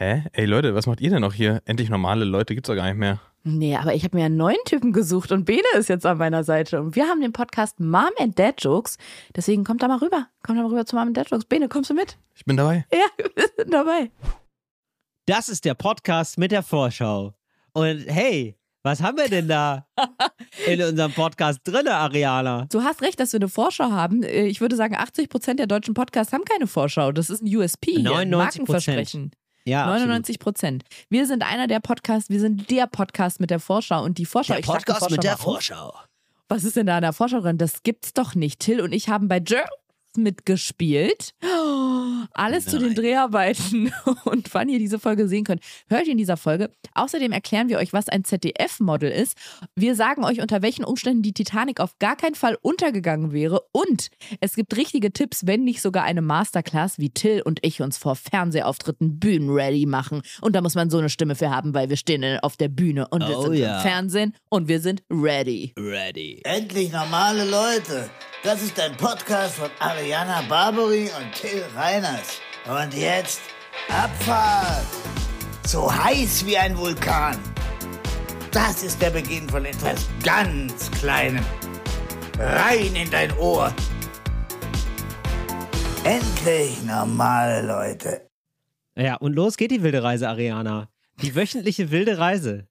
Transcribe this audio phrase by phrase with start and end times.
[0.00, 0.22] Hä?
[0.32, 1.60] Ey Leute, was macht ihr denn noch hier?
[1.64, 3.20] Endlich normale Leute gibt's doch gar nicht mehr.
[3.42, 6.44] Nee, aber ich habe mir einen neuen Typen gesucht und Bene ist jetzt an meiner
[6.44, 6.80] Seite.
[6.80, 8.96] Und wir haben den Podcast Mom and Dad Jokes.
[9.34, 10.28] Deswegen kommt da mal rüber.
[10.44, 11.46] Kommt da mal rüber zu Mom and Dad Jokes.
[11.46, 12.16] Bene, kommst du mit?
[12.36, 12.86] Ich bin dabei.
[12.92, 14.12] Ja, wir sind dabei.
[15.26, 17.34] Das ist der Podcast mit der Vorschau.
[17.72, 19.84] Und hey, was haben wir denn da
[20.68, 22.66] in unserem Podcast drin, Ariana?
[22.70, 24.22] Du hast recht, dass wir eine Vorschau haben.
[24.22, 27.10] Äh, Ich würde sagen, 80 Prozent der deutschen Podcasts haben keine Vorschau.
[27.10, 28.36] Das ist ein USP, hier, ein 99%.
[28.36, 29.32] Markenversprechen.
[29.68, 30.08] Ja, absolut.
[30.08, 30.84] 99 Prozent.
[31.08, 34.54] Wir sind einer der Podcasts, wir sind der Podcast mit der Vorschau und die Vorschau.
[34.54, 35.40] Der Podcast mit der auf.
[35.40, 35.94] Vorschau.
[36.48, 37.58] Was ist denn da an der Vorschau drin?
[37.58, 38.60] Das gibt's doch nicht.
[38.60, 39.70] Till und ich haben bei Jerks
[40.18, 41.34] mitgespielt.
[42.32, 42.96] Alles zu den Nein.
[42.96, 43.92] Dreharbeiten.
[44.24, 46.70] Und wann ihr diese Folge sehen könnt, hört ihr in dieser Folge.
[46.94, 49.36] Außerdem erklären wir euch, was ein ZDF-Model ist.
[49.74, 53.62] Wir sagen euch, unter welchen Umständen die Titanic auf gar keinen Fall untergegangen wäre.
[53.72, 54.08] Und
[54.40, 58.16] es gibt richtige Tipps, wenn nicht sogar eine Masterclass, wie Till und ich uns vor
[58.16, 60.22] Fernsehauftritten bühnenready machen.
[60.40, 63.08] Und da muss man so eine Stimme für haben, weil wir stehen auf der Bühne
[63.08, 63.76] und wir Oh sind ja.
[63.76, 65.72] im Fernsehen und wir sind ready.
[65.78, 66.40] Ready.
[66.44, 68.10] Endlich normale Leute.
[68.44, 72.40] Das ist ein Podcast von Ariana Barbary und Till Reiners.
[72.66, 73.40] Und jetzt
[73.88, 74.86] Abfahrt.
[75.66, 77.36] So heiß wie ein Vulkan.
[78.52, 81.44] Das ist der Beginn von etwas ganz Kleinem.
[82.38, 83.74] Rein in dein Ohr.
[86.04, 88.30] Endlich normale Leute.
[88.96, 90.88] Ja, und los geht die wilde Reise, Ariana.
[91.22, 92.68] Die wöchentliche wilde Reise.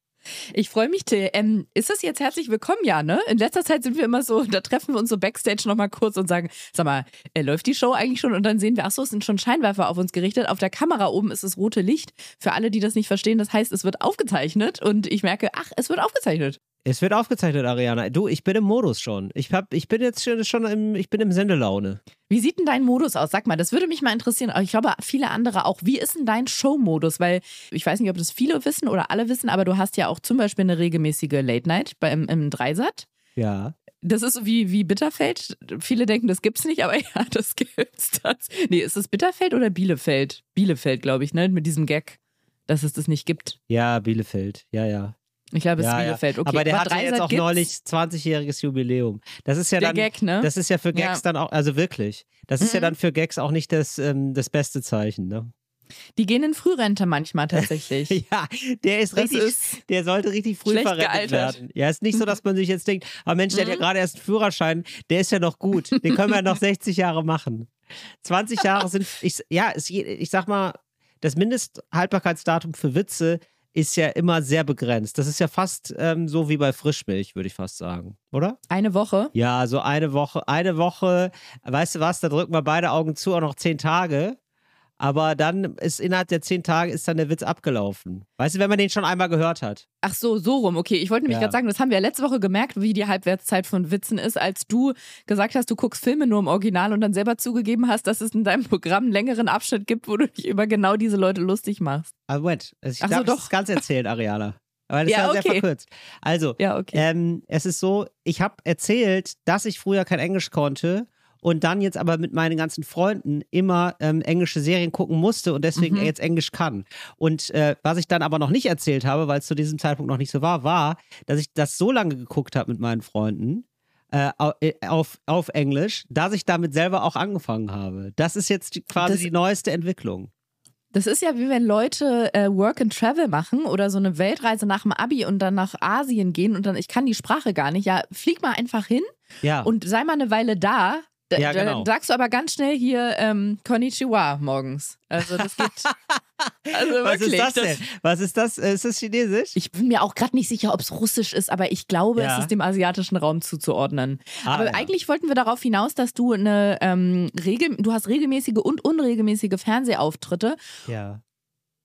[0.53, 1.29] Ich freue mich, Till.
[1.33, 3.19] Ähm, ist es jetzt herzlich willkommen, ja, ne?
[3.27, 6.17] In letzter Zeit sind wir immer so, da treffen wir uns so Backstage nochmal kurz
[6.17, 8.33] und sagen, sag mal, äh, läuft die Show eigentlich schon?
[8.33, 10.49] Und dann sehen wir, ach so, es sind schon Scheinwerfer auf uns gerichtet.
[10.49, 12.13] Auf der Kamera oben ist das rote Licht.
[12.39, 14.81] Für alle, die das nicht verstehen, das heißt, es wird aufgezeichnet.
[14.81, 16.59] Und ich merke, ach, es wird aufgezeichnet.
[16.89, 18.09] Es wird aufgezeichnet, Ariana.
[18.09, 19.29] Du, ich bin im Modus schon.
[19.33, 21.99] Ich, hab, ich bin jetzt schon, im, ich bin im Sendelaune.
[22.29, 23.29] Wie sieht denn dein Modus aus?
[23.29, 24.53] Sag mal, das würde mich mal interessieren.
[24.63, 25.79] Ich glaube, viele andere auch.
[25.83, 27.19] Wie ist denn dein Showmodus?
[27.19, 30.07] Weil ich weiß nicht, ob das viele wissen oder alle wissen, aber du hast ja
[30.07, 33.09] auch zum Beispiel eine regelmäßige Late Night beim, im Dreisat.
[33.35, 33.75] Ja.
[33.99, 35.57] Das ist wie, wie Bitterfeld.
[35.81, 38.11] Viele denken, das gibt's nicht, aber ja, das gibt's.
[38.23, 38.47] Das.
[38.69, 40.45] Nee, ist es Bitterfeld oder Bielefeld?
[40.55, 41.49] Bielefeld, glaube ich, ne?
[41.49, 42.19] Mit diesem Gag,
[42.65, 43.59] dass es das nicht gibt.
[43.67, 44.65] Ja, Bielefeld.
[44.71, 45.16] Ja, ja.
[45.53, 46.35] Ich glaube, es ja, ist Bielefeld.
[46.37, 46.41] ja.
[46.41, 47.39] Okay, Aber der hatte Dreisat jetzt auch gibt's.
[47.43, 49.21] neulich 20-jähriges Jubiläum.
[49.45, 50.41] Das ist ja Der dann, Gag, ne?
[50.43, 51.15] Das ist ja für Gags Ja.
[51.15, 51.21] Mhm.
[51.23, 52.25] dann auch, also wirklich.
[52.47, 55.49] Das ist ja dann für Gags auch nicht das, ähm, das beste Zeichen, ne?
[56.17, 58.09] Die gehen in Frührente manchmal tatsächlich.
[58.29, 58.45] Ja,
[58.83, 61.31] der ist Das richtig, ist der sollte richtig früh verrentet gealtert.
[61.55, 61.69] werden.
[61.73, 63.79] Ja, ist nicht so, dass man sich jetzt denkt, aber Mensch, der hat ja Mhm.
[63.79, 65.91] gerade erst einen Führerschein, der ist ja noch gut.
[66.03, 67.69] Den können wir noch 60 Jahre machen.
[68.23, 70.73] 20 Jahre sind, ich, ja, ich sag mal,
[71.21, 73.39] das Mindesthaltbarkeitsdatum für Witze
[73.77, 75.19] ist ja immer sehr begrenzt.
[75.19, 78.57] Das ist ja fast ähm, so wie bei Frischmilch, würde ich fast sagen, oder?
[78.69, 79.29] Eine Woche.
[79.33, 81.29] Ja, so eine Woche, eine Woche,
[81.61, 84.39] weißt du was, da drücken wir beide Augen zu, auch noch zehn Tage.
[84.99, 88.25] Aber dann ist innerhalb der zehn Tage ist dann der Witz abgelaufen.
[88.37, 89.87] Weißt du, wenn man den schon einmal gehört hat.
[90.01, 90.75] Ach so, so rum.
[90.75, 91.41] Okay, ich wollte nämlich Ja.
[91.41, 94.39] gerade sagen, das haben wir ja letzte Woche gemerkt, wie die Halbwertszeit von Witzen ist,
[94.41, 94.93] als du
[95.27, 98.31] gesagt hast, du guckst Filme nur im Original und dann selber zugegeben hast, dass es
[98.33, 101.79] in deinem Programm einen längeren Abschnitt gibt, wo du dich über genau diese Leute lustig
[101.79, 102.13] machst.
[102.25, 103.35] Aber Moment, also ich Ach so, darf doch.
[103.35, 104.55] das ganz erzählen, Ariana.
[104.87, 105.59] Aber das Ja, ist ja sehr okay.
[105.59, 105.89] verkürzt.
[106.21, 106.95] Also, Ja, okay.
[106.97, 111.07] ähm, es ist so, ich habe erzählt, dass ich früher kein Englisch konnte
[111.47, 115.63] und dann jetzt aber mit meinen ganzen Freunden immer ähm, englische Serien gucken musste und
[115.63, 116.03] deswegen Mhm.
[116.03, 116.83] jetzt Englisch kann.
[117.15, 120.09] Und äh, was ich dann aber noch nicht erzählt habe, weil es zu diesem Zeitpunkt
[120.09, 123.63] noch nicht so war, war, dass ich das so lange geguckt habe mit meinen Freunden.
[124.11, 124.31] Äh,
[124.61, 128.11] äh, auf, auf Englisch, dass ich damit selber auch angefangen habe.
[128.15, 130.31] Das ist jetzt die, quasi Das- die neueste Entwicklung.
[130.91, 134.65] Das ist ja wie wenn Leute äh, Work and Travel machen oder so eine Weltreise
[134.65, 137.71] nach dem Abi und dann nach Asien gehen und dann, ich kann die Sprache gar
[137.71, 137.85] nicht.
[137.85, 139.03] Ja, flieg mal einfach hin
[139.41, 139.61] Ja.
[139.61, 141.01] und sei mal eine Weile da.
[141.29, 141.83] Da, Ja, genau.
[141.83, 144.97] da sagst du aber ganz schnell hier ähm, Konnichiwa morgens.
[145.09, 145.71] Also das geht.
[146.73, 147.77] also Was ist das denn?
[148.01, 148.57] Was ist das?
[148.57, 149.51] Ist das Chinesisch?
[149.55, 152.35] Ich bin mir auch gerade nicht sicher, ob es russisch ist, aber ich glaube, Ja.
[152.35, 154.19] es ist dem asiatischen Raum zuzuordnen.
[154.45, 154.73] Ah, aber ja.
[154.73, 159.59] eigentlich wollten wir darauf hinaus, dass du eine ähm, Regel, du hast regelmäßige und unregelmäßige
[159.61, 160.55] Fernsehauftritte.
[160.87, 161.21] Ja.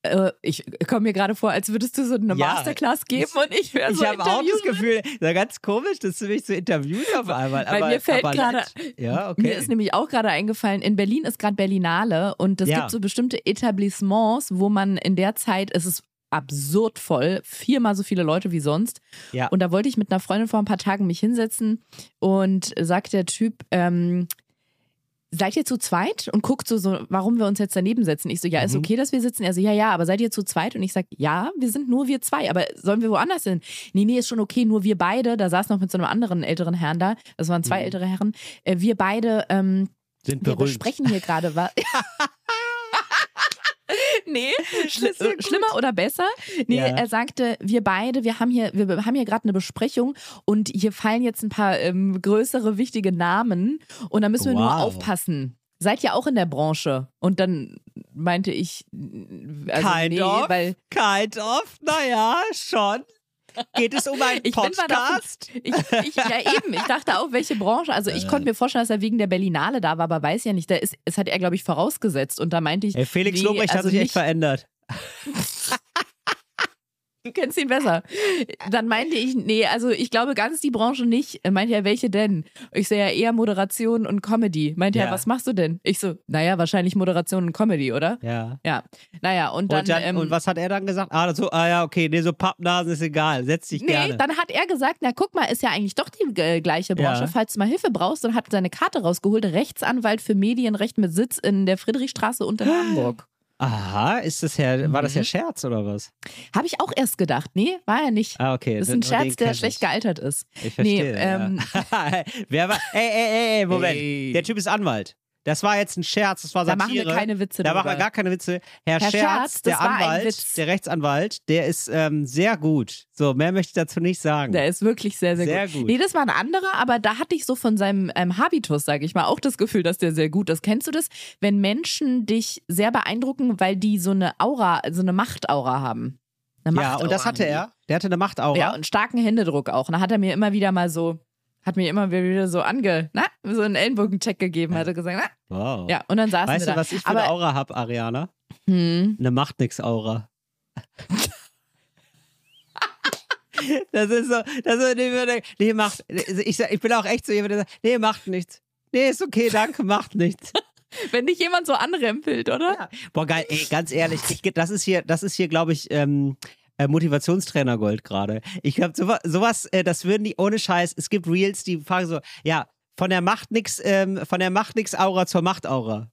[0.03, 2.35] Äh, ich komme mir gerade vor, als würdest du so eine Ja.
[2.35, 4.61] Masterclass geben und ich wäre Ich so habe auch das.
[4.63, 7.65] Gefühl, das ist ganz komisch, dass du mich so interviewst auf einmal.
[7.65, 8.63] Weil aber, mir fällt gerade.
[8.97, 9.41] Ja, okay.
[9.41, 12.79] mir ist nämlich auch gerade eingefallen, in Berlin ist gerade Berlinale und es Ja.
[12.79, 18.01] gibt so bestimmte Etablissements, wo man in der Zeit, es ist absurd voll, viermal so
[18.03, 19.01] viele Leute wie sonst.
[19.33, 19.47] Ja.
[19.49, 21.83] Und da wollte ich mit einer Freundin vor ein paar Tagen mich hinsetzen
[22.19, 24.27] und sagt der Typ, ähm,
[25.35, 26.29] seid ihr zu zweit?
[26.31, 28.29] Und guckt so, so, warum wir uns jetzt daneben setzen.
[28.29, 28.79] Ich so, ja, ist Mhm.
[28.79, 29.43] okay, dass wir sitzen.
[29.43, 30.75] Er so, ja, ja, aber seid ihr zu zweit?
[30.75, 33.61] Und ich sag, ja, wir sind nur wir zwei, aber sollen wir woanders hin?
[33.93, 35.35] Nee, nee, ist schon okay, nur wir beide.
[35.37, 37.15] Da saß noch mit so einem anderen älteren Herrn da.
[37.37, 38.33] Das waren zwei ältere Herren.
[38.63, 39.89] Äh, wir beide, ähm,
[40.25, 40.59] Sind wir berühmt.
[40.79, 41.71] besprechen hier gerade was.
[44.25, 44.51] Nee,
[44.87, 46.25] schli schlimmer oder besser?
[46.67, 46.85] Nee, Ja.
[46.87, 50.15] er sagte, wir beide, wir haben hier, wir haben hier gerade eine Besprechung
[50.45, 53.79] und hier fallen jetzt ein paar ähm, größere, wichtige Namen
[54.09, 54.81] und da müssen wir nur Wow.
[54.81, 55.57] aufpassen.
[55.79, 57.09] Seid ihr auch in der Branche?
[57.19, 57.75] Und dann
[58.13, 58.85] meinte ich,
[59.69, 60.47] also kind nee, of.
[60.47, 61.77] weil kind of.
[61.81, 63.03] Naja, schon.
[63.75, 65.49] Geht es um einen Ich bin mal davon- Podcast?
[65.53, 65.73] ich,
[66.07, 67.93] ich, ja eben, ich dachte auch, welche Branche.
[67.93, 70.53] Also ich konnte mir vorstellen, dass er wegen der Berlinale da war, aber weiß ja
[70.53, 70.69] nicht.
[70.71, 72.39] Da ist, es hat er, glaube ich, vorausgesetzt.
[72.39, 74.67] Und da meinte ich, Ey, Felix nee, Lobrecht hat also sich echt nicht, verändert.
[77.23, 78.03] Du kennst ihn besser.
[78.69, 81.39] Dann meinte ich, nee, also ich glaube ganz die Branche nicht.
[81.49, 82.43] Meinte er, welche denn?
[82.73, 84.73] Ich sehe ja eher Moderation und Comedy.
[84.77, 85.05] Meinte Ja.
[85.05, 85.79] er, was machst du denn?
[85.83, 88.17] Ich so, naja, wahrscheinlich Moderation und Comedy, oder?
[88.21, 88.59] Ja.
[88.65, 88.83] Ja.
[89.21, 89.79] Naja, und dann.
[89.79, 91.11] und, dann, ähm, und was hat er dann gesagt?
[91.13, 93.45] Ah, so, ah ja, okay, nee, so Pappnasen ist egal.
[93.45, 94.17] Setz dich Nee, gerne.
[94.17, 97.21] dann hat er gesagt, na guck mal, ist ja eigentlich doch die äh, gleiche Branche.
[97.21, 97.27] Ja.
[97.27, 101.37] Falls du mal Hilfe brauchst und hat seine Karte rausgeholt, Rechtsanwalt für Medienrecht mit Sitz
[101.37, 103.27] in der Friedrichstraße in Hamburg.
[103.59, 105.25] Aha, ist das ja, war das ja Mhm.
[105.25, 106.11] Scherz oder was?
[106.55, 107.51] Habe ich auch erst gedacht.
[107.53, 108.39] Nee, war er nicht.
[108.39, 108.79] Ah, okay.
[108.79, 110.47] Das ist ein Scherz, der schlecht gealtert ist.
[110.63, 111.13] Ich verstehe.
[111.13, 112.23] Nee, ähm, ja.
[112.49, 112.79] Wer war.
[112.93, 114.35] Ey, ey, ey, Moment.
[114.35, 115.15] Der Typ ist Anwalt.
[115.43, 116.87] Das war jetzt ein Scherz, das war Da Satire.
[116.87, 118.61] machen wir keine Witze Da machen wir gar keine Witze.
[118.85, 123.05] Herr, Herr Scherz, Scherz, der Anwalt, der Rechtsanwalt, der ist ähm, sehr gut.
[123.11, 124.53] So, mehr möchte ich dazu nicht sagen.
[124.53, 125.81] Der ist wirklich sehr, sehr, Sehr gut.
[125.81, 125.85] gut.
[125.87, 129.05] Nee, das war ein anderer, aber da hatte ich so von seinem ähm, Habitus, sage
[129.05, 130.63] ich mal, auch das Gefühl, dass der sehr gut ist.
[130.63, 131.07] Kennst du das?
[131.41, 136.19] Wenn Menschen dich sehr beeindrucken, weil die so eine Aura, so eine Machtaura haben.
[136.63, 137.73] Eine ja, Machtaura und das hatte er.
[137.89, 138.57] Der hatte eine Machtaura.
[138.57, 139.89] Ja, und starken Händedruck auch.
[139.89, 141.19] Und da hat er mir immer wieder mal so,
[141.65, 145.17] hat mir immer wieder so ange, na, so einen Ellenbogencheck gegeben, hat er gesagt,
[145.49, 145.89] na, wow.
[145.89, 146.79] ja, und dann saßen Weißt wir du, da.
[146.81, 148.29] was ich für Aber, eine Aura habe, Ariana?
[148.67, 150.29] hm, Eine macht nix Aura.
[153.91, 157.51] Das ist so, das ist, nee, nee, macht, ich, ich bin auch echt so jemand,
[157.51, 158.61] der sagt, nee, macht nichts.
[158.91, 160.51] Nee, ist okay, danke, macht nichts.
[161.11, 162.89] wenn dich jemand so anrempelt, oder?
[163.13, 166.35] Boah, geil, ey, ganz ehrlich, ich, das ist hier, das ist hier, glaube ich, ähm,
[166.77, 168.41] äh, Motivationstrainer Gold gerade.
[168.61, 170.93] Ich glaube, sowas, sowas äh, das würden die ohne Scheiß.
[170.97, 172.67] Es gibt Reels, die fragen so, ja,
[172.97, 176.11] von der Macht nix, ähm, von der Macht nix Aura zur Machtaura.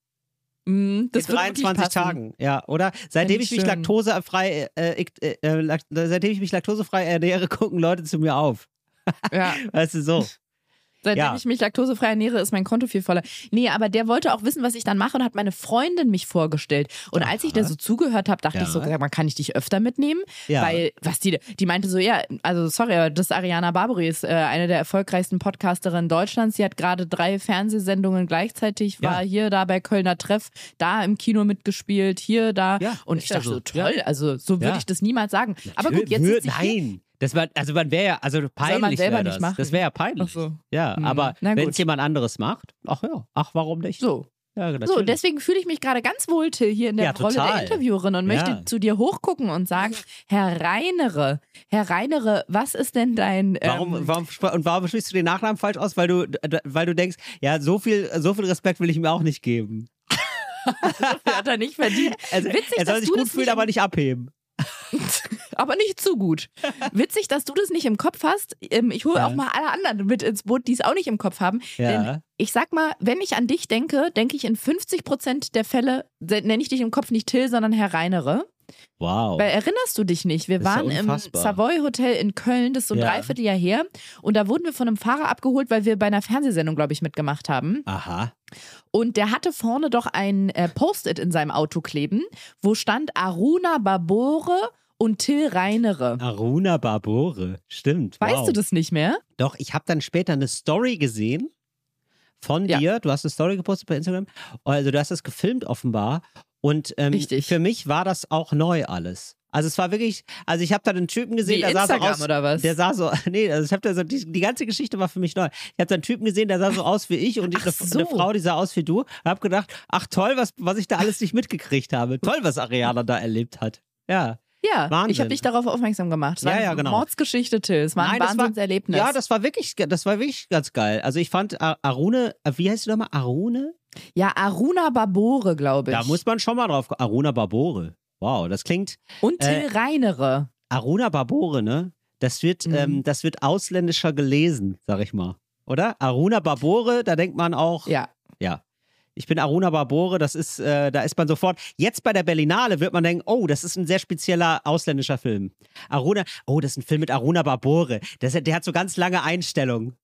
[0.68, 1.92] Hm, das In wird wirklich 23 passen.
[1.92, 2.92] Tagen, ja, oder?
[3.08, 7.78] Seitdem ich ich mich laktosefrei, äh, äh, äh, lakt- seitdem ich mich laktosefrei ernähre, gucken
[7.78, 8.68] Leute zu mir auf.
[9.32, 9.54] Ja.
[9.72, 10.26] Weißt du, so.
[11.02, 11.34] Seitdem Ja.
[11.36, 13.22] ich mich laktosefrei ernähre, ist mein Konto viel voller.
[13.50, 16.26] Nee, aber der wollte auch wissen, was ich dann mache und hat meine Freundin mich
[16.26, 16.88] vorgestellt.
[17.10, 18.64] Und als ich da so zugehört habe, dachte Ja.
[18.64, 20.20] ich so, mal, kann ich dich öfter mitnehmen?
[20.48, 20.62] Ja.
[20.62, 24.28] Weil, was die, die meinte so, ja, also sorry, aber das Ariana Barbary ist äh,
[24.28, 26.56] eine der erfolgreichsten Podcasterinnen Deutschlands.
[26.56, 30.48] Sie hat gerade drei Fernsehsendungen gleichzeitig, war hier, da bei Kölner Treff,
[30.78, 32.78] da im Kino mitgespielt, hier, da.
[32.80, 35.56] Ja, und ist ich dachte so, toll, also so würde ich das niemals sagen.
[35.76, 36.98] Aber gut, jetzt Wür- sitze ich hier.
[37.20, 39.40] Das war, also man wäre ja, also peinlich man selber wär nicht das.
[39.40, 39.54] machen.
[39.58, 40.32] Das wäre ja peinlich.
[40.32, 40.52] So.
[40.72, 41.04] Ja, Hm.
[41.04, 44.00] aber wenn es jemand anderes macht, ach ja, ach warum nicht?
[44.00, 44.26] So,
[44.56, 47.34] Ja, So, deswegen fühle ich mich gerade ganz wohl, Till, hier in der Ja, Rolle
[47.34, 48.66] der Interviewerin und möchte Ja.
[48.66, 49.94] zu dir hochgucken und sagen,
[50.28, 53.54] Herr Reinere, Herr Reinere, was ist denn dein...
[53.60, 55.96] Ähm, Warum, warum, und warum sprichst du den Nachnamen falsch aus?
[55.96, 56.26] Weil du,
[56.64, 59.88] weil du denkst, ja, so viel, so viel Respekt will ich mir auch nicht geben.
[61.26, 62.16] hat er nicht verdient.
[62.32, 64.30] Also, Witzig, er soll dass sich gut fühlen, aber nicht abheben.
[65.56, 66.48] aber nicht zu gut.
[66.92, 68.56] Witzig, dass du das nicht im Kopf hast.
[68.70, 69.26] Ähm, Ich hole Ja.
[69.26, 71.60] auch mal alle anderen mit ins Boot, die es auch nicht im Kopf haben.
[71.76, 71.90] Ja.
[71.90, 75.64] Denn ich sag mal, wenn ich an dich denke, denke ich in 50 Prozent der
[75.64, 78.46] Fälle, nenne ich dich im Kopf nicht Till, sondern Herr Reinere.
[79.00, 79.38] Wow.
[79.40, 80.46] Weil erinnerst du dich nicht?
[80.48, 81.40] Wir Das ist ja waren im.
[81.40, 83.06] Savoy Hotel in Köln, das ist so ein Ja.
[83.10, 83.84] Dreivierteljahr her.
[84.22, 87.02] Und da wurden wir von einem Fahrer abgeholt, weil wir bei einer Fernsehsendung, glaube ich,
[87.02, 87.82] mitgemacht haben.
[87.86, 88.32] Aha.
[88.92, 92.22] Und der hatte vorne doch ein äh, Post-it in seinem Auto kleben,
[92.62, 96.18] wo stand Aruna Babore und Till Reinere.
[96.20, 97.58] Aruna Barbore.
[97.68, 98.20] Stimmt.
[98.20, 98.46] Weißt wow.
[98.46, 99.18] du das nicht mehr?
[99.38, 101.50] Doch, ich habe dann später eine Story gesehen
[102.38, 102.78] von Ja.
[102.78, 103.00] dir.
[103.00, 104.26] Du hast eine Story gepostet bei Instagram.
[104.62, 106.20] Also du hast das gefilmt offenbar.
[106.60, 107.46] Und ähm, Richtig.
[107.46, 109.36] für mich war das auch neu alles.
[109.50, 111.94] Also es war wirklich, also ich habe da einen Typen gesehen, Wie der sah so
[111.94, 112.62] Instagram aus, oder was?
[112.62, 115.18] der sah so, nee, also ich habe da so, die, die ganze Geschichte war für
[115.18, 115.46] mich neu.
[115.46, 117.98] Ich habe da einen Typen gesehen, der sah so aus wie ich und eine, so.
[117.98, 119.00] eine Frau, die sah aus wie du.
[119.00, 122.20] Und habe gedacht, ach toll, was, was ich da alles nicht mitgekriegt habe.
[122.20, 123.80] Toll, was Ariana da erlebt hat.
[124.10, 124.38] Ja.
[124.64, 125.10] Ja, Wahnsinn.
[125.12, 126.38] ich habe dich darauf aufmerksam gemacht.
[126.38, 126.90] Es war Ja, ja, genau.
[126.90, 127.76] Mordsgeschichte, Till.
[127.76, 128.96] Es war ein Nein, war- Wahnsinnserlebnis.
[128.98, 131.00] Ja, das war wirklich, das war wirklich ganz geil.
[131.02, 133.08] Also ich fand Ar- Arune, äh, wie heißt sie nochmal?
[133.10, 133.74] Arune?
[134.14, 135.96] ja, Aruna Babore, glaube ich.
[135.96, 137.00] Da muss man schon mal drauf kommen.
[137.00, 137.94] Aruna Barbore.
[138.20, 138.96] Wow, das klingt.
[139.20, 140.48] Und Till äh, Reinere.
[140.68, 141.92] Aruna Barbore, ne?
[142.20, 142.74] Das wird, Mhm.
[142.74, 145.36] ähm, das wird ausländischer gelesen, sag ich mal.
[145.66, 145.96] Oder?
[146.00, 148.10] Aruna Barbore, da denkt man auch, Ja.
[149.20, 151.58] Ich bin Aruna Barbore, das ist, äh, da ist man sofort.
[151.76, 155.52] Jetzt bei der Berlinale wird man denken, oh, das ist ein sehr spezieller ausländischer Film.
[155.90, 158.00] Aruna, oh, das ist ein Film mit Aruna Barbore.
[158.20, 159.94] Das, der hat so ganz lange Einstellungen.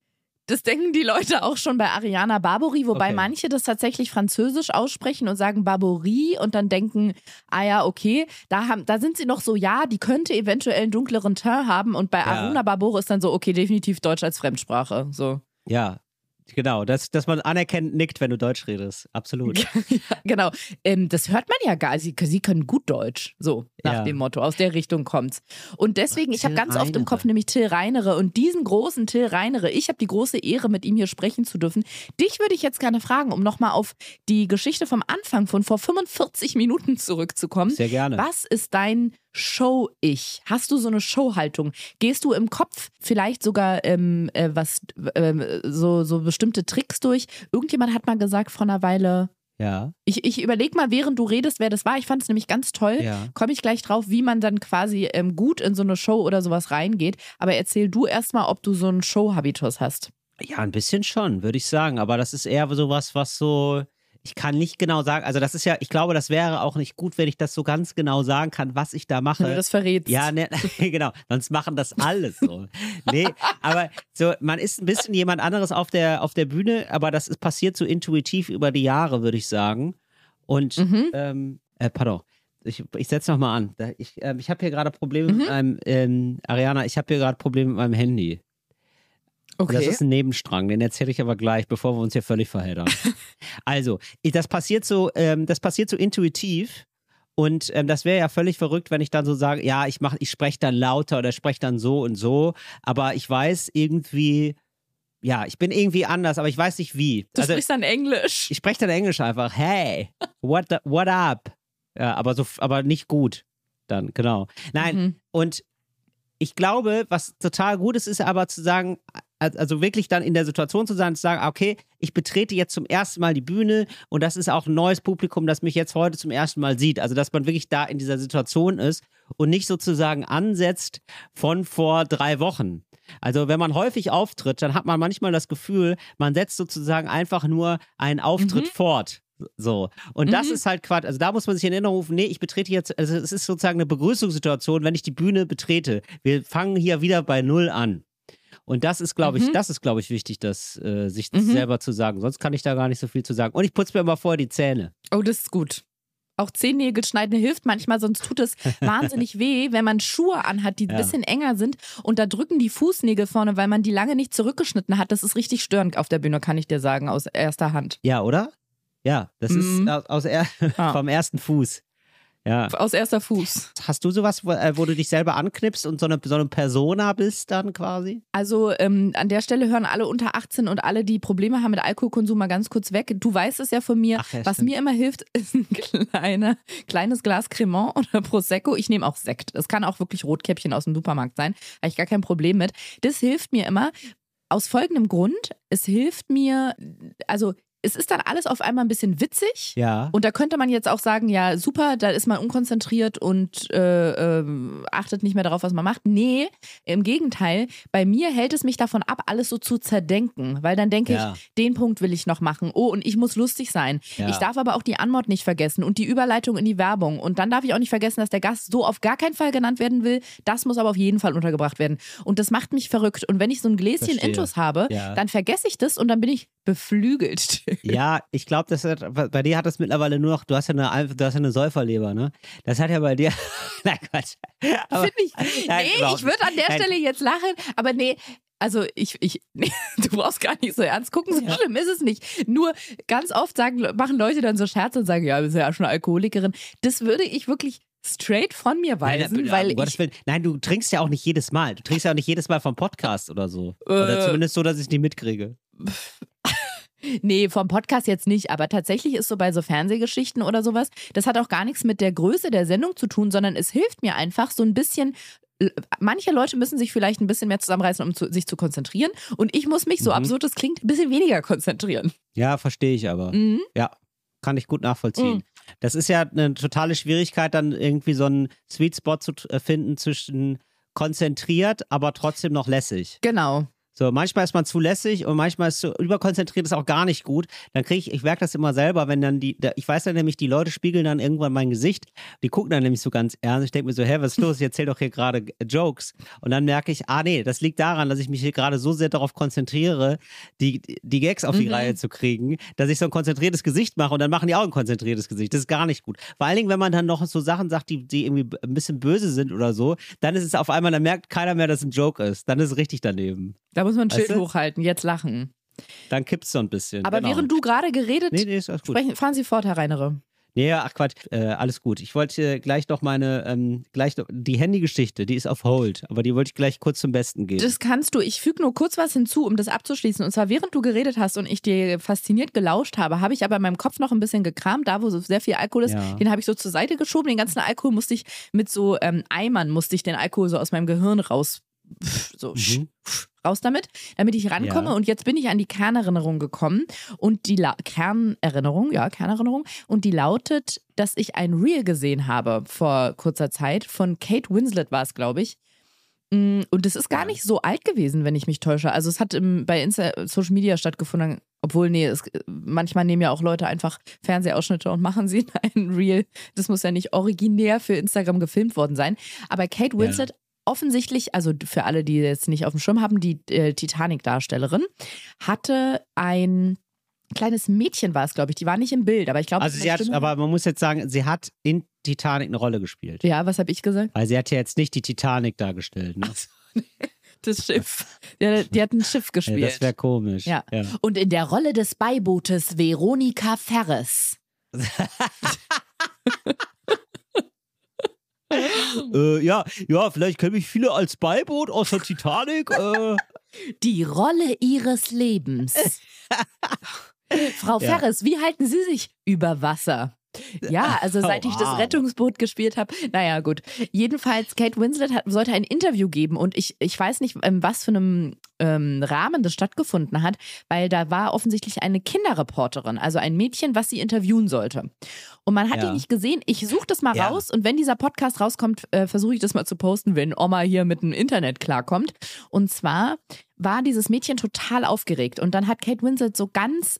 [0.48, 3.14] Das denken die Leute auch schon bei Ariana Barbori, wobei Okay.
[3.16, 7.14] manche das tatsächlich französisch aussprechen und sagen Barbori und dann denken,
[7.50, 10.92] ah ja, okay, da, haben, da sind sie noch so, ja, die könnte eventuell einen
[10.92, 12.26] dunkleren Teint haben und bei Ja.
[12.26, 15.08] Aruna Barbore ist dann so, okay, definitiv Deutsch als Fremdsprache.
[15.10, 15.40] So.
[15.66, 15.96] Ja,
[16.54, 16.84] genau.
[16.84, 19.08] Dass, dass man anerkennt nickt, wenn du Deutsch redest.
[19.12, 19.58] Absolut.
[19.58, 19.68] ja,
[20.24, 20.50] genau.
[20.84, 21.98] Ähm, das hört man ja gar.
[21.98, 23.34] Sie, sie können gut Deutsch.
[23.38, 24.02] So, nach Ja.
[24.04, 24.40] dem Motto.
[24.40, 25.42] Aus der Richtung kommt's.
[25.76, 27.04] Und deswegen, ich habe ganz oft im Reinere.
[27.04, 29.70] Kopf nämlich Till Reinere und diesen großen Till Reinere.
[29.70, 31.84] Ich habe die große Ehre, mit ihm hier sprechen zu dürfen.
[32.20, 33.94] Dich würde ich jetzt gerne fragen, um nochmal auf
[34.28, 37.70] die Geschichte vom Anfang von vor 45 Minuten zurückzukommen.
[37.70, 38.18] Sehr gerne.
[38.18, 40.42] Was ist dein Show-Ich?
[40.46, 41.72] Hast du so eine Showhaltung?
[41.98, 44.80] Gehst du im Kopf vielleicht sogar ähm, äh, was
[45.14, 47.26] ähm, so, so bestimmte Tricks durch?
[47.52, 49.28] Irgendjemand hat mal gesagt vor einer Weile,
[49.58, 51.98] Ja, ich, ich überlege mal, während du redest, wer das war.
[51.98, 52.98] Ich fand es nämlich ganz toll.
[53.02, 53.28] ja.
[53.34, 56.42] Komme ich gleich drauf, wie man dann quasi ähm, gut in so eine Show oder
[56.42, 57.16] sowas reingeht.
[57.38, 60.10] Aber erzähl du erstmal, ob du so einen Show-Habitus hast.
[60.40, 61.98] Ja, ein bisschen schon, würde ich sagen.
[61.98, 63.84] Aber das ist eher sowas, was so.
[64.26, 66.96] Ich kann nicht genau sagen, also das ist ja, ich glaube, das wäre auch nicht
[66.96, 69.44] gut, wenn ich das so ganz genau sagen kann, was ich da mache.
[69.44, 70.08] Wenn du das verrätst.
[70.08, 71.12] Ja, ne, genau.
[71.28, 72.66] Sonst machen das alles so.
[73.04, 77.12] nee, aber so, man ist ein bisschen jemand anderes auf der, auf der Bühne, aber
[77.12, 79.94] das ist passiert so intuitiv über die Jahre, würde ich sagen.
[80.46, 81.06] Und, Mhm.
[81.12, 82.22] ähm, äh, pardon.
[82.64, 83.76] Ich, ich setze nochmal an.
[83.96, 85.38] Ich, ähm, ich habe hier gerade Probleme Mhm.
[85.38, 88.40] mit meinem, ähm, Ariana, ich habe hier gerade Probleme mit meinem Handy.
[89.58, 89.90] Und Das Okay.
[89.90, 92.88] ist ein Nebenstrang, den erzähle ich aber gleich, bevor wir uns hier völlig verheddern.
[93.64, 96.84] also, das passiert so, ähm, das passiert so intuitiv.
[97.38, 100.16] Und ähm, das wäre ja völlig verrückt, wenn ich dann so sage, ja, ich mach,
[100.20, 102.54] ich spreche dann lauter oder spreche dann so und so.
[102.82, 104.56] Aber ich weiß irgendwie,
[105.22, 107.26] ja, ich bin irgendwie anders, aber ich weiß nicht wie.
[107.34, 108.50] Du also sprichst dann Englisch.
[108.50, 109.54] ich spreche dann Englisch einfach.
[109.54, 110.10] Hey,
[110.40, 111.52] what, the, what up?
[111.98, 113.44] Ja, aber so, aber nicht gut.
[113.86, 114.46] Dann genau.
[114.72, 115.16] Nein, Mhm.
[115.30, 115.62] und
[116.38, 118.98] ich glaube, was total gut ist, ist aber zu sagen,
[119.38, 122.86] also wirklich dann in der Situation zu sein, zu sagen, okay, ich betrete jetzt zum
[122.86, 126.16] ersten Mal die Bühne und das ist auch ein neues Publikum, das mich jetzt heute
[126.18, 126.98] zum ersten Mal sieht.
[127.00, 129.02] Also, dass man wirklich da in dieser Situation ist
[129.36, 131.00] und nicht sozusagen ansetzt
[131.34, 132.82] von vor drei Wochen.
[133.20, 137.44] Also, wenn man häufig auftritt, dann hat man manchmal das Gefühl, man setzt sozusagen einfach
[137.46, 138.70] nur einen Auftritt Mhm.
[138.72, 139.20] fort.
[139.58, 139.90] So.
[140.14, 140.54] Und das Mhm.
[140.54, 141.04] ist halt Quatsch.
[141.04, 143.44] Also da muss man sich in Erinnerung rufen, nee, ich betrete jetzt, also es ist
[143.44, 146.00] sozusagen eine Begrüßungssituation, wenn ich die Bühne betrete.
[146.22, 148.02] Wir fangen hier wieder bei Null an.
[148.66, 149.52] Und das ist, glaube ich, Mhm.
[149.52, 151.40] das ist, glaube ich, wichtig, das äh, sich Mhm.
[151.52, 152.20] selber zu sagen.
[152.20, 153.54] Sonst kann ich da gar nicht so viel zu sagen.
[153.54, 154.92] Und ich putze mir immer vorher die Zähne.
[155.14, 155.84] Oh, das ist gut.
[156.38, 160.86] Auch Zehennägel schneiden hilft manchmal, sonst tut es wahnsinnig weh, wenn man Schuhe anhat, die
[160.86, 160.96] ein Ja.
[160.98, 164.98] bisschen enger sind und da drücken die Fußnägel vorne, weil man die lange nicht zurückgeschnitten
[164.98, 165.12] hat.
[165.12, 167.98] Das ist richtig störend auf der Bühne, kann ich dir sagen, aus erster Hand.
[168.02, 168.50] Ja, oder?
[169.04, 169.60] Ja, das Mhm.
[169.86, 170.46] ist aus, aus er
[170.76, 170.92] Ja.
[170.92, 171.82] vom ersten Fuß.
[172.46, 172.68] Ja.
[172.68, 173.72] Aus erster Fuß.
[173.82, 176.46] Hast du sowas, wo, äh, wo du dich selber anknipst und so eine, so eine
[176.46, 178.22] Persona bist dann quasi?
[178.30, 181.82] Also ähm, an der Stelle hören alle unter 18 und alle, die Probleme haben mit
[181.82, 183.16] Alkoholkonsum, mal ganz kurz weg.
[183.16, 184.18] Du weißt es ja von mir.
[184.20, 184.70] Ach ja, Was stimmt.
[184.70, 188.76] mir immer hilft, ist ein kleine, kleines Glas Cremant oder Prosecco.
[188.76, 189.50] Ich nehme auch Sekt.
[189.54, 191.54] Es kann auch wirklich Rotkäppchen aus dem Supermarkt sein.
[191.82, 192.70] Habe ich gar kein Problem mit.
[193.00, 193.90] Das hilft mir immer.
[194.48, 195.50] Aus folgendem Grund.
[195.70, 196.76] Es hilft mir,
[197.26, 197.54] also
[197.86, 199.74] es ist dann alles auf einmal ein bisschen witzig.
[199.76, 200.08] Ja.
[200.12, 204.38] Und da könnte man jetzt auch sagen, ja, super, da ist man unkonzentriert und äh,
[204.40, 206.02] ähm, achtet nicht mehr darauf, was man macht.
[206.04, 206.48] Nee,
[206.84, 210.90] im Gegenteil, bei mir hält es mich davon ab, alles so zu zerdenken, weil dann
[210.90, 211.32] denke Ja.
[211.34, 212.70] ich, den Punkt will ich noch machen.
[212.74, 214.00] Oh, und ich muss lustig sein.
[214.16, 214.28] Ja.
[214.28, 217.20] Ich darf aber auch die Anmod nicht vergessen und die Überleitung in die Werbung.
[217.20, 219.52] Und dann darf ich auch nicht vergessen, dass der Gast so auf gar keinen Fall
[219.52, 220.20] genannt werden will.
[220.44, 221.98] Das muss aber auf jeden Fall untergebracht werden.
[222.24, 223.24] Und das macht mich verrückt.
[223.28, 224.28] Und wenn ich so ein Gläschen Verstehe.
[224.30, 225.14] Intus habe, Ja.
[225.14, 227.62] dann vergesse ich das und dann bin ich beflügelt.
[227.82, 230.74] Ja, ich glaube, das hat, bei dir hat das mittlerweile nur noch, du hast ja
[230.74, 232.32] eine, du hast ja eine Säuferleber, ne?
[232.64, 233.32] Das hat ja bei dir,
[233.84, 234.34] nein, Quatsch.
[234.88, 235.66] Aber- Finde ich.
[235.68, 236.78] Nein, nee, ich würde an der Nein.
[236.80, 238.16] Stelle jetzt lachen, aber nee.
[238.58, 241.54] Also ich, ich, nee, du brauchst gar nicht so ernst gucken, so Ja.
[241.54, 242.48] schlimm ist es nicht.
[242.48, 242.72] Nur
[243.06, 245.84] ganz oft sagen, machen Leute dann so Scherze und sagen, ja, du bist ja schon
[245.86, 246.52] Alkoholikerin.
[246.80, 250.10] Das würde ich wirklich straight von mir Nein, weisen, um weil ich, Willen.
[250.26, 251.74] Nein, du trinkst ja auch nicht jedes Mal.
[251.74, 253.74] Du trinkst ja auch nicht jedes Mal vom Podcast oder so.
[253.84, 254.24] Oder Äh.
[254.24, 255.56] zumindest so, dass ich nicht mitkriege.
[257.22, 261.26] Nee, vom Podcast jetzt nicht, aber tatsächlich ist so bei so Fernsehgeschichten oder sowas, das
[261.26, 264.14] hat auch gar nichts mit der Größe der Sendung zu tun, sondern es hilft mir
[264.16, 265.14] einfach so ein bisschen
[266.00, 269.10] manche Leute müssen sich vielleicht ein bisschen mehr zusammenreißen, um zu, sich zu konzentrieren.
[269.38, 270.16] Und ich muss mich, so Mhm.
[270.16, 272.12] absurd es klingt, ein bisschen weniger konzentrieren.
[272.34, 273.32] Ja, verstehe ich aber.
[273.32, 273.60] Mhm.
[273.74, 273.90] Ja,
[274.42, 275.36] kann ich gut nachvollziehen.
[275.36, 275.42] Mhm.
[275.80, 279.96] Das ist ja eine totale Schwierigkeit, dann irgendwie so einen Sweet Spot zu äh, finden
[279.96, 280.58] zwischen
[280.92, 283.18] konzentriert, aber trotzdem noch lässig.
[283.22, 283.66] Genau.
[283.98, 287.24] So, manchmal ist man zu lässig und manchmal ist zu überkonzentriert, ist auch gar nicht
[287.24, 287.46] gut.
[287.72, 290.14] Dann kriege ich, ich merke das immer selber, wenn dann die, da, ich weiß dann
[290.16, 292.04] nämlich, die Leute spiegeln dann irgendwann mein Gesicht,
[292.42, 293.64] die gucken dann nämlich so ganz ernst.
[293.64, 294.56] Ich denke mir so, hä, was ist los?
[294.56, 296.12] Ich erzähl doch hier gerade Jokes.
[296.42, 298.92] Und dann merke ich, ah nee, das liegt daran, dass ich mich hier gerade so
[298.92, 300.18] sehr darauf konzentriere,
[300.60, 301.72] die, die Gags auf die Mhm.
[301.72, 304.62] Reihe zu kriegen, dass ich so ein konzentriertes Gesicht mache und dann machen die auch
[304.62, 305.54] ein konzentriertes Gesicht.
[305.54, 306.18] Das ist gar nicht gut.
[306.36, 309.00] Vor allen Dingen, wenn man dann noch so Sachen sagt, die, die irgendwie ein bisschen
[309.00, 311.86] böse sind oder so, dann ist es auf einmal, dann merkt keiner mehr, dass es
[311.86, 312.46] ein Joke ist.
[312.46, 313.56] Dann ist es richtig daneben.
[313.76, 314.40] Da muss man ein Weißt Schild du?
[314.40, 315.52] hochhalten, jetzt lachen.
[316.08, 317.04] Dann kippt's so ein bisschen.
[317.04, 317.30] Aber genau.
[317.36, 318.96] während du gerade geredet, Nee, nee, ist alles gut.
[318.96, 320.20] sprechen, fahren Sie fort, Herr Reinere.
[320.54, 322.00] Nee, ach Quatsch, äh, alles gut.
[322.00, 326.22] Ich wollte gleich noch meine, ähm, gleich noch, die Handygeschichte, die ist auf Hold, aber
[326.22, 327.60] die wollte ich gleich kurz zum Besten geben.
[327.62, 328.20] Das kannst du.
[328.20, 330.24] Ich füge nur kurz was hinzu, um das abzuschließen.
[330.24, 333.56] Und zwar, während du geredet hast und ich dir fasziniert gelauscht habe, habe ich aber
[333.56, 335.92] in meinem Kopf noch ein bisschen gekramt, da wo so sehr viel Alkohol ist.
[335.92, 336.14] Ja.
[336.14, 337.28] Den habe ich so zur Seite geschoben.
[337.28, 340.72] Den ganzen Alkohol musste ich mit so ähm, Eimern, musste ich den Alkohol so aus
[340.72, 341.60] meinem Gehirn raus,
[342.02, 342.88] pff, so Mhm.
[343.06, 344.88] pff, raus damit, damit ich rankomme.
[344.90, 344.94] Ja.
[344.94, 346.84] Und jetzt bin ich an die Kernerinnerung gekommen.
[347.18, 349.64] Und die La Kernerinnerung, ja, Kernerinnerung.
[349.86, 353.84] Und die lautet, dass ich ein Reel gesehen habe vor kurzer Zeit.
[353.84, 355.56] Von Kate Winslet war es, glaube ich.
[356.32, 357.26] Mm, Und es ist gar Ja.
[357.26, 358.90] nicht so alt gewesen, wenn ich mich täusche.
[358.92, 363.30] Also es hat im, bei Insta Social Media stattgefunden, obwohl, nee, es, manchmal nehmen ja
[363.30, 365.46] auch Leute einfach Fernsehausschnitte und machen sie in
[365.86, 366.26] ein Reel.
[366.56, 369.16] Das muss ja nicht originär für Instagram gefilmt worden sein.
[369.48, 370.34] Aber Kate Winslet
[370.66, 374.84] offensichtlich, also für alle, die jetzt nicht auf dem Schirm haben, die äh, Titanic-Darstellerin,
[375.40, 376.78] hatte ein
[377.34, 378.54] kleines Mädchen war es, glaube ich.
[378.56, 380.78] Die war nicht im Bild, aber ich glaube, also sie hat, aber man muss jetzt
[380.80, 383.24] sagen, sie hat in Titanic eine Rolle gespielt.
[383.24, 384.10] ja, was habe ich gesagt?
[384.14, 386.16] Weil sie hat ja jetzt nicht die Titanic dargestellt.
[386.16, 386.30] Ne?
[387.42, 388.18] Das Schiff.
[388.40, 389.62] Die, die hat ein Schiff Ja, gespielt.
[389.62, 390.46] das wäre komisch.
[390.46, 390.64] Ja.
[391.00, 394.36] Und in der Rolle des Beibootes Veronika Ferres.
[398.52, 402.70] Äh, ja, ja, vielleicht kennen mich viele als Beiboot aus der Titanic.
[402.70, 403.16] Äh,
[403.82, 405.74] Die Rolle ihres Lebens.
[407.58, 407.98] Frau Ja.
[407.98, 410.15] Ferres, wie halten Sie sich über Wasser?
[410.70, 411.78] Ja, also seit ich das.
[411.78, 412.94] Rettungsboot gespielt habe.
[413.12, 413.62] Naja, gut.
[413.92, 417.84] Jedenfalls, Kate Winslet hat, sollte ein Interview geben und ich, ich weiß nicht, in was
[417.84, 420.36] für einem ähm, Rahmen das stattgefunden hat,
[420.68, 424.90] weil da war offensichtlich eine Kinderreporterin, also ein Mädchen, was sie interviewen sollte.
[425.44, 425.88] Und man hat Ja.
[425.88, 426.40] die nicht gesehen.
[426.46, 427.28] Ich suche das mal Ja.
[427.28, 430.60] raus und wenn dieser Podcast rauskommt, äh, versuche ich das mal zu posten, wenn Oma
[430.60, 432.12] hier mit dem Internet klarkommt.
[432.50, 433.16] Und zwar
[433.56, 436.98] war dieses Mädchen total aufgeregt und dann hat Kate Winslet so ganz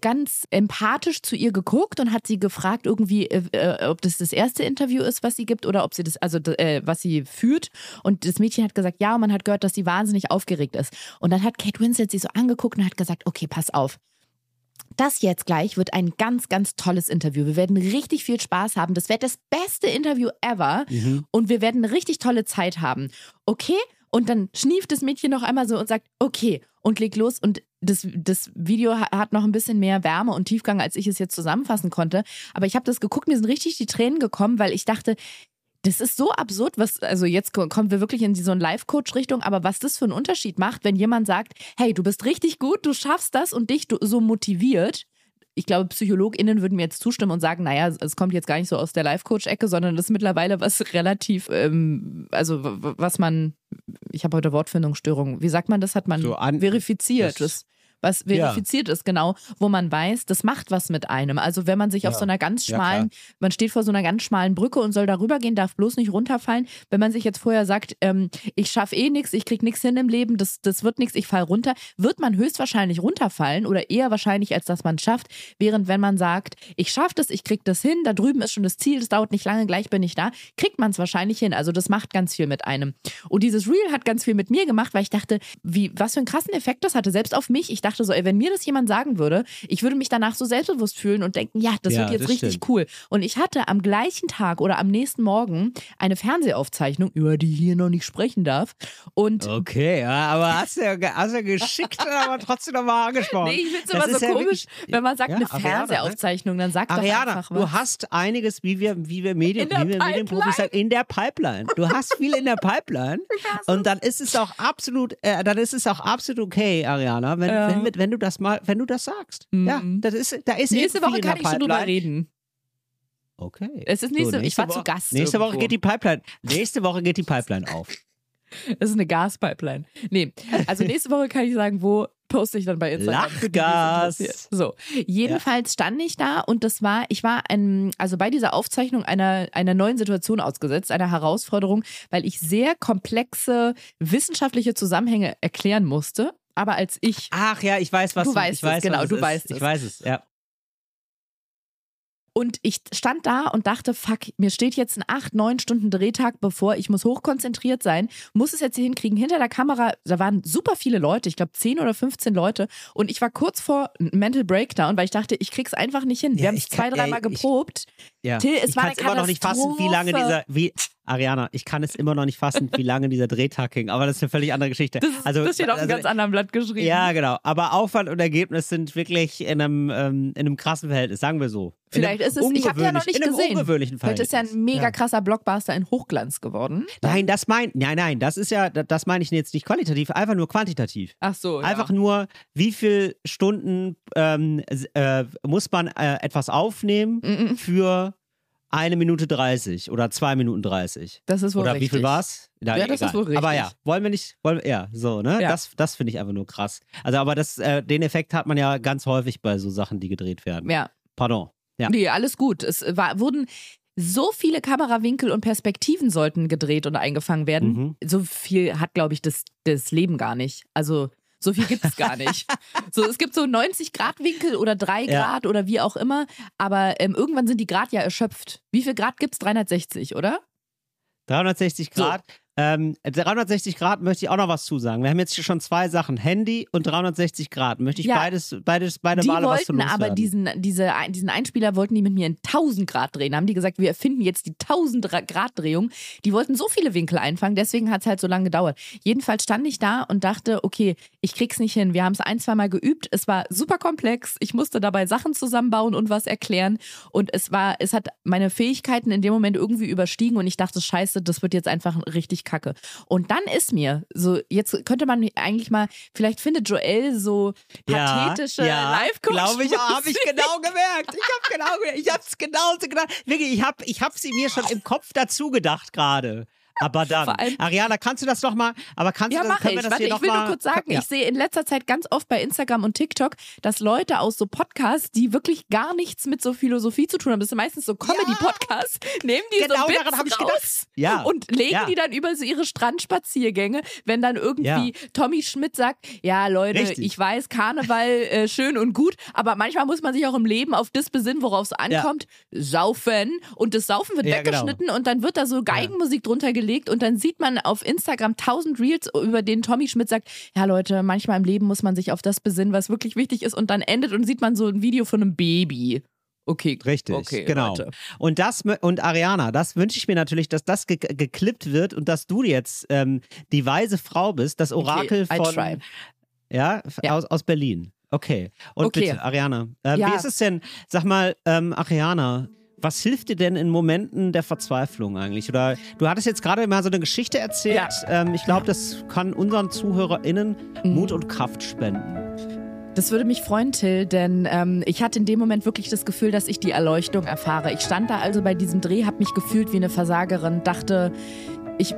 [0.00, 4.32] ganz empathisch zu ihr geguckt und hat sie gefragt irgendwie, äh, äh, ob das das
[4.32, 7.68] erste Interview ist, was sie gibt oder ob sie das, also äh, was sie führt.
[8.02, 10.92] Und das Mädchen hat gesagt, ja, und man hat gehört, dass sie wahnsinnig aufgeregt ist.
[11.20, 13.98] Und dann hat Kate Winslet sie so angeguckt und hat gesagt, okay, pass auf.
[14.96, 17.46] Das jetzt gleich wird ein ganz, ganz tolles Interview.
[17.46, 18.92] Wir werden richtig viel Spaß haben.
[18.92, 20.84] Das wird das beste Interview ever.
[20.90, 21.24] Mhm.
[21.30, 23.10] Und wir werden eine richtig tolle Zeit haben.
[23.46, 23.78] Okay?
[24.10, 27.38] Und dann schnieft das Mädchen noch einmal so und sagt, okay, und legt los.
[27.38, 31.06] Und das, das Video ha- hat noch ein bisschen mehr Wärme und Tiefgang, als ich
[31.06, 32.22] es jetzt zusammenfassen konnte.
[32.54, 35.16] Aber ich habe das geguckt, mir sind richtig die Tränen gekommen, weil ich dachte,
[35.84, 39.42] das ist so absurd, was, also jetzt ko- kommen wir wirklich in so eine Life-Coach-Richtung,
[39.42, 42.86] aber was das für einen Unterschied macht, wenn jemand sagt, hey, du bist richtig gut,
[42.86, 45.06] du schaffst das und dich so motiviert.
[45.54, 48.68] Ich glaube, PsychologInnen würden mir jetzt zustimmen und sagen, naja, es kommt jetzt gar nicht
[48.68, 53.54] so aus der Life-Coach-Ecke, sondern das ist mittlerweile was relativ, ähm, also was man,
[54.10, 57.38] ich habe heute Wortfindungsstörungen, wie sagt man das, hat man So an- verifiziert.
[57.40, 57.66] das- Das,
[58.02, 61.38] was verifiziert ist, genau, wo man weiß, das macht was mit einem.
[61.38, 62.18] Also wenn man sich auf Ja.
[62.18, 63.10] so einer ganz Ja, schmalen,
[63.40, 66.12] man steht vor so einer ganz schmalen Brücke und soll darüber gehen, darf bloß nicht
[66.12, 66.66] runterfallen.
[66.90, 69.96] Wenn man sich jetzt vorher sagt, ähm, ich schaffe eh nichts, ich krieg nichts hin
[69.96, 74.10] im Leben, das, das wird nichts, ich fall runter, wird man höchstwahrscheinlich runterfallen oder eher
[74.10, 75.28] wahrscheinlich, als dass man es schafft.
[75.58, 78.64] Während wenn man sagt, ich schaffe das, ich krieg das hin, da drüben ist schon
[78.64, 81.54] das Ziel, das dauert nicht lange, gleich bin ich da, kriegt man es wahrscheinlich hin.
[81.54, 82.94] Also das macht ganz viel mit einem.
[83.28, 86.18] Und dieses Reel hat ganz viel mit mir gemacht, weil ich dachte, wie, was für
[86.20, 87.70] einen krassen Effekt das hatte, selbst auf mich.
[87.70, 90.44] Ich dachte so, ey, wenn mir das jemand sagen würde, ich würde mich danach so
[90.44, 92.68] selbstbewusst fühlen und denken, ja, das Ja, wird jetzt das richtig stimmt.
[92.68, 92.86] cool.
[93.08, 97.58] Und ich hatte am gleichen Tag oder am nächsten Morgen eine Fernsehaufzeichnung, über die ich
[97.58, 98.72] hier noch nicht sprechen darf.
[99.14, 103.50] Und Okay, aber hast du ja, hast ja geschickt, aber trotzdem nochmal angesprochen.
[103.50, 105.60] Nee, ich finde es immer so ja komisch, wirklich- wenn man sagt, Ja, eine ne?
[105.60, 107.58] Fernsehaufzeichnung, dann sagt doch Ariana, einfach was.
[107.60, 111.66] du hast einiges, wie wir, wie wir Medien, wie wir Medienprofis sagen, in der Pipeline.
[111.76, 113.20] Du hast viel in der Pipeline.
[113.66, 117.50] und dann ist es auch absolut, äh, dann ist es auch absolut okay, Ariana, wenn,
[117.50, 119.46] wenn, mit, wenn du das mal, wenn du das sagst.
[119.50, 119.66] Mhm.
[119.68, 122.28] Ja, das ist, da ist Nächste Woche kann ich schon drüber reden.
[123.36, 123.82] Okay.
[123.86, 125.60] Es ist nächste- ich war Woche, zu Gast Nächste Woche irgendwo.
[125.60, 126.22] geht die Pipeline.
[126.42, 127.88] Nächste Woche geht die Pipeline auf.
[128.78, 129.86] Das ist eine Gaspipeline.
[130.10, 130.34] Nee,
[130.66, 133.30] also nächste Woche kann ich sagen, wo poste ich dann bei Instagram.
[133.40, 134.48] Lachgas.
[134.50, 134.74] So,
[135.06, 139.48] jedenfalls stand ich da und das war, ich war ein, also bei dieser Aufzeichnung einer,
[139.52, 146.34] einer neuen Situation ausgesetzt, einer Herausforderung, weil ich sehr komplexe wissenschaftliche Zusammenhänge erklären musste.
[146.54, 149.02] Aber als ich Ach ja, ich weiß, was Du du, weißt ich weiß, es, genau,
[149.02, 149.22] es du ist.
[149.22, 149.60] weißt Ich es.
[149.62, 150.22] weiß es, ja.
[152.34, 156.40] Und ich stand da und dachte, fuck, mir steht jetzt ein 8, 9 Stunden Drehtag
[156.40, 156.76] bevor.
[156.76, 159.18] Ich muss hochkonzentriert sein, muss es jetzt hier hinkriegen.
[159.18, 162.68] Hinter der Kamera, da waren super viele Leute, ich glaube 10 oder 15 Leute.
[162.94, 166.36] Und ich war kurz vor Mental Breakdown, weil ich dachte, ich krieg's einfach nicht hin.
[166.36, 167.84] Wir Ja, haben ich es zwei, dreimal ey, ich- geprobt.
[168.22, 168.38] ja.
[168.38, 170.44] Till, es ich war eine es immer noch nicht fassen, wie lange Katastrophe.
[170.46, 170.72] dieser, wie,
[171.04, 174.16] Ariana, ich kann es immer noch nicht fassen, wie lange dieser Drehtag ging, aber das
[174.16, 175.00] ist eine völlig andere Geschichte.
[175.00, 176.86] Das, ist, also, das steht auf einem also, ganz anderen Blatt geschrieben.
[176.86, 177.38] Ja, genau.
[177.42, 181.48] Aber Aufwand und Ergebnis sind wirklich in einem, ähm, in einem krassen Verhältnis, sagen wir
[181.48, 181.74] so.
[181.90, 183.56] Vielleicht einem ist es, ich habe ja noch nicht in einem gesehen.
[183.56, 186.86] ungewöhnlichen Vielleicht ist ja ein mega krasser Blockbuster in Hochglanz geworden.
[187.02, 190.34] Nein, das mein, nein, nein, das ist ja, das meine ich jetzt nicht qualitativ, einfach
[190.34, 191.14] nur quantitativ.
[191.20, 191.66] Ach so, ja.
[191.66, 194.62] Einfach nur, wie viele Stunden ähm,
[194.94, 198.14] äh, muss man äh, etwas aufnehmen mm, für
[198.72, 201.22] eine Minute 30 oder zwei Minuten 30?
[201.26, 201.92] Das ist wohl Oder richtig.
[201.92, 202.50] wie viel war's?
[202.60, 203.66] Na, Ja, das ist wohl Aber richtig.
[203.66, 205.40] ja, wollen wir nicht, wollen wir, ja, so, ne?
[205.42, 205.48] Ja.
[205.50, 206.80] Das, das finde ich einfach nur krass.
[207.04, 210.08] Also, aber das, äh, den Effekt hat man ja ganz häufig bei so Sachen, die
[210.08, 210.70] gedreht werden.
[210.70, 210.90] Ja.
[211.16, 211.50] Pardon.
[211.78, 211.90] Ja.
[211.90, 212.62] Nee, alles gut.
[212.62, 213.46] Es war, wurden
[213.96, 217.72] so viele Kamerawinkel und Perspektiven sollten gedreht und eingefangen werden.
[217.72, 217.96] Mhm.
[218.04, 220.64] So viel hat, glaube ich, das, das Leben gar nicht.
[220.72, 221.10] Also
[221.42, 222.46] so viel gibt es gar nicht.
[222.92, 225.24] so, es gibt so 90 Grad Winkel oder 3 Ja.
[225.24, 226.26] Grad oder wie auch immer.
[226.58, 228.60] Aber ähm, irgendwann sind die Grad ja erschöpft.
[228.70, 229.38] Wie viel Grad gibt es?
[229.38, 230.40] 360, oder?
[231.26, 232.22] 360 Grad.
[232.58, 235.02] Ähm, 360 Grad möchte ich auch noch was zusagen.
[235.02, 237.80] Wir haben jetzt schon zwei Sachen, Handy und 360 Grad.
[237.80, 238.16] Möchte ich Ja.
[238.16, 240.14] beides, beides, beide Die Male was zu wollten aber loswerden.
[240.16, 243.34] diesen, diese, diesen Einspieler wollten die mit mir in 1000 Grad drehen.
[243.34, 245.88] Haben die gesagt, wir erfinden jetzt die 1000 Dra- Grad Drehung.
[246.26, 248.78] Die wollten so viele Winkel einfangen, deswegen hat es halt so lange gedauert.
[249.02, 251.94] Jedenfalls stand ich da und dachte, okay, ich krieg's nicht hin.
[251.94, 253.08] Wir haben es ein, zwei Mal geübt.
[253.12, 254.36] Es war super komplex.
[254.40, 256.76] Ich musste dabei Sachen zusammenbauen und was erklären.
[257.12, 260.82] Und es war, es hat meine Fähigkeiten in dem Moment irgendwie überstiegen und ich dachte,
[260.82, 262.74] scheiße, das wird jetzt einfach richtig kacke.
[263.06, 267.54] Und dann ist mir so, jetzt könnte man eigentlich mal, vielleicht findet Joel so
[267.86, 269.34] pathetische ja, Live-Coach.
[269.34, 271.14] Glaube ich, habe ich genau gemerkt.
[271.14, 271.98] Ich habe genau, gemerkt.
[271.98, 273.08] ich habe es genauso gedacht.
[273.26, 276.46] Wirklich, ich habe, ich habe sie mir schon im Kopf dazu gedacht gerade.
[276.80, 278.72] Aber dann, allem- Ariana, kannst du das noch mal?
[278.96, 279.58] Aber kannst Ja, du das?
[279.58, 279.76] können ich.
[279.78, 281.00] wir das Warte, hier ich will nur kurz sagen, ja.
[281.00, 284.46] ich sehe in letzter Zeit ganz oft bei Instagram und TikTok, dass Leute aus so
[284.46, 287.94] Podcasts, die wirklich gar nichts mit so Philosophie zu tun haben, das sind meistens so
[287.94, 290.84] Comedy-Podcasts, nehmen die Genau so Bits daran ich raus.
[290.96, 291.84] Ja, und legen ja.
[291.86, 295.08] die dann über so ihre Strandspaziergänge, wenn dann irgendwie Ja.
[295.12, 297.04] Tommy Schmidt sagt, ja Leute, Richtig.
[297.04, 300.74] ich weiß, Karneval äh, schön und gut, aber manchmal muss man sich auch im Leben
[300.74, 304.58] auf das besinnen, worauf es ankommt, saufen und das Saufen wird Ja, genau.
[304.62, 308.36] weggeschnitten und dann wird da so Geigenmusik drunter gelegt und dann sieht man auf Instagram
[308.36, 312.12] tausend Reels, über denen Tommy Schmidt sagt, ja Leute, manchmal im Leben muss man sich
[312.12, 314.82] auf das besinnen, was wirklich wichtig ist und dann endet und sieht man so ein
[314.82, 316.02] Video von einem Baby.
[316.44, 317.68] Okay, Richtig, okay, genau.
[317.68, 317.90] Leute.
[318.18, 322.08] Und das und Ariana, das wünsche ich mir natürlich, dass das ge geklippt wird und
[322.08, 323.20] dass du jetzt ähm,
[323.52, 325.80] die weise Frau bist, das Orakel Okay, von
[326.52, 327.16] ja, Ja.
[327.16, 327.92] Aus, aus Berlin.
[328.10, 328.50] Okay.
[328.74, 329.00] Und Okay.
[329.00, 330.10] bitte, Ariana, äh, Ja.
[330.10, 330.60] wie ist es denn?
[330.88, 332.48] Sag mal, ähm, Ariana.
[332.82, 335.48] Was hilft dir denn in Momenten der Verzweiflung eigentlich?
[335.48, 337.76] Oder du hattest jetzt gerade mal so eine Geschichte erzählt.
[338.02, 338.22] Ja.
[338.22, 340.94] Ähm, ich glaube, das kann unseren ZuhörerInnen Mhm.
[340.94, 342.18] Mut und Kraft spenden.
[342.94, 346.30] Das würde mich freuen, Till, denn ähm, ich hatte in dem Moment wirklich das Gefühl,
[346.30, 347.72] dass ich die Erleuchtung erfahre.
[347.72, 351.10] Ich stand da also bei diesem Dreh, habe mich gefühlt wie eine Versagerin, dachte,
[351.78, 351.94] ich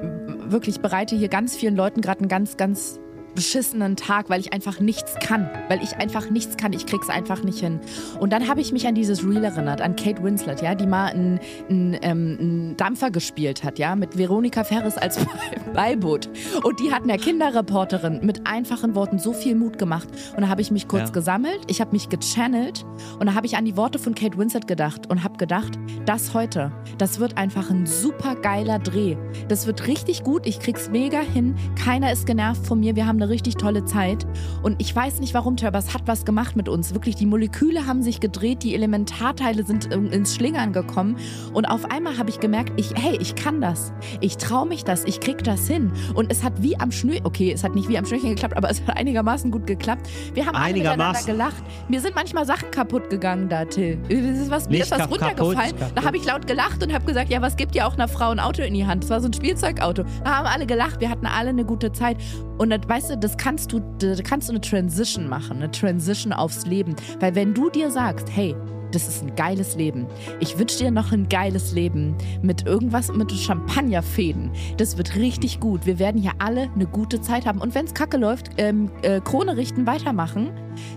[0.47, 3.01] wirklich bereite hier ganz vielen Leuten gerade einen ganz, ganz
[3.35, 5.49] beschissenen Tag, weil ich einfach nichts kann.
[5.69, 6.73] Weil ich einfach nichts kann.
[6.73, 7.81] Ich krieg's einfach nicht hin.
[8.21, 11.07] Und dann habe ich mich an dieses Reel erinnert, an Kate Winslet, ja, die mal
[11.07, 15.19] einen, einen, ähm, einen Dampfer gespielt hat, ja, mit Veronika Ferris als
[15.75, 16.29] Beiboot.
[16.63, 20.09] Und die hat einer Kinderreporterin mit einfachen Worten so viel Mut gemacht.
[20.37, 21.11] Und da habe ich mich kurz Ja.
[21.11, 22.85] gesammelt, ich habe mich gechannelt
[23.19, 26.35] und da habe ich an die Worte von Kate Winslet gedacht und habe gedacht, das
[26.35, 29.17] heute, das wird einfach ein super geiler Dreh.
[29.49, 31.55] Das wird richtig gut, ich krieg's mega hin.
[31.77, 34.27] Keiner ist genervt von mir, wir haben eine richtig tolle Zeit.
[34.63, 36.95] Und ich weiß nicht warum, Tör, aber es hat was gemacht mit uns.
[36.95, 41.17] Wirklich, die Moleküle haben sich gedreht, die Elementarteile sind ins Schlingern gekommen.
[41.53, 43.93] Und auf einmal habe ich gemerkt, ich, hey, ich kann das.
[44.21, 45.93] Ich traue mich das, ich krieg das hin.
[46.15, 48.71] Und es hat wie am Schnür, okay, es hat nicht wie am Schnürchen geklappt, aber
[48.71, 50.09] es hat einigermaßen gut geklappt.
[50.35, 51.27] Wir haben alle miteinander Einigermaßen.
[51.27, 51.63] gelacht.
[51.89, 53.99] Mir sind manchmal Sachen kaputt gegangen da, Till.
[54.09, 55.77] Ist was, mir Nicht ist was runtergefallen.
[55.77, 58.09] kaputt, Da habe ich laut gelacht und habe gesagt, ja, was gibt ja auch einer
[58.09, 59.05] Frau ein Auto in die Hand?
[59.05, 60.05] Das war so ein Spielzeugauto.
[60.25, 62.17] Da haben alle gelacht, wir hatten alle eine gute Zeit.
[62.59, 66.33] Und das, weißt du, das kannst du, da kannst du eine Transition machen, eine Transition
[66.33, 66.95] aufs Leben.
[67.21, 68.55] Weil wenn du dir sagst, hey,
[68.95, 70.07] das ist ein geiles Leben.
[70.41, 74.53] Ich wünsche dir noch ein geiles Leben mit irgendwas mit Champagnerfäden.
[74.77, 75.85] Das wird richtig gut.
[75.85, 77.61] Wir werden hier alle eine gute Zeit haben.
[77.61, 80.51] Und wenn es kacke läuft, ähm, äh, Krone richten, weitermachen.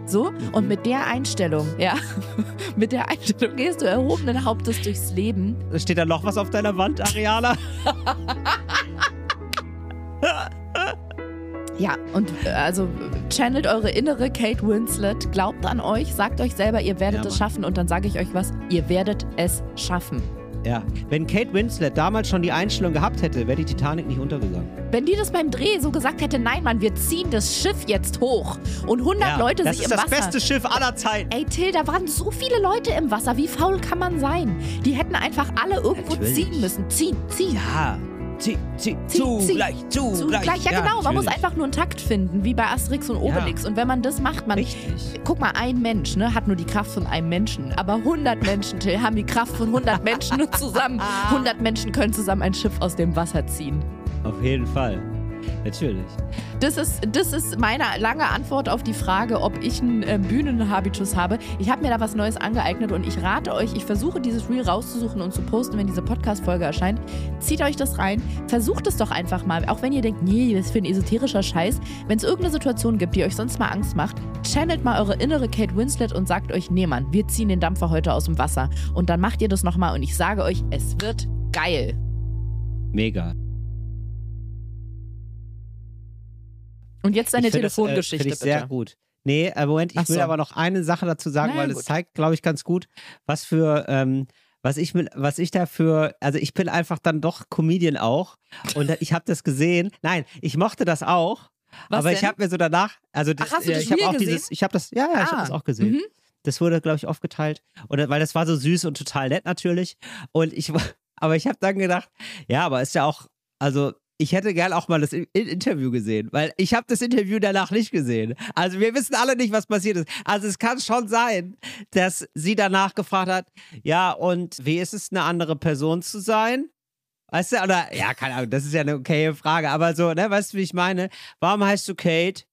[0.06, 1.96] So, und mit der Einstellung, ja,
[2.76, 5.56] mit der Einstellung gehst du erhobenen Hauptes durchs Leben.
[5.76, 7.56] Steht da noch was auf deiner Wand, Ariana?
[11.80, 12.88] Ja, und äh, also
[13.30, 17.38] channelt eure innere Kate Winslet, glaubt an euch, sagt euch selber, ihr werdet Ja, es
[17.38, 20.22] schaffen und dann sage ich euch was, ihr werdet es schaffen.
[20.66, 20.84] Ja.
[21.10, 24.68] Wenn Kate Winslet damals schon die Einstellung gehabt hätte, wäre die Titanic nicht untergegangen.
[24.92, 28.20] Wenn die das beim Dreh so gesagt hätte, nein, Mann, wir ziehen das Schiff jetzt
[28.20, 30.24] hoch und 100 Leute das sich ist im das Wasser.
[30.32, 31.30] beste Schiff aller Zeiten.
[31.32, 33.38] Ey, Till, da waren so viele Leute im Wasser.
[33.38, 34.58] Wie faul kann man sein?
[34.84, 36.34] Die hätten einfach alle irgendwo Natürlich.
[36.36, 36.90] ziehen müssen.
[36.90, 37.56] Ziehen, ziehen.
[37.56, 37.98] Ja.
[38.40, 39.56] Zieh, zieh, Zieh, zu zieh.
[39.56, 40.42] gleich, zu, So, gleich.
[40.44, 41.02] gleich, ja, genau.
[41.02, 41.44] Man muss natürlich.
[41.44, 43.66] einfach nur einen Takt finden, wie bei Asterix und Obelix.
[43.66, 44.58] Und wenn man das macht, man.
[44.60, 45.20] Richtig.
[45.24, 47.74] Guck mal, ein Mensch ne, hat nur die Kraft von einem Menschen.
[47.74, 51.02] Aber 100 Menschen, Till, haben die Kraft von 100 Menschen und zusammen.
[51.30, 53.84] 100 Menschen können zusammen ein Schiff aus dem Wasser ziehen.
[54.24, 55.02] Auf jeden Fall.
[55.64, 56.06] Natürlich.
[56.60, 61.16] Das ist, das ist meine lange Antwort auf die Frage, ob ich einen äh, Bühnenhabitus
[61.16, 61.38] habe.
[61.60, 64.64] Ich habe mir da was Neues angeeignet und ich rate euch, ich versuche dieses Reel
[64.64, 67.00] rauszusuchen und zu posten, wenn diese Podcast-Folge erscheint.
[67.40, 69.66] Zieht euch das rein, versucht es doch einfach mal.
[69.68, 71.80] Auch wenn ihr denkt, nee, das ist für ein esoterischer Scheiß.
[72.08, 75.48] Wenn es irgendeine Situation gibt, die euch sonst mal Angst macht, channelt mal eure innere
[75.48, 78.70] Kate Winslet und sagt euch, nee Mann, wir ziehen den Dampfer heute aus dem Wasser.
[78.94, 81.94] Und dann macht ihr das nochmal und ich sage euch, es wird geil.
[82.92, 83.34] Mega.
[87.08, 88.68] Und jetzt deine Ich das, äh, Telefongeschichte, Find ich sehr bitte.
[88.68, 88.98] gut.
[89.24, 90.22] Nee, äh, Moment, ich Ach will so.
[90.22, 91.86] aber noch eine Sache dazu sagen, ja, weil das gut.
[91.86, 92.88] zeigt, glaube ich, ganz gut,
[93.26, 94.28] was für, ähm,
[94.62, 98.38] was ich mit, was ich dafür, also ich bin einfach dann doch Comedian auch
[98.76, 99.92] und ich habe das gesehen.
[100.02, 101.50] Nein, ich mochte das auch,
[101.90, 102.30] Was aber ich denn?
[102.30, 104.28] habe mir so danach, also das, Ach, äh, das ich habe auch gesehen?
[104.30, 105.92] dieses, ich habe das, ja, ja, ich habe Ah, das auch gesehen.
[105.94, 106.02] mhm.
[106.44, 107.62] Das wurde, glaube ich, aufgeteilt.
[107.90, 109.98] Und weil das war so süß und total nett natürlich.
[110.32, 110.72] Und ich,
[111.18, 112.10] aber ich habe dann gedacht,
[112.48, 113.28] ja, aber ist ja auch,
[113.60, 117.72] also ich hätte gern auch mal das Interview gesehen, weil ich habe das Interview danach
[117.72, 118.34] nicht gesehen.
[118.56, 120.08] Also wir wissen alle nicht, was passiert ist.
[120.26, 121.58] Also es kann schon sein,
[121.92, 123.48] dass sie danach gefragt hat,
[123.84, 126.70] ja, und wie ist es, eine andere Person zu sein?
[127.30, 130.30] Weißt du, oder, ja, keine Ahnung, das ist ja eine okaye Frage, aber so, ne,
[130.30, 131.10] weißt du, wie ich meine?
[131.40, 132.44] Warum heißt du Kate?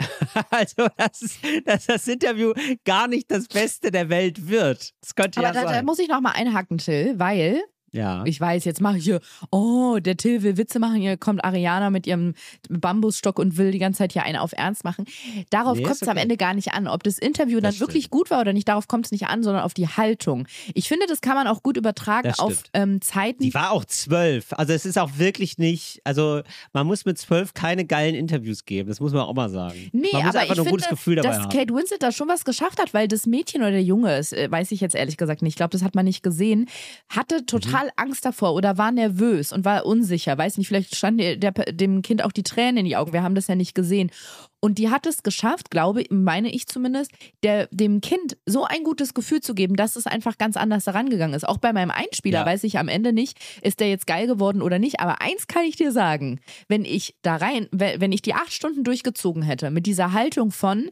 [0.50, 2.52] also, das dass das Interview
[2.84, 4.92] gar nicht das Beste der Welt wird.
[5.02, 5.84] Das könnte Aber ja da, da sein.
[5.84, 8.24] muss ich noch mal einhaken, Till, weil ja.
[8.24, 11.90] ich weiß, jetzt mache ich hier, oh, der Till will Witze machen, hier kommt Ariana
[11.90, 12.34] mit ihrem
[12.68, 15.04] Bambusstock und will die ganze Zeit hier einen auf Ernst machen.
[15.50, 16.22] Darauf Nee, kommt ist es am okay.
[16.22, 16.88] Ende gar nicht an.
[16.88, 19.42] Ob das Interview Das dann wirklich gut war oder nicht, darauf kommt es nicht an,
[19.42, 20.46] sondern auf die Haltung.
[20.74, 22.70] Ich finde, das kann man auch gut übertragen auf stimmt.
[22.74, 23.42] ähm, Zeiten.
[23.42, 24.52] Die war auch zwölf.
[24.52, 28.88] Also es ist auch wirklich nicht, also man muss mit zwölf keine geilen Interviews geben.
[28.88, 29.90] Das muss man auch mal sagen.
[29.92, 31.50] Nee, man muss aber einfach ich nur ein finde, gutes Gefühl dabei dass haben.
[31.50, 34.50] Kate Winslet da schon was geschafft hat, weil das Mädchen oder der Junge, das äh,
[34.50, 36.68] weiß ich jetzt ehrlich gesagt nicht, ich glaube, das hat man nicht gesehen,
[37.08, 37.90] hatte total Mhm.
[37.96, 40.36] Angst davor oder war nervös und war unsicher.
[40.36, 41.40] Weiß nicht, vielleicht standen
[41.72, 43.12] dem Kind auch die Tränen in die Augen.
[43.12, 44.10] Wir haben das ja nicht gesehen.
[44.64, 47.10] Und die hat es geschafft, glaube, meine ich zumindest,
[47.42, 51.34] der, dem Kind so ein gutes Gefühl zu geben, dass es einfach ganz anders herangegangen
[51.34, 51.48] ist.
[51.48, 52.46] Auch bei meinem Einspieler Ja.
[52.46, 55.00] weiß ich am Ende nicht, ist der jetzt geil geworden oder nicht.
[55.00, 58.52] Aber eins kann ich dir sagen, wenn ich da rein, we- wenn ich die acht
[58.52, 60.90] Stunden durchgezogen hätte, mit dieser Haltung von,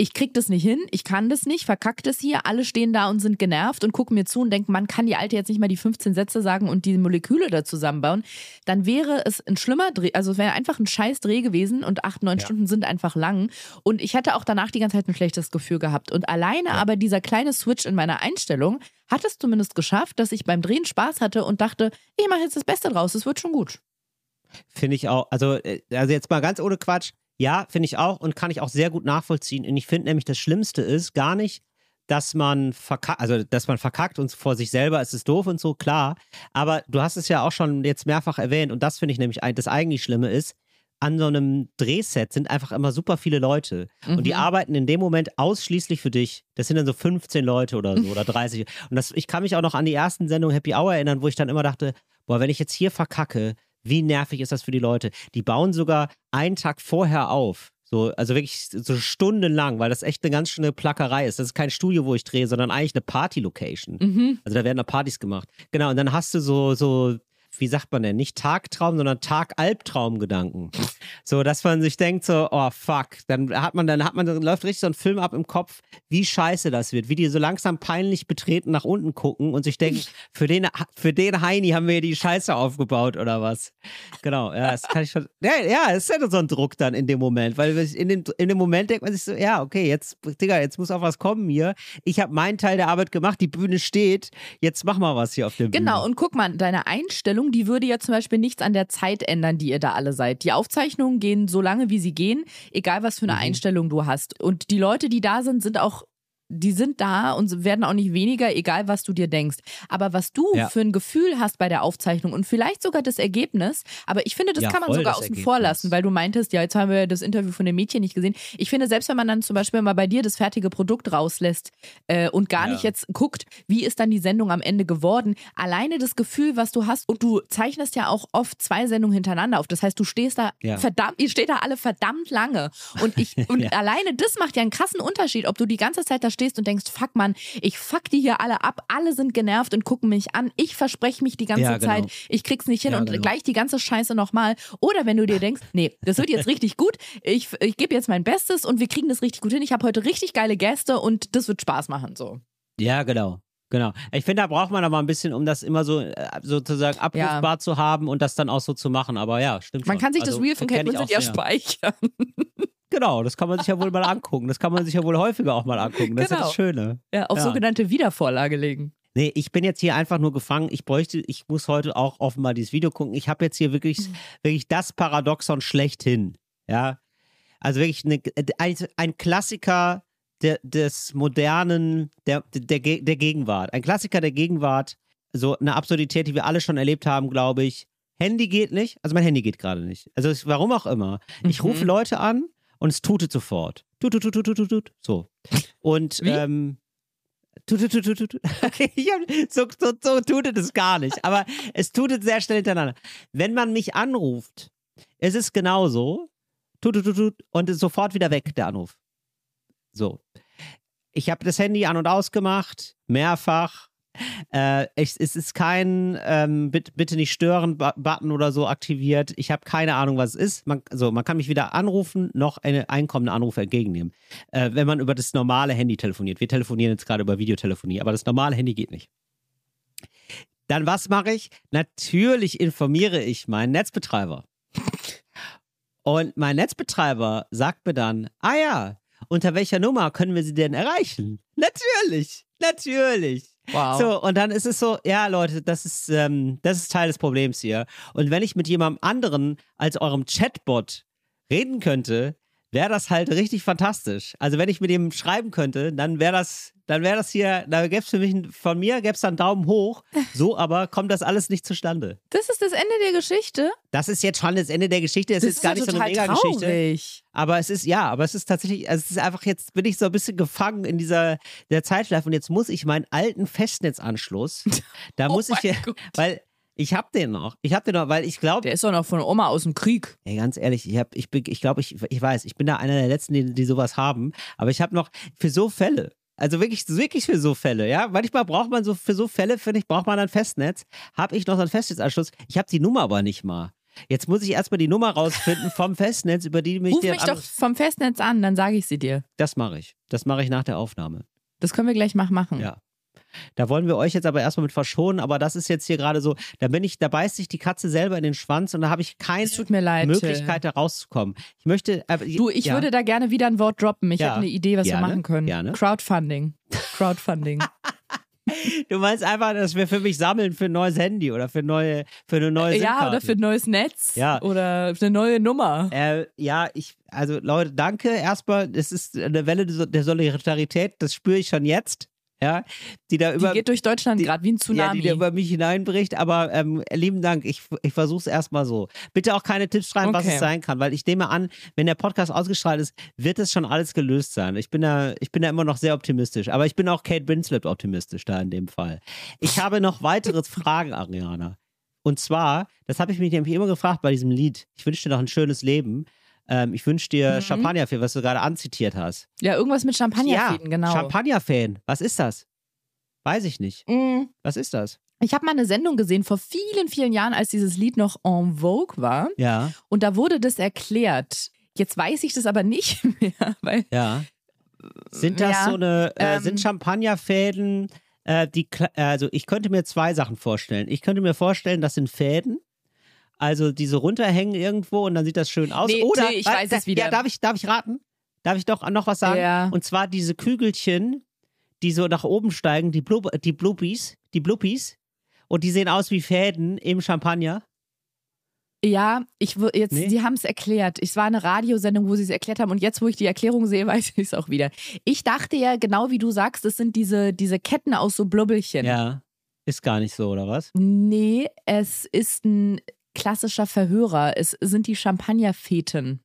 [0.00, 3.10] ich krieg das nicht hin, ich kann das nicht, verkackt es hier, alle stehen da
[3.10, 5.60] und sind genervt und gucken mir zu und denken, man kann die Alte jetzt nicht
[5.60, 8.24] mal die 15 Sätze sagen und die Moleküle da zusammenbauen,
[8.64, 12.02] dann wäre es ein schlimmer Dreh, also es wäre einfach ein scheiß Dreh gewesen und
[12.02, 12.44] acht, neun Ja.
[12.46, 13.50] Stunden sind einfach lang
[13.82, 16.96] und ich hätte auch danach die ganze Zeit ein schlechtes Gefühl gehabt und alleine aber
[16.96, 21.20] dieser kleine Switch in meiner Einstellung hat es zumindest geschafft, dass ich beim Drehen Spaß
[21.20, 23.80] hatte und dachte, ich mache jetzt das Beste draus, es wird schon gut.
[24.68, 25.26] Finde ich auch.
[25.30, 27.12] Also, äh, also jetzt mal ganz ohne Quatsch.
[27.40, 29.64] Ja, finde ich auch und kann ich auch sehr gut nachvollziehen.
[29.66, 31.62] Und ich finde nämlich, das Schlimmste ist gar nicht,
[32.06, 35.58] dass man verkackt, also dass man verkackt und vor sich selber ist es doof und
[35.58, 36.16] so, klar.
[36.52, 39.38] Aber du hast es ja auch schon jetzt mehrfach erwähnt und das finde ich nämlich
[39.54, 40.54] das eigentlich Schlimme ist,
[41.02, 43.86] an so einem Drehset sind einfach immer super viele Leute.
[44.06, 44.36] Und die Mhm.
[44.36, 46.44] arbeiten in dem Moment ausschließlich für dich.
[46.56, 48.66] Das sind dann so 15 Leute oder so oder 30.
[48.90, 51.28] Und das, ich kann mich auch noch an die ersten Sendungen Happy Hour erinnern, wo
[51.28, 51.94] ich dann immer dachte,
[52.26, 55.10] boah, wenn ich jetzt hier verkacke, wie nervig ist das für die Leute?
[55.34, 57.70] Die bauen sogar einen Tag vorher auf.
[57.84, 61.40] So, also wirklich so stundenlang, weil das echt eine ganz schöne Plackerei ist.
[61.40, 63.98] Das ist kein Studio, wo ich drehe, sondern eigentlich eine Party-Location.
[64.00, 64.38] Mhm.
[64.44, 65.48] Also da werden da Partys gemacht.
[65.72, 67.18] Genau, und dann hast du so, so,
[67.58, 70.70] wie sagt man denn, nicht Tagtraum, sondern Tag-Albtraum-Gedanken.
[71.24, 74.42] So, dass man sich denkt so, oh fuck, dann hat man, dann hat man, dann
[74.42, 77.38] läuft richtig so ein Film ab im Kopf, wie scheiße das wird, wie die so
[77.38, 81.86] langsam peinlich betreten nach unten gucken und sich denken, für den, für den Heini haben
[81.86, 83.72] wir hier die Scheiße aufgebaut oder was.
[84.22, 86.94] Genau, ja, das kann ich schon, ja, ja, es ist ja so ein Druck dann
[86.94, 89.88] in dem Moment, weil in dem, in dem Moment denkt man sich so, ja, okay,
[89.88, 91.74] jetzt, Digga, jetzt muss auch was kommen hier.
[92.04, 95.46] Ich habe meinen Teil der Arbeit gemacht, die Bühne steht, jetzt mach mal was hier
[95.46, 95.78] auf der Bühne.
[95.78, 99.22] Genau, und guck mal, deine Einstellung, die würde ja zum Beispiel nichts an der Zeit
[99.22, 100.44] ändern, die ihr da alle seid.
[100.44, 103.38] Die Aufzeichnungen gehen so lange, wie sie gehen, egal was für eine Mhm.
[103.38, 104.40] Einstellung du hast.
[104.42, 106.04] Und die Leute, die da sind, sind auch
[106.52, 109.58] die sind da und werden auch nicht weniger, egal was du dir denkst.
[109.88, 110.68] Aber was du Ja.
[110.68, 114.52] für ein Gefühl hast bei der Aufzeichnung und vielleicht sogar das Ergebnis, aber ich finde,
[114.52, 117.06] das Ja, kann man sogar außen vor lassen, weil du meintest, ja, jetzt haben wir
[117.06, 118.34] das Interview von dem Mädchen nicht gesehen.
[118.58, 121.70] Ich finde, selbst wenn man dann zum Beispiel mal bei dir das fertige Produkt rauslässt
[122.08, 122.72] äh, und gar Ja.
[122.72, 126.72] nicht jetzt guckt, wie ist dann die Sendung am Ende geworden, alleine das Gefühl, was
[126.72, 129.68] du hast, und du zeichnest ja auch oft zwei Sendungen hintereinander auf.
[129.68, 130.76] Das heißt, du stehst da Ja.
[130.78, 132.70] verdammt, ihr steht da alle verdammt lange.
[133.00, 136.24] Und ich, und alleine das macht ja einen krassen Unterschied, ob du die ganze Zeit
[136.24, 139.74] da stehst und denkst, fuck man, ich fuck die hier alle ab, alle sind genervt
[139.74, 141.92] und gucken mich an, ich verspreche mich die ganze Ja, genau.
[141.92, 143.20] Zeit, ich krieg's nicht hin Ja, und genau.
[143.20, 144.54] gleich die ganze Scheiße nochmal.
[144.80, 148.08] Oder wenn du dir denkst, nee, das wird jetzt richtig gut, ich, ich gebe jetzt
[148.08, 150.98] mein Bestes und wir kriegen das richtig gut hin, ich habe heute richtig geile Gäste
[150.98, 152.40] und das wird Spaß machen, so.
[152.80, 153.40] Ja, genau.
[153.72, 153.92] Genau.
[154.10, 157.60] Ich finde, da braucht man aber ein bisschen, um das immer so äh, sozusagen abrufbar
[157.60, 159.16] zu haben und das dann auch so zu machen.
[159.16, 160.02] Aber ja, stimmt Man schon.
[160.02, 161.92] kann sich das Also, Reel von Kate Winslet ja speichern.
[162.90, 164.48] Genau, das kann man sich ja wohl mal angucken.
[164.48, 166.16] Das kann man sich ja wohl häufiger auch mal angucken.
[166.16, 166.42] Das ist Genau.
[166.42, 166.98] das Schöne.
[167.14, 167.44] Ja, auf Ja.
[167.44, 168.92] sogenannte Wiedervorlage legen.
[169.14, 170.68] Nee, ich bin jetzt hier einfach nur gefangen.
[170.70, 173.14] Ich bräuchte, ich muss heute auch offenbar dieses Video gucken.
[173.14, 174.14] Ich habe jetzt hier wirklich, Mhm.
[174.42, 176.36] wirklich das Paradoxon schlechthin.
[176.68, 176.98] Ja.
[177.58, 178.20] Also wirklich eine,
[178.58, 180.04] ein, ein Klassiker
[180.42, 183.72] der, des modernen, der, der, der Gegenwart.
[183.72, 184.96] Ein Klassiker der Gegenwart.
[185.32, 187.86] So eine Absurdität, die wir alle schon erlebt haben, glaube ich.
[188.18, 188.96] Handy geht nicht.
[189.02, 190.10] Also mein Handy geht gerade nicht.
[190.14, 191.18] Also warum auch immer.
[191.46, 191.68] Ich Mhm.
[191.70, 192.44] rufe Leute an
[192.80, 193.84] und es tutet sofort.
[194.00, 194.92] Tut, tut, tut, tut, tut, tut.
[195.00, 195.30] So.
[195.80, 196.30] Und Wie?
[196.30, 196.78] ähm,
[197.66, 198.40] Tut, tut, tut, tut.
[198.64, 198.90] Okay,
[199.48, 201.24] so, so, so tutet es gar nicht.
[201.24, 202.94] Aber es tutet sehr schnell hintereinander.
[203.32, 204.72] Wenn man mich anruft,
[205.18, 206.30] ist es genauso.
[206.80, 207.44] Tut, tut, tut, tut.
[207.50, 208.96] Und ist sofort wieder weg, der Anruf.
[209.92, 210.20] So.
[211.12, 213.89] Ich habe das Handy an- und ausgemacht, mehrfach.
[214.52, 219.32] Äh, ich, es ist kein ähm, bitte, bitte nicht stören Bu- Button oder so aktiviert.
[219.36, 220.66] Ich habe keine Ahnung, was es ist.
[220.66, 224.12] Man, also, man kann mich weder anrufen noch eine einkommende Anrufe entgegennehmen,
[224.52, 226.40] äh, wenn man über das normale Handy telefoniert.
[226.40, 229.08] Wir telefonieren jetzt gerade über Videotelefonie, aber das normale Handy geht nicht.
[230.66, 231.50] Dann was mache ich?
[231.70, 234.44] Natürlich informiere ich meinen Netzbetreiber.
[236.02, 240.74] Und mein Netzbetreiber sagt mir dann, ah ja, unter welcher Nummer können wir sie denn
[240.74, 241.40] erreichen?
[241.56, 243.49] Natürlich, natürlich.
[243.72, 243.98] Wow.
[243.98, 247.18] So, und dann ist es so, ja, Leute, das ist, ähm, das ist Teil des
[247.18, 247.86] Problems hier.
[248.14, 251.04] Und wenn ich mit jemandem anderen als eurem Chatbot
[251.50, 252.36] reden könnte,
[252.72, 254.34] wäre das halt richtig fantastisch.
[254.38, 257.88] Also wenn ich mit ihm schreiben könnte, dann wäre das, dann wäre das hier, da
[257.88, 260.04] gäbe es für mich, von mir gäbe es dann Daumen hoch.
[260.34, 262.18] So aber kommt das alles nicht zustande.
[262.30, 263.70] Das ist das Ende der Geschichte.
[263.90, 265.34] Das ist jetzt schon das Ende der Geschichte.
[265.34, 266.60] Es Das ist, ist gar ja nicht so eine Mega-Geschichte.
[266.66, 267.24] traurig.
[267.32, 269.96] Aber es ist, ja, aber es ist tatsächlich, also es ist einfach jetzt, bin ich
[269.98, 271.38] so ein bisschen gefangen in dieser
[271.70, 274.64] der Zeitschleife und jetzt muss ich meinen alten Festnetzanschluss,
[275.16, 275.96] da Oh muss ich Gott.
[276.16, 276.40] weil
[276.80, 279.04] ich hab den noch, ich hab den noch, weil ich glaube, Der ist doch noch
[279.04, 280.16] von Oma aus dem Krieg.
[280.24, 282.76] ey, ganz ehrlich, ich hab, ich bin, ich glaube, ich, ich weiß, ich bin da
[282.76, 286.58] einer der letzten, die, die sowas haben, aber ich habe noch für so Fälle, also
[286.58, 288.08] wirklich, wirklich für so Fälle, ja.
[288.08, 290.84] Manchmal braucht man so, für so Fälle, finde ich, braucht man ein Festnetz.
[291.12, 292.30] Habe ich noch so einen Festnetzanschluss.
[292.48, 293.72] Ich habe die Nummer aber nicht mal.
[294.08, 297.24] Jetzt muss ich erstmal die Nummer rausfinden vom Festnetz, über die mich Ruf der mich
[297.24, 299.22] doch vom Festnetz an, dann sage ich sie dir.
[299.36, 299.96] Das mache ich.
[300.08, 301.26] Das mache ich nach der Aufnahme.
[301.58, 302.58] Das können wir gleich mal machen.
[302.58, 302.78] Ja.
[303.54, 306.20] Da wollen wir euch jetzt aber erstmal mit verschonen, aber das ist jetzt hier gerade
[306.20, 308.90] so, da bin ich, da beißt sich die Katze selber in den Schwanz und da
[308.90, 310.06] habe ich keine Es tut mir leid.
[310.08, 311.34] Möglichkeit, da rauszukommen.
[311.58, 312.04] Ich möchte.
[312.08, 312.74] Aber, Du, ich ja.
[312.74, 314.10] würde da gerne wieder ein Wort droppen.
[314.12, 314.30] Ich Ja.
[314.30, 315.46] habe eine Idee, was Gerne, wir machen können.
[315.46, 315.72] gerne.
[315.72, 316.54] Crowdfunding.
[316.96, 317.62] Crowdfunding.
[318.88, 322.04] Du meinst einfach, dass wir für mich sammeln für ein neues Handy oder für neue,
[322.26, 323.08] für eine neue ja, SIM-Karte.
[323.08, 324.16] oder für ein neues Netz.
[324.16, 324.42] Ja.
[324.42, 325.88] Oder für eine neue Nummer.
[325.92, 328.08] Äh, ja, ich, also Leute, danke.
[328.08, 332.08] Erstmal, das ist eine Welle der Solidarität, das spüre ich schon jetzt.
[332.42, 332.64] Ja,
[333.10, 333.52] die da Die über.
[333.52, 335.00] geht durch Deutschland die- gerade wie ein Ja, Tsunami.
[335.02, 338.88] die da über mich hineinbricht, aber ähm, lieben Dank, ich, ich versuche es erstmal so.
[339.12, 340.34] Bitte auch keine Tipps schreiben, was Okay.
[340.34, 343.66] es sein kann, weil ich nehme an, wenn der Podcast ausgestrahlt ist, wird es schon
[343.66, 344.56] alles gelöst sein.
[344.56, 347.28] Ich bin da, ich bin da immer noch sehr optimistisch, aber ich bin auch Kate
[347.28, 349.00] Winslet optimistisch da in dem Fall.
[349.40, 351.58] Ich habe noch weitere Fragen, Ariana.
[352.02, 354.66] Und zwar, das habe ich mich nämlich immer gefragt bei diesem Lied.
[354.74, 356.06] Ich wünsche dir noch ein schönes Leben.
[356.50, 357.40] Ähm, ich wünsche dir Mhm.
[357.42, 359.28] Champagner für, was du gerade anzitiert hast.
[359.40, 360.92] ja, irgendwas mit Champagnerfäden, ja, genau.
[360.92, 361.78] Champagner-Fan.
[361.86, 362.46] Was ist das?
[363.24, 363.88] Weiß ich nicht.
[363.88, 364.98] Mm, Was ist das?
[365.20, 368.56] Ich habe mal eine Sendung gesehen vor vielen, vielen Jahren, als dieses Lied noch en
[368.56, 369.28] vogue war.
[369.36, 371.50] Ja, Und da wurde das erklärt.
[371.76, 374.24] Jetzt weiß ich das aber nicht mehr, weil ja.
[375.12, 377.88] Sind das Ja, so eine, äh, ähm, sind Champagnerfäden,
[378.24, 380.86] äh, die, also ich könnte mir zwei Sachen vorstellen.
[380.88, 382.58] Ich könnte mir vorstellen, das sind Fäden.
[383.40, 385.90] Also diese runterhängen irgendwo und dann sieht das schön aus.
[385.90, 387.04] Nee, Oder, Till, ich weiß es wieder.
[387.04, 388.00] Ja, darf ich, darf ich raten?
[388.42, 389.40] Darf ich doch noch was sagen?
[389.40, 389.70] Ja.
[389.72, 391.24] Und zwar diese Kügelchen,
[391.82, 394.98] die so nach oben steigen, die, Blub die Bluppies, die Bluppies.
[395.48, 397.62] Und die sehen aus wie Fäden im Champagner.
[398.84, 400.10] Ja, ich jetzt, Nee?
[400.10, 400.98] sie haben es erklärt.
[401.02, 402.70] Es war eine Radiosendung, wo sie es erklärt haben.
[402.70, 404.70] Und jetzt, wo ich die Erklärung sehe, weiß ich es auch wieder.
[405.04, 408.84] Ich dachte ja, genau wie du sagst, es sind diese, diese Ketten aus so Blubbelchen.
[408.84, 409.22] Ja.
[409.64, 410.70] Ist gar nicht so, oder was?
[410.74, 412.80] Nee, es ist ein
[413.14, 414.34] klassischer Verhörer.
[414.36, 416.20] Es sind die Champagnerfäden.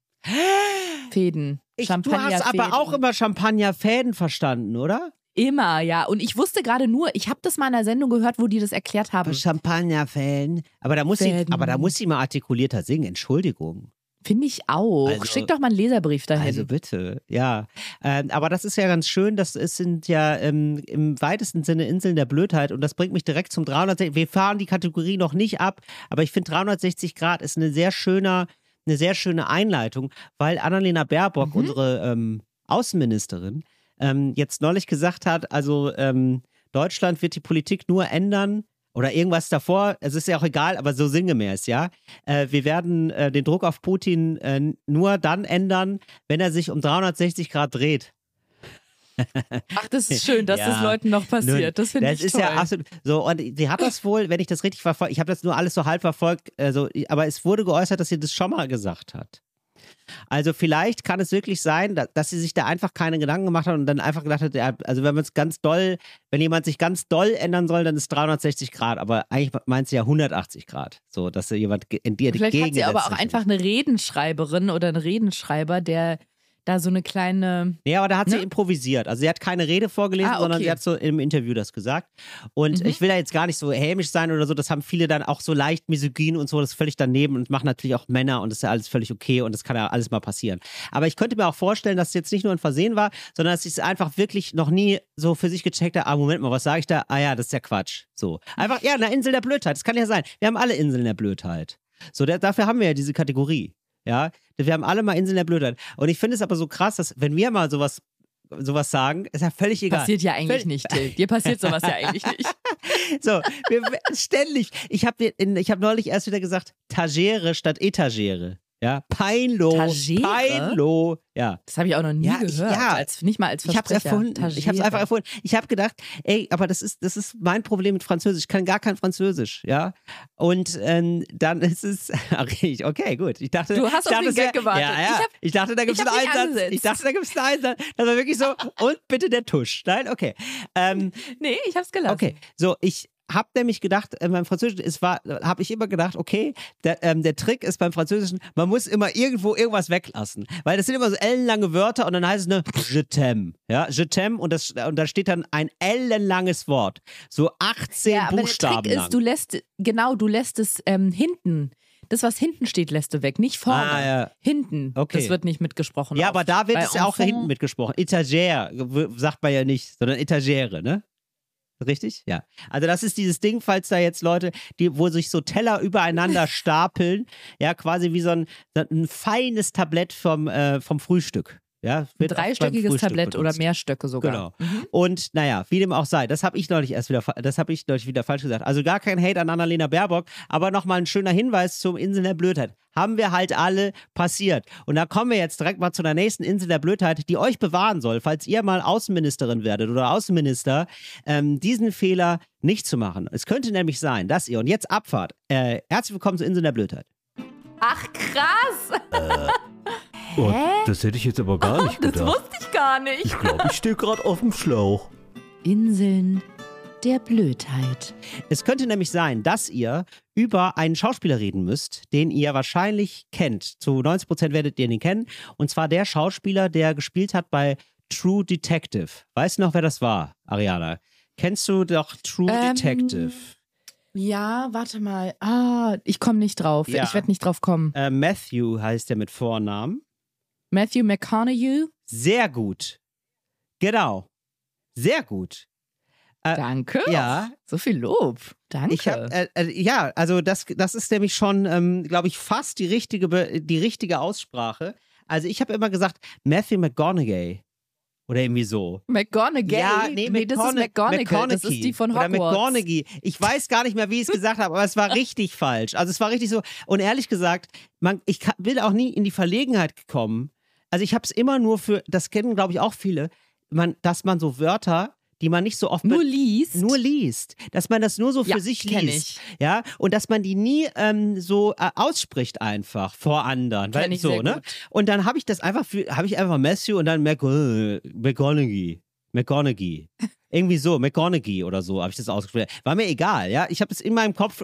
[1.11, 1.61] Fäden.
[1.77, 5.11] Ich, du hast aber auch immer Champagnerfäden verstanden, oder?
[5.33, 6.05] Immer, ja.
[6.05, 8.59] Und ich wusste gerade nur, ich habe das mal in einer Sendung gehört, wo die
[8.59, 9.33] das erklärt haben.
[9.33, 10.61] Champagnerfäden.
[10.79, 11.53] Aber da muss sie, Fäden.
[11.53, 13.03] aber da muss sie mal artikulierter singen.
[13.03, 13.91] Entschuldigung.
[14.25, 15.07] Finde ich auch.
[15.09, 16.47] Also- Schick doch mal einen Leserbrief dahin.
[16.47, 17.67] Also bitte, ja.
[18.03, 19.35] Ähm, aber das ist ja ganz schön.
[19.35, 22.71] Das es sind ja ähm, im weitesten Sinne Inseln der Blödheit.
[22.71, 24.15] Und das bringt mich direkt zum 360.
[24.15, 27.91] Wir fahren die Kategorie noch nicht ab, aber ich finde 360 Grad ist eine sehr
[27.91, 28.47] schöner,
[28.87, 31.55] eine sehr schöne Einleitung, weil Annalena Baerbock, Mhm.
[31.61, 33.63] unsere ähm, Außenministerin,
[33.99, 38.63] ähm, jetzt neulich gesagt hat, also ähm, Deutschland wird die Politik nur ändern,
[38.95, 41.89] oder irgendwas davor, es ist ja auch egal, aber so sinngemäß, ja.
[42.25, 46.71] Äh, wir werden äh, den Druck auf Putin äh, nur dann ändern, wenn er sich
[46.71, 48.11] um 360 Grad dreht.
[49.75, 50.69] Ach, das ist schön, dass Ja.
[50.69, 51.77] das Leuten noch passiert.
[51.79, 52.41] Das finde das ich ist toll.
[52.41, 55.31] ja absolut so und sie hat das wohl, wenn ich das richtig verfolgt, ich habe
[55.31, 58.51] das nur alles so halb verfolgt, also, aber es wurde geäußert, dass sie das schon
[58.51, 59.41] mal gesagt hat.
[60.29, 63.67] Also vielleicht kann es wirklich sein, da- dass sie sich da einfach keine Gedanken gemacht
[63.67, 65.97] hat und dann einfach gedacht hat, ja, also wenn man es ganz doll,
[66.31, 69.95] wenn jemand sich ganz doll ändern soll, dann ist 360 Grad, aber eigentlich meint sie
[69.95, 73.59] ja 180 Grad, so dass jemand in dir Vielleicht hat sie aber auch einfach eine
[73.59, 76.19] Redenschreiberin oder einen Redenschreiber, der
[76.65, 77.77] da so eine kleine.
[77.85, 78.41] Nee, aber da hat sie Ne?
[78.43, 79.07] improvisiert.
[79.07, 80.65] Also sie hat keine Rede vorgelesen, Ah, sondern okay.
[80.65, 82.09] sie hat so im Interview das gesagt.
[82.53, 82.85] Und Mhm.
[82.87, 84.53] ich will da jetzt gar nicht so hämisch sein oder so.
[84.53, 86.59] Das haben viele dann auch so leicht misogyn und so.
[86.59, 89.11] Das ist völlig daneben und machen natürlich auch Männer und das ist ja alles völlig
[89.11, 90.59] okay und das kann ja alles mal passieren.
[90.91, 93.53] Aber ich könnte mir auch vorstellen, dass es jetzt nicht nur ein Versehen war, sondern
[93.53, 96.07] dass sie es einfach wirklich noch nie so für sich gecheckt hat.
[96.07, 97.03] Ah, Moment mal, was sage ich da?
[97.07, 98.05] Ah ja, das ist ja Quatsch.
[98.15, 98.39] So.
[98.57, 99.75] Einfach, ja, eine Insel der Blödheit.
[99.75, 100.23] Das kann ja sein.
[100.39, 101.77] Wir haben alle Inseln der Blödheit.
[102.11, 103.73] So, da, dafür haben wir ja diese Kategorie.
[104.05, 105.77] Ja, wir haben alle mal Inseln der Blödheit.
[105.97, 108.01] Und ich finde es aber so krass, dass wenn wir mal sowas,
[108.59, 110.01] sowas sagen, ist ja völlig egal.
[110.01, 111.09] Passiert ja eigentlich Völlig- nicht, Till.
[111.09, 112.47] Dir passiert sowas ja eigentlich nicht.
[113.21, 113.81] So, wir,
[114.13, 114.69] ständig.
[114.89, 118.59] Ich habe ich hab neulich erst wieder gesagt, Tagere statt Etagere.
[118.85, 119.71] Ja, peinlo.
[119.71, 120.21] Tagere?
[120.21, 121.17] Peinlo.
[121.37, 121.59] Ja.
[121.65, 122.71] Das habe ich auch noch nie Ja, ich- gehört.
[122.71, 122.93] ja.
[122.93, 124.05] als, nicht mal als Ich Versprecher.
[124.09, 124.45] erfunden.
[124.47, 124.83] Ich hab's Tagere.
[124.85, 125.25] einfach erfunden.
[125.43, 128.43] Ich habe gedacht, ey, aber das ist, das ist mein Problem mit Französisch.
[128.43, 129.93] Ich kann gar kein Französisch, ja.
[130.35, 133.41] Und ähm, dann ist es, okay, okay, gut.
[133.41, 134.83] Ich dachte, Du hast auf den Gag gewartet.
[134.83, 135.01] Ja, ja.
[135.01, 136.61] Ich hab- Ich, dachte, da gibt es einen Einsatz.
[136.71, 137.81] Ich dachte, da gibt es einen Einsatz.
[137.97, 138.45] Das war wirklich so.
[138.85, 139.83] Und bitte der Tusch.
[139.85, 140.35] Nein, okay.
[140.75, 142.13] Ähm, Nee, ich hab's gelassen.
[142.13, 146.15] Okay, so ich habe nämlich gedacht, äh, beim Französischen, es war, habe ich immer gedacht,
[146.15, 146.53] okay,
[146.83, 150.85] der, ähm, der Trick ist beim Französischen, man muss immer irgendwo irgendwas weglassen, weil das
[150.85, 154.37] sind immer so ellenlange Wörter und dann heißt es ne je t'aime, ja, je t'aime
[154.37, 156.99] und das und da steht dann ein ellenlanges Wort,
[157.29, 159.03] so 18 Ja, aber der Buchstaben Trick lang.
[159.05, 161.71] ist, du lässt, genau, du lässt es ähm, hinten.
[162.09, 163.91] Das, was hinten steht, lässt du weg, nicht vorne.
[163.91, 164.31] Ah, ja.
[164.39, 164.93] Hinten.
[164.95, 165.17] Okay.
[165.17, 166.17] Das wird nicht mitgesprochen.
[166.17, 167.95] ja, aber da wird es ja auch hinten mitgesprochen.
[167.97, 171.03] Etagere sagt man ja nicht, sondern Etagere, ne?
[171.85, 172.23] Richtig?
[172.25, 172.43] Ja.
[172.69, 176.47] Also das ist dieses Ding, falls da jetzt Leute, die, wo sich so Teller übereinander
[176.47, 177.25] stapeln,
[177.59, 178.45] ja, quasi wie so ein,
[178.75, 181.61] ein feines Tablett vom, äh, vom Frühstück.
[181.85, 183.59] Ja, Ein dreistöckiges Tablett oder benutzt.
[183.59, 184.31] mehr Stöcke sogar.
[184.31, 184.53] Genau.
[184.89, 187.87] Und naja, wie dem auch sei, das habe ich neulich erst wieder, das habe ich
[187.87, 188.65] neulich wieder falsch gesagt.
[188.65, 192.33] Also gar kein Hate an Annalena Baerbock, aber nochmal ein schöner Hinweis zum Insel der
[192.33, 192.73] Blödheit.
[192.95, 194.65] Haben wir halt alle passiert.
[194.85, 197.59] Und da kommen wir jetzt direkt mal zu der nächsten Insel der Blödheit, die euch
[197.59, 200.87] bewahren soll, falls ihr mal Außenministerin werdet oder Außenminister,
[201.25, 203.29] ähm, diesen Fehler nicht zu machen.
[203.31, 206.71] Es könnte nämlich sein, dass ihr, und jetzt Abfahrt, äh, herzlich willkommen zur Insel der
[206.71, 207.05] Blödheit.
[207.79, 208.99] Ach, krass.
[210.37, 210.53] Oh,
[210.85, 212.27] das hätte ich jetzt aber gar nicht Das gedacht.
[212.27, 213.25] wusste ich gar nicht.
[213.25, 215.09] Ich glaube, ich stehe gerade auf dem Schlauch.
[215.63, 216.41] Inseln
[217.03, 218.13] der Blödheit.
[218.49, 223.63] Es könnte nämlich sein, dass ihr über einen Schauspieler reden müsst, den ihr wahrscheinlich kennt.
[223.81, 225.27] Zu 90 Prozent werdet ihr ihn kennen.
[225.57, 227.77] Und zwar der Schauspieler, der gespielt hat bei
[228.09, 229.07] True Detective.
[229.35, 230.99] Weißt du noch, wer das war, Ariana?
[231.37, 233.33] Kennst du doch True Ähm, Detective?
[234.13, 235.33] Ja, warte mal.
[235.41, 236.87] Ah, ich komme nicht drauf.
[236.87, 237.03] Ja.
[237.03, 237.93] Ich werde nicht drauf kommen.
[237.93, 240.01] Äh, Matthew heißt er mit Vornamen.
[240.75, 241.85] Matthew McConaughey.
[242.05, 242.99] Sehr gut.
[243.79, 244.27] Genau.
[244.97, 245.67] Sehr gut.
[246.43, 246.99] Äh, Danke.
[247.09, 247.49] ja.
[247.65, 248.39] So viel Lob.
[248.67, 249.09] Danke.
[249.09, 252.87] Hab, äh, äh, ja, also das, das ist nämlich schon, ähm, glaube ich, fast die
[252.87, 254.95] richtige, die richtige Aussprache.
[255.27, 257.61] Also ich habe immer gesagt Matthew McGonaghy.
[258.27, 259.01] Oder irgendwie so.
[259.07, 259.75] McGonaghy.
[259.75, 261.47] Ja, nee, das ist McGona- McGonagall.
[261.47, 262.57] Das ist die von Oder Hogwarts.
[262.57, 263.05] McGonaghy.
[263.21, 265.93] Ich weiß gar nicht mehr, wie ich es gesagt habe, aber es war richtig falsch.
[265.95, 266.61] Also es war richtig so.
[266.85, 267.67] Und ehrlich gesagt,
[268.01, 270.49] man, ich will auch nie in die Verlegenheit kommen.
[270.95, 273.27] Also ich habe es immer nur für, das kennen glaube ich auch viele,
[273.69, 276.75] man, dass man so Wörter, die man nicht so oft Nur liest.
[276.77, 280.41] nur liest, dass man das nur so für Ja, sich liest, ja, und dass man
[280.41, 284.53] die nie ähm, so äh, ausspricht einfach vor anderen, Kenn weil ich so, ne?
[284.53, 284.63] gut.
[284.89, 289.01] Und dann habe ich das einfach für, habe ich einfach Matthew und dann McGo- McGonaghy,
[289.35, 290.09] McGonaghy,
[290.49, 292.67] irgendwie so, McGonaghy oder so habe ich das ausgesprochen.
[292.85, 294.63] War mir egal, ja, ich habe es in meinem Kopf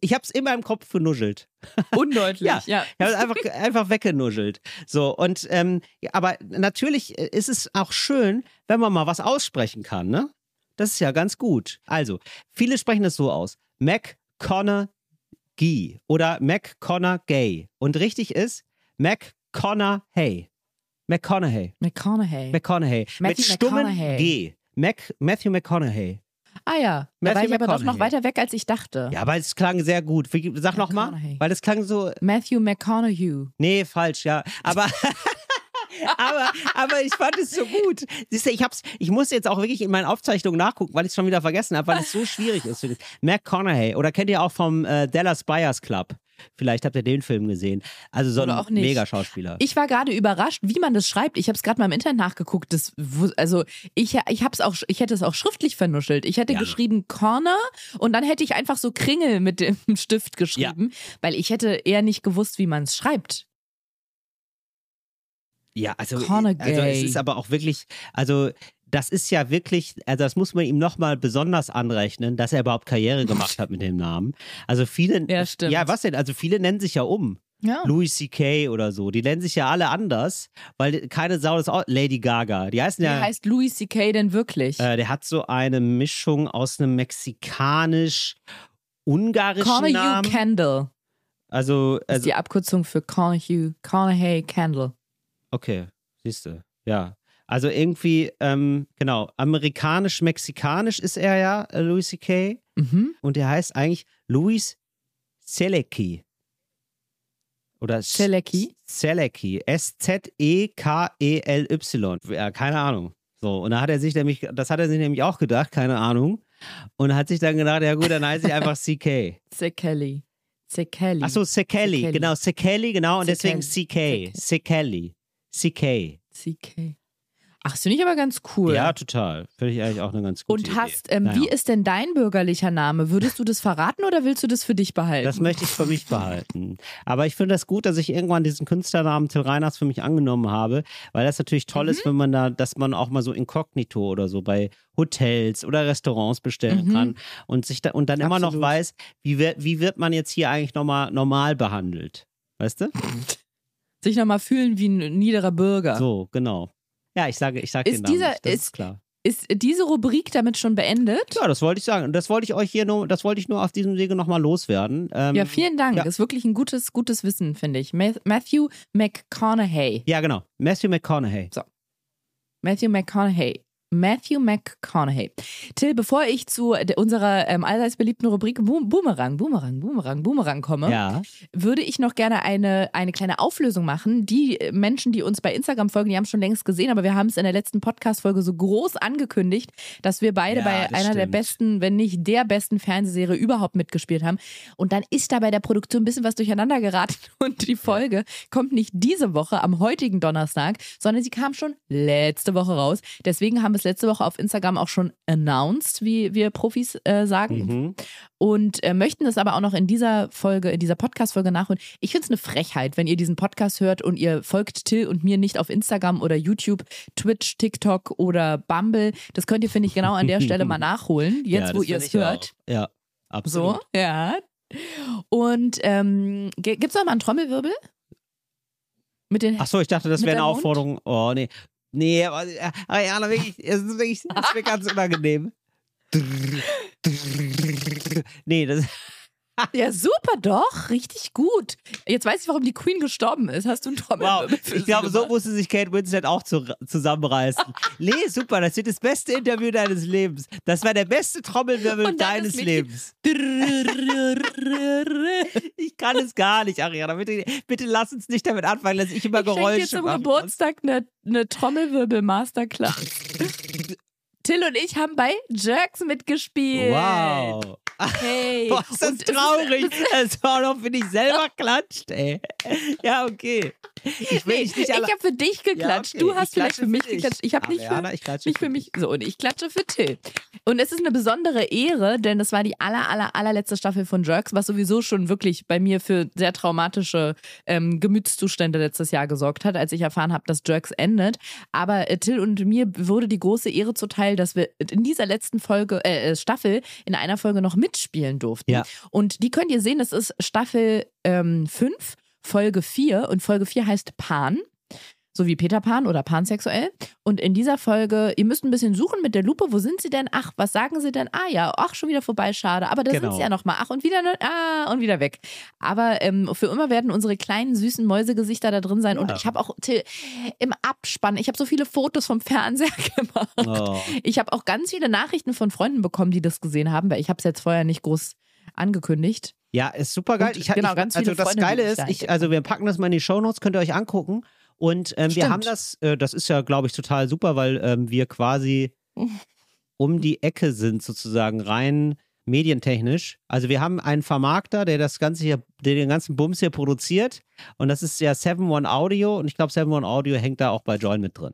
[0.00, 1.48] ich habe es in meinem Kopf vernuschelt.
[1.96, 2.48] Undeutlich.
[2.48, 2.62] Ja.
[2.66, 2.84] ja.
[2.98, 4.60] Ich habe es einfach, einfach weggenuschelt.
[4.86, 5.82] So, und ähm,
[6.12, 10.30] aber natürlich äh, ist es auch schön, wenn man mal was aussprechen kann, ne?
[10.76, 11.80] Das ist ja ganz gut.
[11.86, 12.20] Also,
[12.52, 13.58] viele sprechen es so aus.
[13.80, 14.88] McConaughey
[16.06, 17.68] oder McConaughey.
[17.78, 18.62] Und richtig ist
[18.96, 20.48] McConaughey.
[21.08, 21.72] McConaughey.
[21.80, 22.52] McConaughey.
[22.52, 22.98] McConaughey.
[23.00, 24.16] Mit Matthew stummen McConaughey.
[24.18, 24.54] G.
[24.76, 26.20] Mac, Matthew McConaughey.
[26.66, 29.10] ah ja, da Matthew war ich aber doch noch weiter weg, als ich dachte.
[29.12, 30.28] Ja, aber es klang sehr gut.
[30.54, 33.46] Sag nochmal, weil es klang so, Matthew McConaughey.
[33.56, 34.44] Nee, falsch, ja.
[34.62, 34.84] Aber,
[36.18, 38.04] aber, aber ich fand es so gut.
[38.30, 41.10] Siehst du, ich, hab's, ich muss jetzt auch wirklich in meinen Aufzeichnungen nachgucken, weil ich
[41.10, 42.86] es schon wieder vergessen habe, weil es so schwierig ist.
[43.22, 43.94] McConaughey.
[43.94, 46.14] Oder kennt ihr auch vom äh, Dallas Buyers Club?
[46.56, 47.82] Vielleicht habt ihr den Film gesehen.
[48.10, 48.82] Also so ein Oder nicht.
[48.82, 49.56] Mega-Schauspieler.
[49.60, 51.38] Ich war gerade überrascht, wie man das schreibt.
[51.38, 52.72] Ich habe es gerade mal im Internet nachgeguckt.
[52.72, 52.92] Das,
[53.36, 53.64] also
[53.94, 56.24] ich, ich, hab's auch, ich hätte es auch schriftlich vernuschelt.
[56.24, 56.58] Ich hätte Ja.
[56.58, 57.58] geschrieben Corner
[57.98, 62.02] und dann hätte ich einfach so Kringel mit dem Stift geschrieben, weil ich hätte eher
[62.02, 63.46] nicht gewusst, wie man es schreibt.
[65.74, 68.50] Ja, also, also es ist aber auch wirklich, also
[68.90, 72.86] das ist ja wirklich, also das muss man ihm nochmal besonders anrechnen, dass er überhaupt
[72.86, 74.34] Karriere gemacht hat mit dem Namen.
[74.66, 75.72] Also viele, Ja, stimmt.
[75.72, 76.14] ja, was denn?
[76.14, 77.38] Also viele nennen sich ja um.
[77.60, 77.82] Ja.
[77.86, 78.68] Louis C.K.
[78.68, 79.10] oder so.
[79.10, 82.70] Die nennen sich ja alle anders, weil keine Sau ist auch Lady Gaga.
[82.70, 83.20] Die heißen Wie ja.
[83.20, 84.12] heißt Louis C.K.
[84.12, 84.78] denn wirklich?
[84.78, 90.30] Äh, der hat so eine Mischung aus einem mexikanisch-ungarischen Namen.
[90.30, 90.90] Candle.
[91.50, 94.92] Also, Das ist also die Abkürzung für Conahue, Conahue Candle.
[95.50, 95.86] okay,
[96.22, 96.62] siehst du.
[96.84, 97.16] Ja.
[97.48, 102.60] Also irgendwie, ähm, genau, amerikanisch-mexikanisch ist er ja, äh, Louis C.K.
[102.76, 103.14] Mhm.
[103.22, 104.76] Und der heißt eigentlich Louis
[105.40, 106.24] Selecki.
[107.80, 108.76] Oder Selecki?
[108.84, 109.62] Selecki.
[109.64, 110.28] S-Z-E-K-E-L-Y.
[112.28, 113.14] Ja, keine Ahnung.
[113.40, 115.96] So, und da hat er sich nämlich, das hat er sich nämlich auch gedacht, keine
[115.96, 116.42] Ahnung.
[116.96, 119.40] Und hat sich dann gedacht, ja gut, dann heißt ich einfach CK.
[119.54, 120.22] Sekeli.
[120.70, 121.22] Sekeli.
[121.22, 123.60] Achso, Sekeli, genau, Sekeli, genau, und deswegen.
[123.60, 124.32] CK.
[124.34, 125.14] Sekeli.
[125.50, 126.20] CK.
[126.30, 126.98] CK.
[127.68, 128.72] Ach, das finde ich aber ganz cool.
[128.74, 129.44] Ja, total.
[129.58, 130.80] Finde ich eigentlich auch eine ganz gute Und Idee.
[130.80, 131.42] hast, ähm, Naja.
[131.42, 133.10] wie ist denn dein bürgerlicher Name?
[133.10, 135.26] Würdest du das verraten oder willst du das für dich behalten?
[135.26, 136.78] Das möchte ich für mich behalten.
[137.04, 140.50] Aber ich finde das gut, dass ich irgendwann diesen Künstlernamen Till Reiners für mich angenommen
[140.50, 141.90] habe, weil das natürlich toll Mhm.
[141.90, 145.86] ist, wenn man da, dass man auch mal so inkognito oder so bei Hotels oder
[145.86, 146.92] Restaurants bestellen Mhm.
[146.92, 147.14] kann
[147.48, 148.62] und sich da, und dann immer noch Absolut.
[148.64, 152.26] weiß, wie wird, wie wird man jetzt hier eigentlich nochmal normal behandelt.
[152.58, 152.88] Weißt du?
[154.02, 155.96] Sich nochmal fühlen wie ein niederer Bürger.
[155.96, 156.70] So, genau.
[157.18, 159.00] Ja, ich sage, ich sage Ist den Namen dieser- nicht, das ist, ist- klar.
[159.24, 161.34] Ist diese Rubrik damit schon beendet?
[161.34, 162.12] Ja, das wollte ich sagen.
[162.12, 165.10] Das wollte ich euch hier nur, das wollte ich nur auf diesem Wege nochmal loswerden.
[165.12, 165.96] Ähm, Ja, vielen Dank.
[165.96, 166.04] ja.
[166.04, 167.92] Ist wirklich ein gutes, gutes Wissen, finde ich.
[167.92, 170.04] Ma- Matthew McConaughey.
[170.06, 170.44] Ja, genau.
[170.58, 171.50] Matthew McConaughey.
[172.62, 173.60] Matthew McConaughey.
[173.90, 175.32] Matthew McConaughey.
[175.74, 180.60] Till, bevor ich zu der- unserer ähm, allseits beliebten Rubrik Boom, Boomerang, Boomerang, Boomerang, Boomerang
[180.62, 181.22] komme, Ja.
[181.54, 184.26] würde ich noch gerne eine, eine kleine Auflösung machen.
[184.26, 187.02] Die äh, Menschen, die uns bei Instagram folgen, die haben es schon längst gesehen, aber
[187.02, 189.70] wir haben es in der letzten Podcast-Folge so groß angekündigt,
[190.02, 191.32] dass wir beide Ja, bei einer der stimmt.
[191.32, 194.38] besten, wenn nicht der besten Fernsehserie überhaupt mitgespielt haben.
[194.76, 198.24] Und dann ist da bei der Produktion ein bisschen was durcheinander geraten und die Folge
[198.50, 203.00] kommt nicht diese Woche am heutigen Donnerstag, sondern sie kam schon letzte Woche raus.
[203.24, 207.26] Deswegen haben wir es letzte Woche auf Instagram auch schon announced, wie wir Profis äh,
[207.26, 207.94] sagen Mhm.
[208.38, 211.80] und äh, möchten das aber auch noch in dieser Folge, in dieser Podcast-Folge nachholen.
[212.00, 215.24] Ich finde es eine Frechheit, wenn ihr diesen Podcast hört und ihr folgt Till und
[215.24, 216.84] mir nicht auf Instagram oder YouTube,
[217.16, 219.12] Twitch, TikTok oder Bumble.
[219.34, 221.96] Das könnt ihr, finde ich, genau an der Stelle mal nachholen, jetzt ja, wo ihr
[221.96, 222.52] es hört.
[222.68, 222.72] Auch.
[222.72, 222.88] Ja,
[223.28, 223.76] absolut.
[223.76, 224.34] So, ja.
[225.30, 227.72] Und ähm, gibt es noch mal einen Trommelwirbel?
[229.30, 230.44] Mit den Ach so, ich dachte, das wäre eine?
[230.44, 231.00] Aufforderung.
[231.04, 231.48] Oh, nee.
[231.98, 235.50] Nee, aber äh, Ariana, wirklich, es ist wirklich, es ist mir ganz unangenehm.
[238.44, 238.84] Nee, das.
[239.74, 240.90] Ja, super, doch.
[240.90, 241.74] Richtig gut.
[242.06, 243.66] Jetzt weiß ich, warum die Queen gestorben ist.
[243.66, 246.64] Hast du einen Wow, Trommelwirbel für ich glaube, so musste sich Kate Winslet auch zu,
[246.86, 247.64] zusammenreißen.
[247.98, 250.46] Lee, super, das wird das beste Interview deines Lebens.
[250.64, 253.14] Das war der beste Trommelwirbel deines Lebens.
[255.76, 257.14] Ich kann es gar nicht, Ariana.
[257.14, 260.18] Bitte, bitte lass uns nicht damit anfangen, dass ich immer Ich Geräusche zum mache.
[260.18, 262.96] Geburtstag eine, eine Trommelwirbel-Masterclass.
[264.42, 266.92] Till und ich haben bei Jerks mitgespielt.
[266.92, 267.78] Wow.
[268.20, 268.68] Hey.
[268.70, 269.86] Boah, ist das Und es traurig.
[270.12, 272.40] Das war doch, wenn ich selber klatscht, ey.
[273.02, 273.72] Ja, okay.
[274.04, 275.02] Ich will Nee, dich ich alle...
[275.06, 276.14] habe für dich geklatscht.
[276.14, 276.30] Ja, okay.
[276.32, 277.22] Du hast Ich vielleicht für mich für dich.
[277.22, 277.40] geklatscht.
[277.42, 278.90] Ich habe nicht, für, ich klatsche nicht für für mich.
[278.96, 280.18] So, und ich klatsche für Till.
[280.64, 284.22] Und es ist eine besondere Ehre, denn es war die aller, aller, allerletzte Staffel von
[284.22, 287.34] Jerks, was sowieso schon wirklich bei mir für sehr traumatische
[287.66, 291.38] ähm, Gemütszustände letztes Jahr gesorgt hat, als ich erfahren habe, dass Jerks endet.
[291.72, 295.58] Aber äh, Till und mir wurde die große Ehre zuteil, dass wir in dieser letzten
[295.58, 298.70] Folge, äh, Staffel in einer Folge noch mitspielen durften.
[298.70, 298.84] Ja.
[299.10, 301.66] Und die könnt ihr sehen, das ist Staffel 5,
[302.42, 304.58] Folge 4 und Folge 4 heißt Pan.
[305.38, 306.90] So wie Peter Pan oder pansexuell.
[307.22, 309.66] Und in dieser Folge, ihr müsst ein bisschen suchen mit der Lupe.
[309.68, 310.28] Wo sind sie denn?
[310.32, 311.28] Ach, was sagen sie denn?
[311.30, 312.88] Ah ja, ach, schon wieder vorbei, schade.
[312.90, 313.28] Aber da Genau.
[313.30, 313.76] sind sie ja nochmal.
[313.78, 315.38] Ach, und wieder, ah, und wieder weg.
[315.78, 319.16] Aber ähm, für immer werden unsere kleinen, süßen Mäusegesichter da drin sein.
[319.16, 319.36] Und Ja.
[319.36, 319.76] ich habe auch
[320.58, 323.48] im Abspann, ich habe so viele Fotos vom Fernseher gemacht.
[323.64, 323.96] Oh.
[324.24, 327.28] Ich habe auch ganz viele Nachrichten von Freunden bekommen, die das gesehen haben, weil ich
[327.28, 328.32] habe es jetzt vorher nicht groß
[328.74, 329.54] angekündigt.
[329.70, 330.48] Ja, ist super geil.
[330.54, 332.86] Und Ich, genau, ich, ganz also viele das Freunde, Geile ist, ich, also wir packen
[332.86, 334.42] das mal in die Shownotes, könnt ihr euch angucken.
[334.78, 338.10] Und ähm, wir haben das, äh, das ist ja, glaube ich, total super, weil ähm,
[338.10, 338.92] wir quasi
[339.96, 342.14] um die Ecke sind, sozusagen rein
[342.46, 343.38] medientechnisch.
[343.46, 347.40] Also wir haben einen Vermarkter, der das Ganze hier, der den ganzen Bums hier produziert.
[347.76, 349.36] Und das ist ja 7-One Audio.
[349.38, 351.52] Und ich glaube, 7-One Audio hängt da auch bei Join mit drin.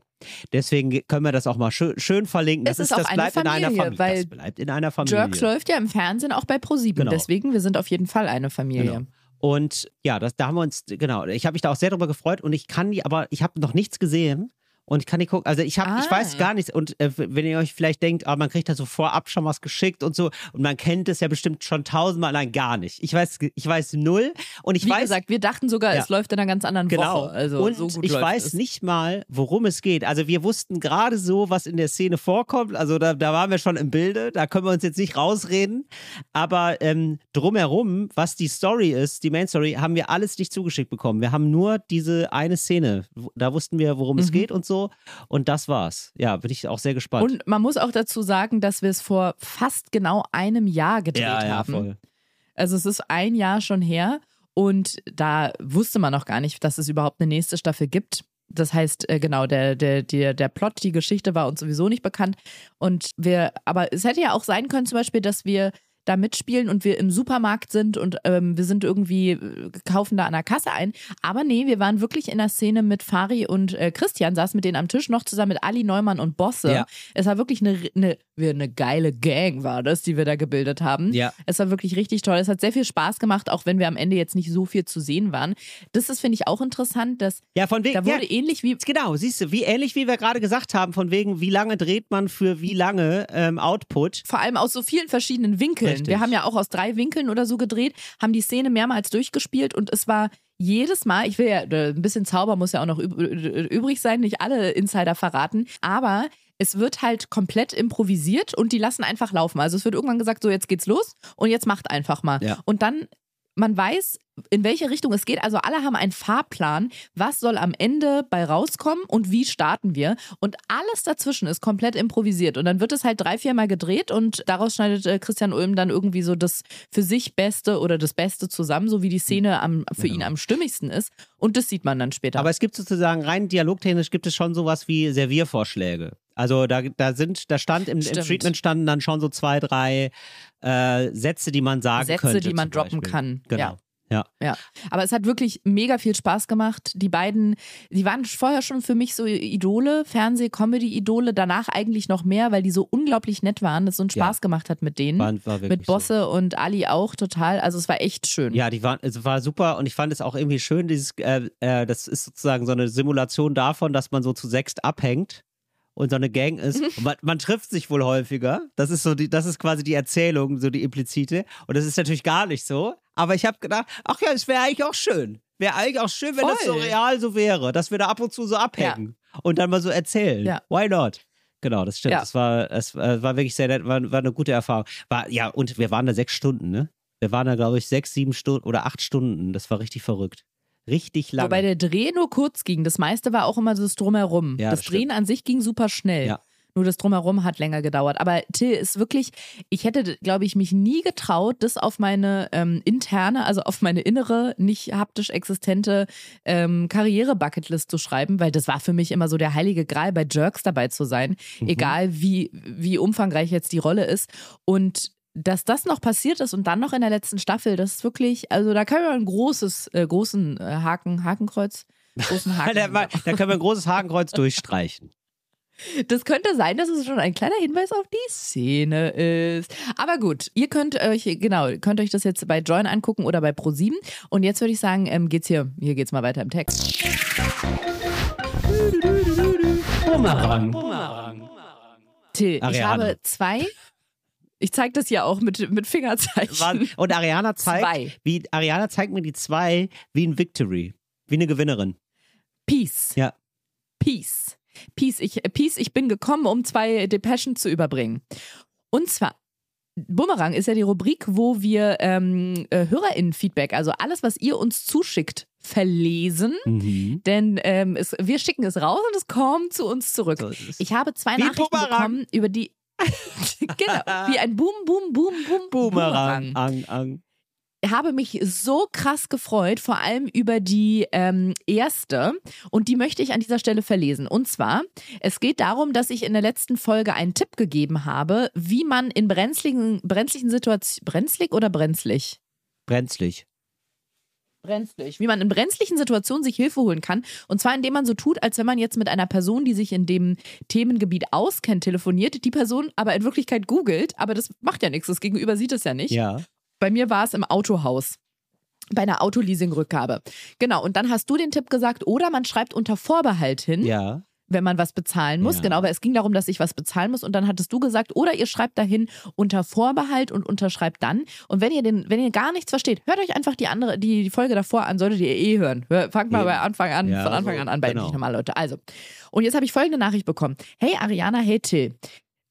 [0.52, 2.66] Deswegen ge- können wir das auch mal schön, schön verlinken.
[2.68, 3.98] Es Das, ist ist, auch das eine bleibt in einer Familie, Familie.
[3.98, 5.18] weil das bleibt in einer Familie.
[5.18, 7.00] Jerks läuft ja im Fernsehen auch bei ProSieben.
[7.06, 7.10] Genau.
[7.10, 8.84] Deswegen, wir sind auf jeden Fall eine Familie.
[8.92, 9.06] Genau.
[9.44, 12.06] Und ja, das, da haben wir uns, genau, ich habe mich da auch sehr drüber
[12.06, 14.54] gefreut und ich kann die, aber ich habe noch nichts gesehen.
[14.86, 16.16] Und ich kann die gucken, also ich habe, ich Ah.
[16.18, 16.70] weiß gar nichts.
[16.72, 19.60] Und äh, wenn ihr euch vielleicht denkt, ah, man kriegt da so vorab schon was
[19.60, 23.02] geschickt und so, und man kennt es ja bestimmt schon tausendmal, nein, gar nicht.
[23.02, 24.32] Ich weiß, ich weiß null.
[24.62, 26.02] Und ich Wie weiß, gesagt, wir dachten sogar, Ja.
[26.02, 27.22] es läuft in einer ganz anderen Genau.
[27.22, 27.30] Woche.
[27.30, 28.52] Also und so gut ich weiß es.
[28.52, 30.04] nicht mal, worum es geht.
[30.04, 32.76] Also wir wussten gerade so, was in der Szene vorkommt.
[32.76, 34.32] Also da, da waren wir schon im Bilde.
[34.32, 35.86] Da können wir uns jetzt nicht rausreden.
[36.32, 40.90] Aber ähm, drumherum, was die Story ist, die Main Story, haben wir alles nicht zugeschickt
[40.90, 41.20] bekommen.
[41.20, 43.04] Wir haben nur diese eine Szene.
[43.34, 44.32] Da wussten wir, worum es Mhm.
[44.32, 44.73] geht und so.
[45.28, 46.12] Und das war's.
[46.16, 47.24] Ja, bin ich auch sehr gespannt.
[47.24, 51.22] Und man muss auch dazu sagen, dass wir es vor fast genau einem Jahr gedreht
[51.22, 51.72] ja, ja, haben.
[51.72, 51.96] voll.
[52.54, 54.20] Also es ist ein Jahr schon her
[54.54, 58.24] und da wusste man noch gar nicht, dass es überhaupt eine nächste Staffel gibt.
[58.48, 62.02] Das heißt, äh, genau, der, der, der, der Plot, die Geschichte war uns sowieso nicht
[62.02, 62.36] bekannt.
[62.78, 65.72] Und wir, aber es hätte ja auch sein können, zum Beispiel, dass wir
[66.04, 70.26] da mitspielen und wir im Supermarkt sind und ähm, wir sind irgendwie, äh, kaufen da
[70.26, 70.92] an der Kasse ein.
[71.22, 74.64] Aber nee, wir waren wirklich in der Szene mit Fari und äh, Christian, saßen mit
[74.64, 76.72] denen am Tisch, noch zusammen mit Ali Neumann und Bosse.
[76.72, 76.86] Ja.
[77.14, 81.12] Es war wirklich eine, eine, eine geile Gang, war das, die wir da gebildet haben.
[81.12, 81.32] Ja.
[81.46, 82.36] Es war wirklich richtig toll.
[82.36, 84.84] Es hat sehr viel Spaß gemacht, auch wenn wir am Ende jetzt nicht so viel
[84.84, 85.54] zu sehen waren.
[85.92, 87.94] Das ist, finde ich, auch interessant, dass Ja, von wegen.
[87.94, 90.92] da ja, wurde ähnlich wie Genau, siehst du, wie ähnlich wie wir gerade gesagt haben,
[90.92, 94.22] von wegen, wie lange dreht man für wie lange ähm, Output.
[94.26, 95.93] vor allem aus so vielen verschiedenen Winkeln.
[95.94, 96.08] Richtig.
[96.08, 99.74] Wir haben ja auch aus drei Winkeln oder so gedreht, haben die Szene mehrmals durchgespielt
[99.74, 102.86] und es war jedes Mal, ich will ja, äh, ein bisschen Zauber muss ja auch
[102.86, 106.26] noch üb- übrig sein, nicht alle Insider verraten, aber
[106.58, 109.58] es wird halt komplett improvisiert und die lassen einfach laufen.
[109.58, 112.38] Also es wird irgendwann gesagt, so jetzt geht's los und jetzt macht einfach mal.
[112.42, 112.58] Ja.
[112.64, 113.08] Und dann
[113.54, 114.18] man weiß,
[114.50, 115.42] in welche Richtung es geht.
[115.42, 120.16] Also alle haben einen Fahrplan, was soll am Ende bei rauskommen und wie starten wir.
[120.40, 122.56] Und alles dazwischen ist komplett improvisiert.
[122.56, 125.90] Und dann wird es halt drei, viermal gedreht und daraus schneidet äh, Christian Ulm dann
[125.90, 129.84] irgendwie so das für sich Beste oder das Beste zusammen, so wie die Szene am,
[129.92, 131.12] für ihn am stimmigsten ist.
[131.38, 132.40] Und das sieht man dann später.
[132.40, 136.16] Aber es gibt sozusagen rein dialogtechnisch gibt es schon sowas wie Serviervorschläge.
[136.34, 138.04] Also da, da sind, da stand im, im.
[138.04, 140.10] Treatment standen dann schon so zwei, drei
[140.60, 142.40] äh, Sätze, die man sagen Sätze, könnte.
[142.40, 143.12] die man droppen Beispiel.
[143.12, 143.42] kann.
[143.48, 143.62] Genau.
[143.62, 143.76] Ja.
[144.10, 144.24] Ja.
[144.40, 144.56] Ja,
[144.90, 146.92] aber es hat wirklich mega viel Spaß gemacht.
[146.94, 147.56] Die beiden,
[147.90, 152.70] die waren vorher schon für mich so Idole, Fernseh-Comedy-Idole, danach eigentlich noch mehr, weil die
[152.70, 154.24] so unglaublich nett waren, dass so einen Ja.
[154.24, 155.18] Spaß gemacht hat mit denen.
[155.18, 157.60] War, war mit Bosse und Ali auch total.
[157.60, 158.52] Also es war echt schön.
[158.52, 158.58] So.
[158.58, 161.48] Ja, die waren, es war super und ich fand es auch irgendwie schön, dieses, äh,
[161.60, 165.44] äh, das ist sozusagen so eine Simulation davon, dass man so zu sechst abhängt
[165.94, 166.80] und so eine Gang ist.
[166.80, 168.62] Und man, man trifft sich wohl häufiger.
[168.76, 171.44] Das ist so die, das ist quasi die Erzählung, so die implizite.
[171.66, 172.94] Und das ist natürlich gar nicht so.
[173.14, 175.40] Aber ich habe gedacht, ach ja, es wäre eigentlich auch schön.
[175.58, 176.82] Wäre eigentlich auch schön, wenn das so Voll.
[176.82, 179.88] real so wäre, dass wir da ab und zu so abhängen und dann mal so
[179.88, 180.44] erzählen.
[180.44, 180.62] Ja.
[180.68, 181.24] Why not?
[181.60, 182.12] Genau, das stimmt.
[182.12, 182.20] Ja.
[182.20, 184.84] Das war, es äh, war wirklich sehr nett, war, war eine gute Erfahrung.
[185.08, 186.90] War, ja, und wir waren da sechs Stunden, ne?
[187.20, 189.52] Wir waren da, glaube ich, sechs, sieben Stunden oder acht Stunden.
[189.54, 190.44] Das war richtig verrückt.
[190.86, 191.48] Richtig lange.
[191.48, 192.84] Wobei der Dreh nur kurz ging.
[192.84, 194.56] Das meiste war auch immer das Drumherum.
[194.58, 196.26] Ja, das das Drehen an sich ging super schnell.
[196.26, 196.40] Ja.
[196.76, 198.20] Nur das Drumherum hat länger gedauert.
[198.20, 199.30] Aber Till ist wirklich,
[199.68, 204.00] ich hätte, glaube ich, mich nie getraut, das auf meine ähm, interne, also auf meine
[204.00, 206.06] innere, nicht haptisch existente
[206.44, 210.26] ähm, Karriere-Bucketlist zu schreiben, weil das war für mich immer so der heilige Gral, bei
[210.28, 211.36] Jerks dabei zu sein.
[211.60, 211.68] Mhm.
[211.68, 214.28] Egal wie, wie umfangreich jetzt die Rolle ist.
[214.64, 218.04] Und dass das noch passiert ist und dann noch in der letzten Staffel, das ist
[218.04, 222.74] wirklich, also da kann man ein großes, äh, großen äh, Haken, Hakenkreuz, großen Haken.
[222.74, 225.10] da, da können wir ein großes Hakenkreuz durchstreichen.
[226.06, 229.74] Das könnte sein, dass es schon ein kleiner Hinweis auf die Szene ist.
[229.96, 233.50] Aber gut, ihr könnt euch, genau, könnt euch das jetzt bei Join angucken oder bei
[233.50, 233.90] Pro7.
[234.30, 237.02] Und jetzt würde ich sagen, ähm, geht's hier, hier geht's mal weiter im Text.
[242.32, 243.66] Till, ich habe zwei.
[244.58, 246.88] Ich zeige das ja auch mit, mit Fingerzeichen.
[246.96, 248.12] Und Ariana zeigt, Zwei.
[248.22, 250.94] wie Ariana zeigt mir die zwei wie ein Victory,
[251.26, 251.96] wie eine Gewinnerin.
[252.66, 253.12] Peace.
[253.16, 253.34] Ja.
[253.98, 254.56] Peace.
[254.96, 255.20] Peace.
[255.20, 258.22] Ich, Peace, ich bin gekommen, um zwei Depeschen zu überbringen.
[258.90, 259.36] Und zwar,
[259.96, 264.84] Bumerang ist ja die Rubrik, wo wir ähm, äh, HörerInnen-Feedback, also alles, was ihr uns
[264.86, 266.54] zuschickt, verlesen.
[266.64, 267.22] Mhm.
[267.24, 270.38] Denn ähm, es, wir schicken es raus und es kommt zu uns zurück.
[270.40, 270.50] So.
[270.78, 271.90] Ich habe zwei Wie Nachrichten Bumerang.
[271.90, 272.72] bekommen, über die.
[273.76, 276.52] genau, wie ein Boom, Boom, Boom, Boom, Boomerang.
[276.54, 277.22] Ang, ang.
[277.90, 282.32] habe mich so krass gefreut, vor allem über die ähm, erste.
[282.70, 284.26] Und die möchte ich an dieser Stelle verlesen.
[284.26, 284.82] Und zwar,
[285.20, 289.10] es geht darum, dass ich in der letzten Folge einen Tipp gegeben habe, wie man
[289.10, 291.04] in brenzligen, brenzlichen Situationen.
[291.04, 292.40] Brenzlig oder brenzlig?
[292.86, 293.46] Brenzlig.
[294.64, 295.20] Brenzlig.
[295.20, 297.24] Wie man in brenzlichen Situationen sich Hilfe holen kann.
[297.48, 299.92] Und zwar, indem man so tut, als wenn man jetzt mit einer Person, die sich
[299.92, 300.36] in dem
[300.68, 304.18] Themengebiet auskennt, telefoniert, die Person aber in Wirklichkeit googelt.
[304.18, 305.06] Aber das macht ja nichts.
[305.06, 306.10] Das Gegenüber sieht es ja nicht.
[306.10, 306.40] Ja.
[306.80, 308.16] Bei mir war es im Autohaus.
[308.94, 310.22] Bei einer Autoleasing-Rückgabe.
[310.58, 314.22] Genau, und dann hast du den Tipp gesagt, oder man schreibt unter Vorbehalt hin, Ja.
[314.48, 315.56] Wenn man was bezahlen muss.
[315.56, 315.62] Ja.
[315.62, 317.24] Genau, weil es ging darum, dass ich was bezahlen muss.
[317.24, 321.24] Und dann hattest du gesagt, oder ihr schreibt dahin unter Vorbehalt und unterschreibt dann.
[321.48, 324.24] Und wenn ihr den, wenn ihr gar nichts versteht, hört euch einfach die andere, die,
[324.24, 325.86] die Folge davor an, solltet ihr eh hören.
[325.88, 326.46] Hör, fangt mal Eben.
[326.46, 328.02] bei Anfang an, Ja, von Anfang so, an an bei genau.
[328.04, 328.56] nicht normal, Leute.
[328.56, 328.76] Also.
[329.30, 330.56] Und jetzt habe ich folgende Nachricht bekommen.
[330.78, 331.94] Hey Ariana, hey Till.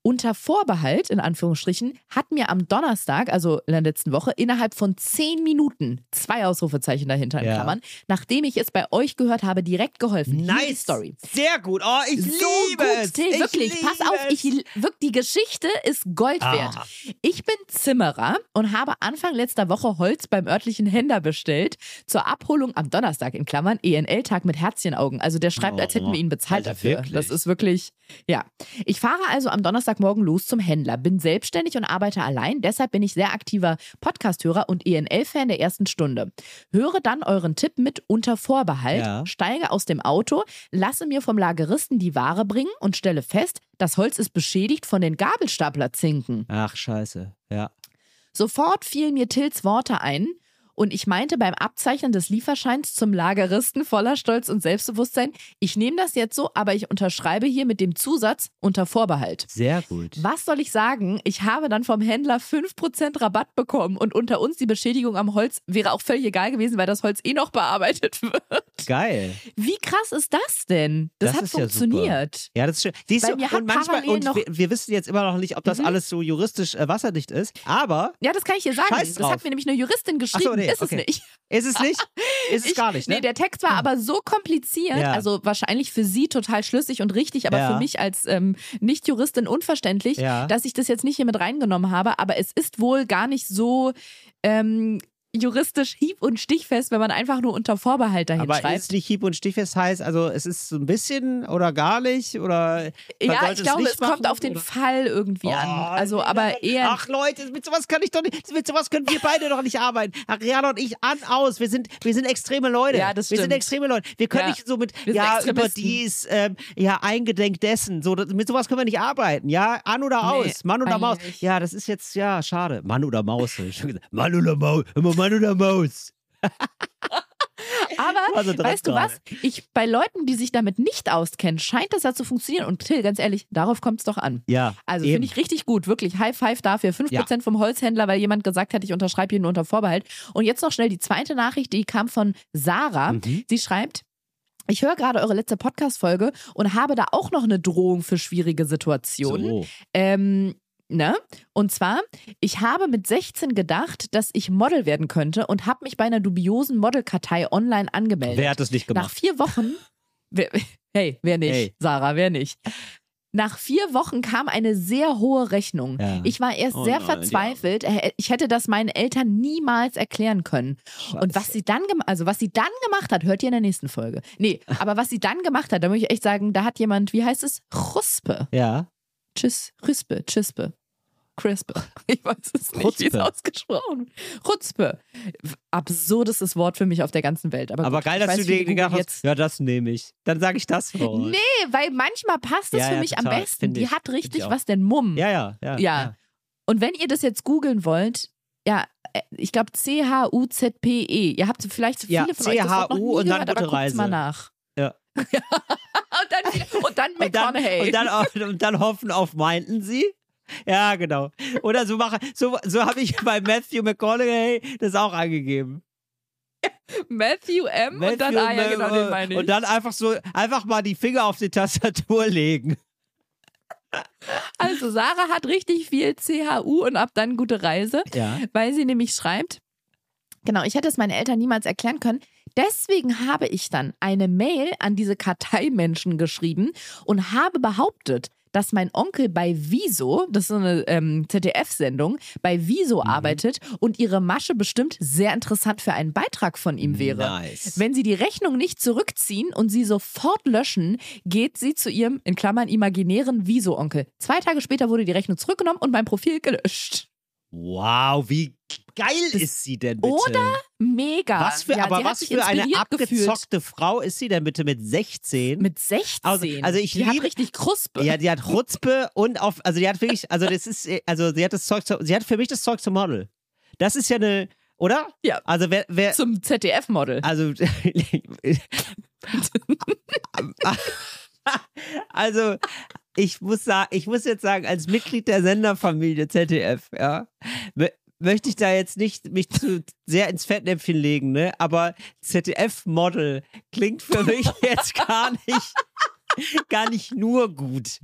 [0.05, 4.97] Unter Vorbehalt, in Anführungsstrichen, hat mir am Donnerstag, also in der letzten Woche, innerhalb von
[4.97, 7.55] zehn Minuten, zwei Ausrufezeichen dahinter in Ja.
[7.55, 10.39] Klammern, nachdem ich es bei euch gehört habe, direkt geholfen.
[10.39, 10.81] Hier Nice.
[10.81, 11.15] Story.
[11.33, 11.81] Sehr gut.
[11.85, 13.13] Oh, ich So liebe gut, es.
[13.13, 13.71] Till, ich wirklich.
[13.81, 16.75] Pass auf, ich, wirklich, die Geschichte ist Gold wert.
[16.75, 16.85] Ah.
[17.21, 21.77] Ich bin Zimmerer und habe Anfang letzter Woche Holz beim örtlichen Händler bestellt
[22.07, 25.21] zur Abholung am Donnerstag in Klammern ENL-Tag mit Herzchenaugen.
[25.21, 26.89] Also der schreibt, als hätten wir ihn bezahlt Alter, dafür.
[26.97, 27.13] wirklich?
[27.13, 27.91] Das ist wirklich,
[28.29, 28.43] ja.
[28.85, 32.61] Ich fahre also am Donnerstagmorgen los zum Händler, bin selbstständig und arbeite allein.
[32.61, 36.31] Deshalb bin ich sehr aktiver Podcast-Hörer und ENL-Fan der ersten Stunde.
[36.71, 39.25] Höre dann euren Tipp mit unter Vorbehalt, Ja.
[39.25, 43.97] steige aus dem Auto, lasse mir vom Lageristen die Ware bringen und stelle fest, das
[43.97, 46.45] Holz ist beschädigt von den Gabelstaplerzinken.
[46.47, 47.33] Ach, scheiße.
[47.49, 47.71] Ja.
[48.31, 50.27] Sofort fielen mir Tills Worte ein
[50.75, 55.97] und ich meinte beim Abzeichnen des Lieferscheins zum Lageristen voller Stolz und Selbstbewusstsein, ich nehme
[55.97, 59.45] das jetzt so, aber ich unterschreibe hier mit dem Zusatz unter Vorbehalt.
[59.49, 60.17] Sehr gut.
[60.21, 61.19] Was soll ich sagen?
[61.23, 65.59] Ich habe dann vom Händler 5% Rabatt bekommen und unter uns die Beschädigung am Holz
[65.67, 68.43] wäre auch völlig egal gewesen, weil das Holz eh noch bearbeitet wird.
[68.87, 69.33] Geil.
[69.55, 71.11] Wie krass ist das denn?
[71.19, 72.49] Das, Das hat ist ja funktioniert.
[72.55, 72.91] Ja, das ist schön.
[73.07, 75.85] Siehst du, und manchmal, und wir, wir wissen jetzt immer noch nicht, ob das Mhm.
[75.85, 78.87] alles so juristisch äh, wasserdicht ist, aber Ja, das kann ich dir sagen.
[78.89, 79.31] Scheiß das drauf.
[79.31, 80.62] hat mir nämlich eine Juristin geschrieben.
[80.65, 81.03] Nee, ist es okay.
[81.07, 81.21] nicht.
[81.49, 81.99] ist es nicht?
[82.51, 83.15] Ist es Ich- gar nicht, ne?
[83.15, 85.11] Nee, der Text war aber so kompliziert, Ja.
[85.13, 87.73] also wahrscheinlich für sie total schlüssig und richtig, aber Ja.
[87.73, 92.17] für mich als ähm, Nicht-Juristin unverständlich, dass ich das jetzt nicht hier mit reingenommen habe.
[92.19, 93.93] Aber es ist wohl gar nicht so
[94.43, 94.99] ähm,
[95.35, 98.77] juristisch hieb- und stichfest, wenn man einfach nur unter Vorbehalt dahin aber schreibt.
[98.77, 102.39] ist nicht hieb- und stichfest heißt, also es ist so ein bisschen oder gar nicht
[102.39, 104.59] oder ja, ich glaube, es kommt machen, auf den oder?
[104.61, 105.67] Fall irgendwie an.
[105.67, 106.89] Oh, Also, nee, aber eher.
[106.91, 109.79] Ach Leute, mit sowas kann ich doch nicht, mit sowas können wir beide doch nicht
[109.79, 110.13] arbeiten.
[110.27, 111.59] Ariana und ich an, aus.
[111.59, 112.99] Wir sind, wir sind extreme Leute.
[112.99, 113.53] Ja, das Wir sind stimmt.
[113.55, 114.07] extreme Leute.
[114.17, 114.49] Wir können Ja.
[114.49, 115.49] nicht so mit, ja, Extremisten.
[115.83, 118.03] überdies, ähm, ja, eingedenk dessen.
[118.03, 119.49] So, mit sowas können wir nicht arbeiten.
[119.49, 120.63] Ja, an oder Nee, aus.
[120.63, 121.17] Mann oder Maus.
[121.39, 122.81] Ja, das ist jetzt, ja, schade.
[122.83, 123.57] Mann oder Maus.
[123.57, 124.05] hab ich schon gesagt.
[124.11, 124.83] Mann oder Maus.
[124.95, 126.13] Immer Mann oder Maus.
[126.41, 129.21] Aber Also weißt du was?
[129.41, 132.65] Ich bei Leuten, die sich damit nicht auskennen, scheint das ja zu funktionieren.
[132.65, 134.43] Und Till, ganz ehrlich, darauf kommt es doch an.
[134.47, 134.75] Ja.
[134.85, 136.91] Also finde ich richtig gut, wirklich High Five dafür.
[136.91, 140.05] 5% vom Holzhändler, weil jemand gesagt hat, ich unterschreibe hier nur unter Vorbehalt.
[140.33, 143.13] Und jetzt noch schnell die zweite Nachricht, die kam von Sarah.
[143.13, 143.45] Mhm.
[143.47, 144.01] Sie schreibt,
[144.67, 148.65] ich höre gerade eure letzte Podcast-Folge und habe da auch noch eine Drohung für schwierige
[148.65, 149.63] Situationen.
[149.63, 149.67] So.
[149.93, 150.55] Ähm,
[150.93, 151.15] Ne?
[151.53, 152.01] Und zwar,
[152.39, 156.19] ich habe mit 16 gedacht, dass ich Model werden könnte und habe mich bei einer
[156.19, 158.37] dubiosen Modelkartei online angemeldet.
[158.37, 159.17] Wer hat das nicht Nach gemacht?
[159.19, 159.73] vier Wochen.
[160.35, 160.49] Wer,
[160.95, 161.51] hey, wer nicht?
[161.53, 161.75] Hey.
[161.79, 162.57] Sarah, wer nicht?
[163.35, 165.97] Nach vier Wochen kam eine sehr hohe Rechnung.
[165.99, 166.21] Ja.
[166.23, 167.83] Ich war erst Oh sehr nein, verzweifelt.
[167.83, 170.77] Äh, Ich hätte das meinen Eltern niemals erklären können.
[171.19, 173.61] Und was sie dann gemacht, also was sie dann gemacht hat, hört ihr in der
[173.61, 174.21] nächsten Folge.
[174.37, 177.13] Nee, aber was sie dann gemacht hat, da muss ich echt sagen, da hat jemand,
[177.13, 177.61] wie heißt es?
[177.73, 178.47] Chuspe.
[178.51, 178.87] Ja.
[179.35, 180.73] Tschüss, Chispe, Chispe.
[181.35, 181.73] Crispe.
[182.07, 184.43] Ich weiß es nicht, wie es ausgesprochen wird.
[184.45, 184.99] Chutzpe.
[185.71, 187.71] Absurdestes Wort für mich auf der ganzen Welt.
[187.71, 190.11] Aber, Aber gut, geil, dass weiß du dir gedacht hast, ja, das nehme ich.
[190.25, 191.19] Dann sage ich das vor.
[191.19, 191.37] Nee,
[191.71, 193.41] weil manchmal passt es Ja, für ja, mich am total.
[193.41, 193.59] besten.
[193.61, 193.91] Find Die ich.
[193.91, 195.17] hat richtig was denn Mumm.
[195.17, 195.77] Ja, ja, ja.
[195.79, 196.15] Ja.
[196.65, 198.29] Und wenn ihr das jetzt googeln wollt,
[198.67, 201.31] ja, äh, ich glaube C-H-U-Z-P-E.
[201.31, 203.49] Ihr habt vielleicht viele Ja, von euch das Wort noch nie C-H-U und dann gehört,
[203.49, 203.95] aber gute guckt's Reise.
[203.97, 204.51] mal nach.
[204.77, 204.95] Ja.
[205.15, 205.27] und
[206.29, 207.81] dann, und dann Und dann, McConaughey.
[207.87, 210.05] und, dann, und dann hoffen auf meinten sie.
[210.65, 211.31] Ja, genau.
[211.61, 215.83] Oder so mache so, so habe ich bei Matthew McConaughey das auch angegeben.
[217.09, 218.01] Matthew M.
[218.01, 219.39] und dann, Matthew ah ja, genau, den meine ich.
[219.39, 222.77] Und dann einfach so, einfach mal die Finger auf die Tastatur legen.
[224.57, 228.39] Also Sarah hat richtig viel CHU und ab dann gute Reise, Ja.
[228.53, 229.59] weil sie nämlich schreibt,
[230.45, 232.19] genau, ich hätte es meinen Eltern niemals erklären können.
[232.57, 236.71] Deswegen habe ich dann eine Mail an diese Karteimenschen geschrieben
[237.05, 242.65] und habe behauptet, dass mein Onkel bei Wieso, das ist so eine ähm, ZDF-Sendung, bei
[242.67, 243.09] Wieso Mhm.
[243.09, 247.17] arbeitet und ihre Masche bestimmt sehr interessant für einen Beitrag von ihm wäre.
[247.17, 247.77] Nice.
[247.77, 252.35] Wenn sie die Rechnung nicht zurückziehen und sie sofort löschen, geht sie zu ihrem, in
[252.35, 254.07] Klammern, imaginären Wieso-Onkel.
[254.19, 257.09] Zwei Tage später wurde die Rechnung zurückgenommen und mein Profil gelöscht.
[257.51, 258.55] Wow, wie
[258.95, 260.13] geil Das- ist sie denn bitte?
[260.13, 260.55] Oder?
[260.79, 261.41] Mega.
[261.41, 263.29] Was für, ja, aber hat was für eine inspiriert gefühlt.
[263.29, 265.59] abgezockte Frau ist sie denn bitte mit 16?
[265.59, 266.19] Mit 16.
[266.23, 268.03] Also- also ich die hat liebe- richtig Kruspe.
[268.03, 271.43] Ja, die hat Chutzpe und auf, also die hat wirklich, also das ist, also sie
[271.45, 273.29] hat das Zeug, zu, sie hat für mich das Zeug zum Model.
[273.77, 275.07] Das ist ja eine, oder?
[275.23, 275.41] Ja.
[275.45, 277.21] Also wer, wer, Zum ZDF-Model.
[277.21, 277.53] also,
[282.09, 282.55] also
[283.15, 287.27] ich muss sagen, ich muss jetzt sagen, als Mitglied der Senderfamilie ZDF, ja,
[288.23, 291.51] möchte ich da jetzt nicht mich zu sehr ins Fettnäpfchen legen, ne?
[291.59, 295.73] Aber ZDF-Model klingt für mich jetzt gar nicht,
[296.69, 297.99] gar nicht nur gut.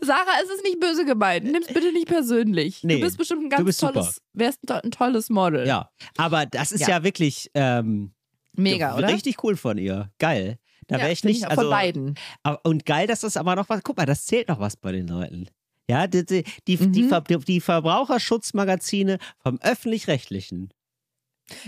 [0.00, 1.44] Sarah, es ist nicht böse gemeint.
[1.50, 2.82] Nimm's bitte nicht persönlich.
[2.82, 3.92] Nee, du bist bestimmt ein du ganz bist super.
[3.94, 5.66] tolles, wärst ein, to- ein tolles Model.
[5.66, 7.04] Ja, aber das ist ja, Ja.
[7.04, 8.12] wirklich ähm,
[8.56, 9.08] Mega, oder?
[9.08, 10.10] richtig cool von ihr.
[10.18, 10.58] Geil.
[10.86, 12.14] Da wäre Ja, ich nicht, auch also, von beiden.
[12.42, 14.92] aber- und geil, dass das aber noch was, guck mal, das zählt noch was bei
[14.92, 15.48] den Leuten.
[15.88, 16.92] Ja, die, die, die, Mhm.
[16.92, 20.70] Die Verbraucherschutzmagazine vom Öffentlich-Rechtlichen.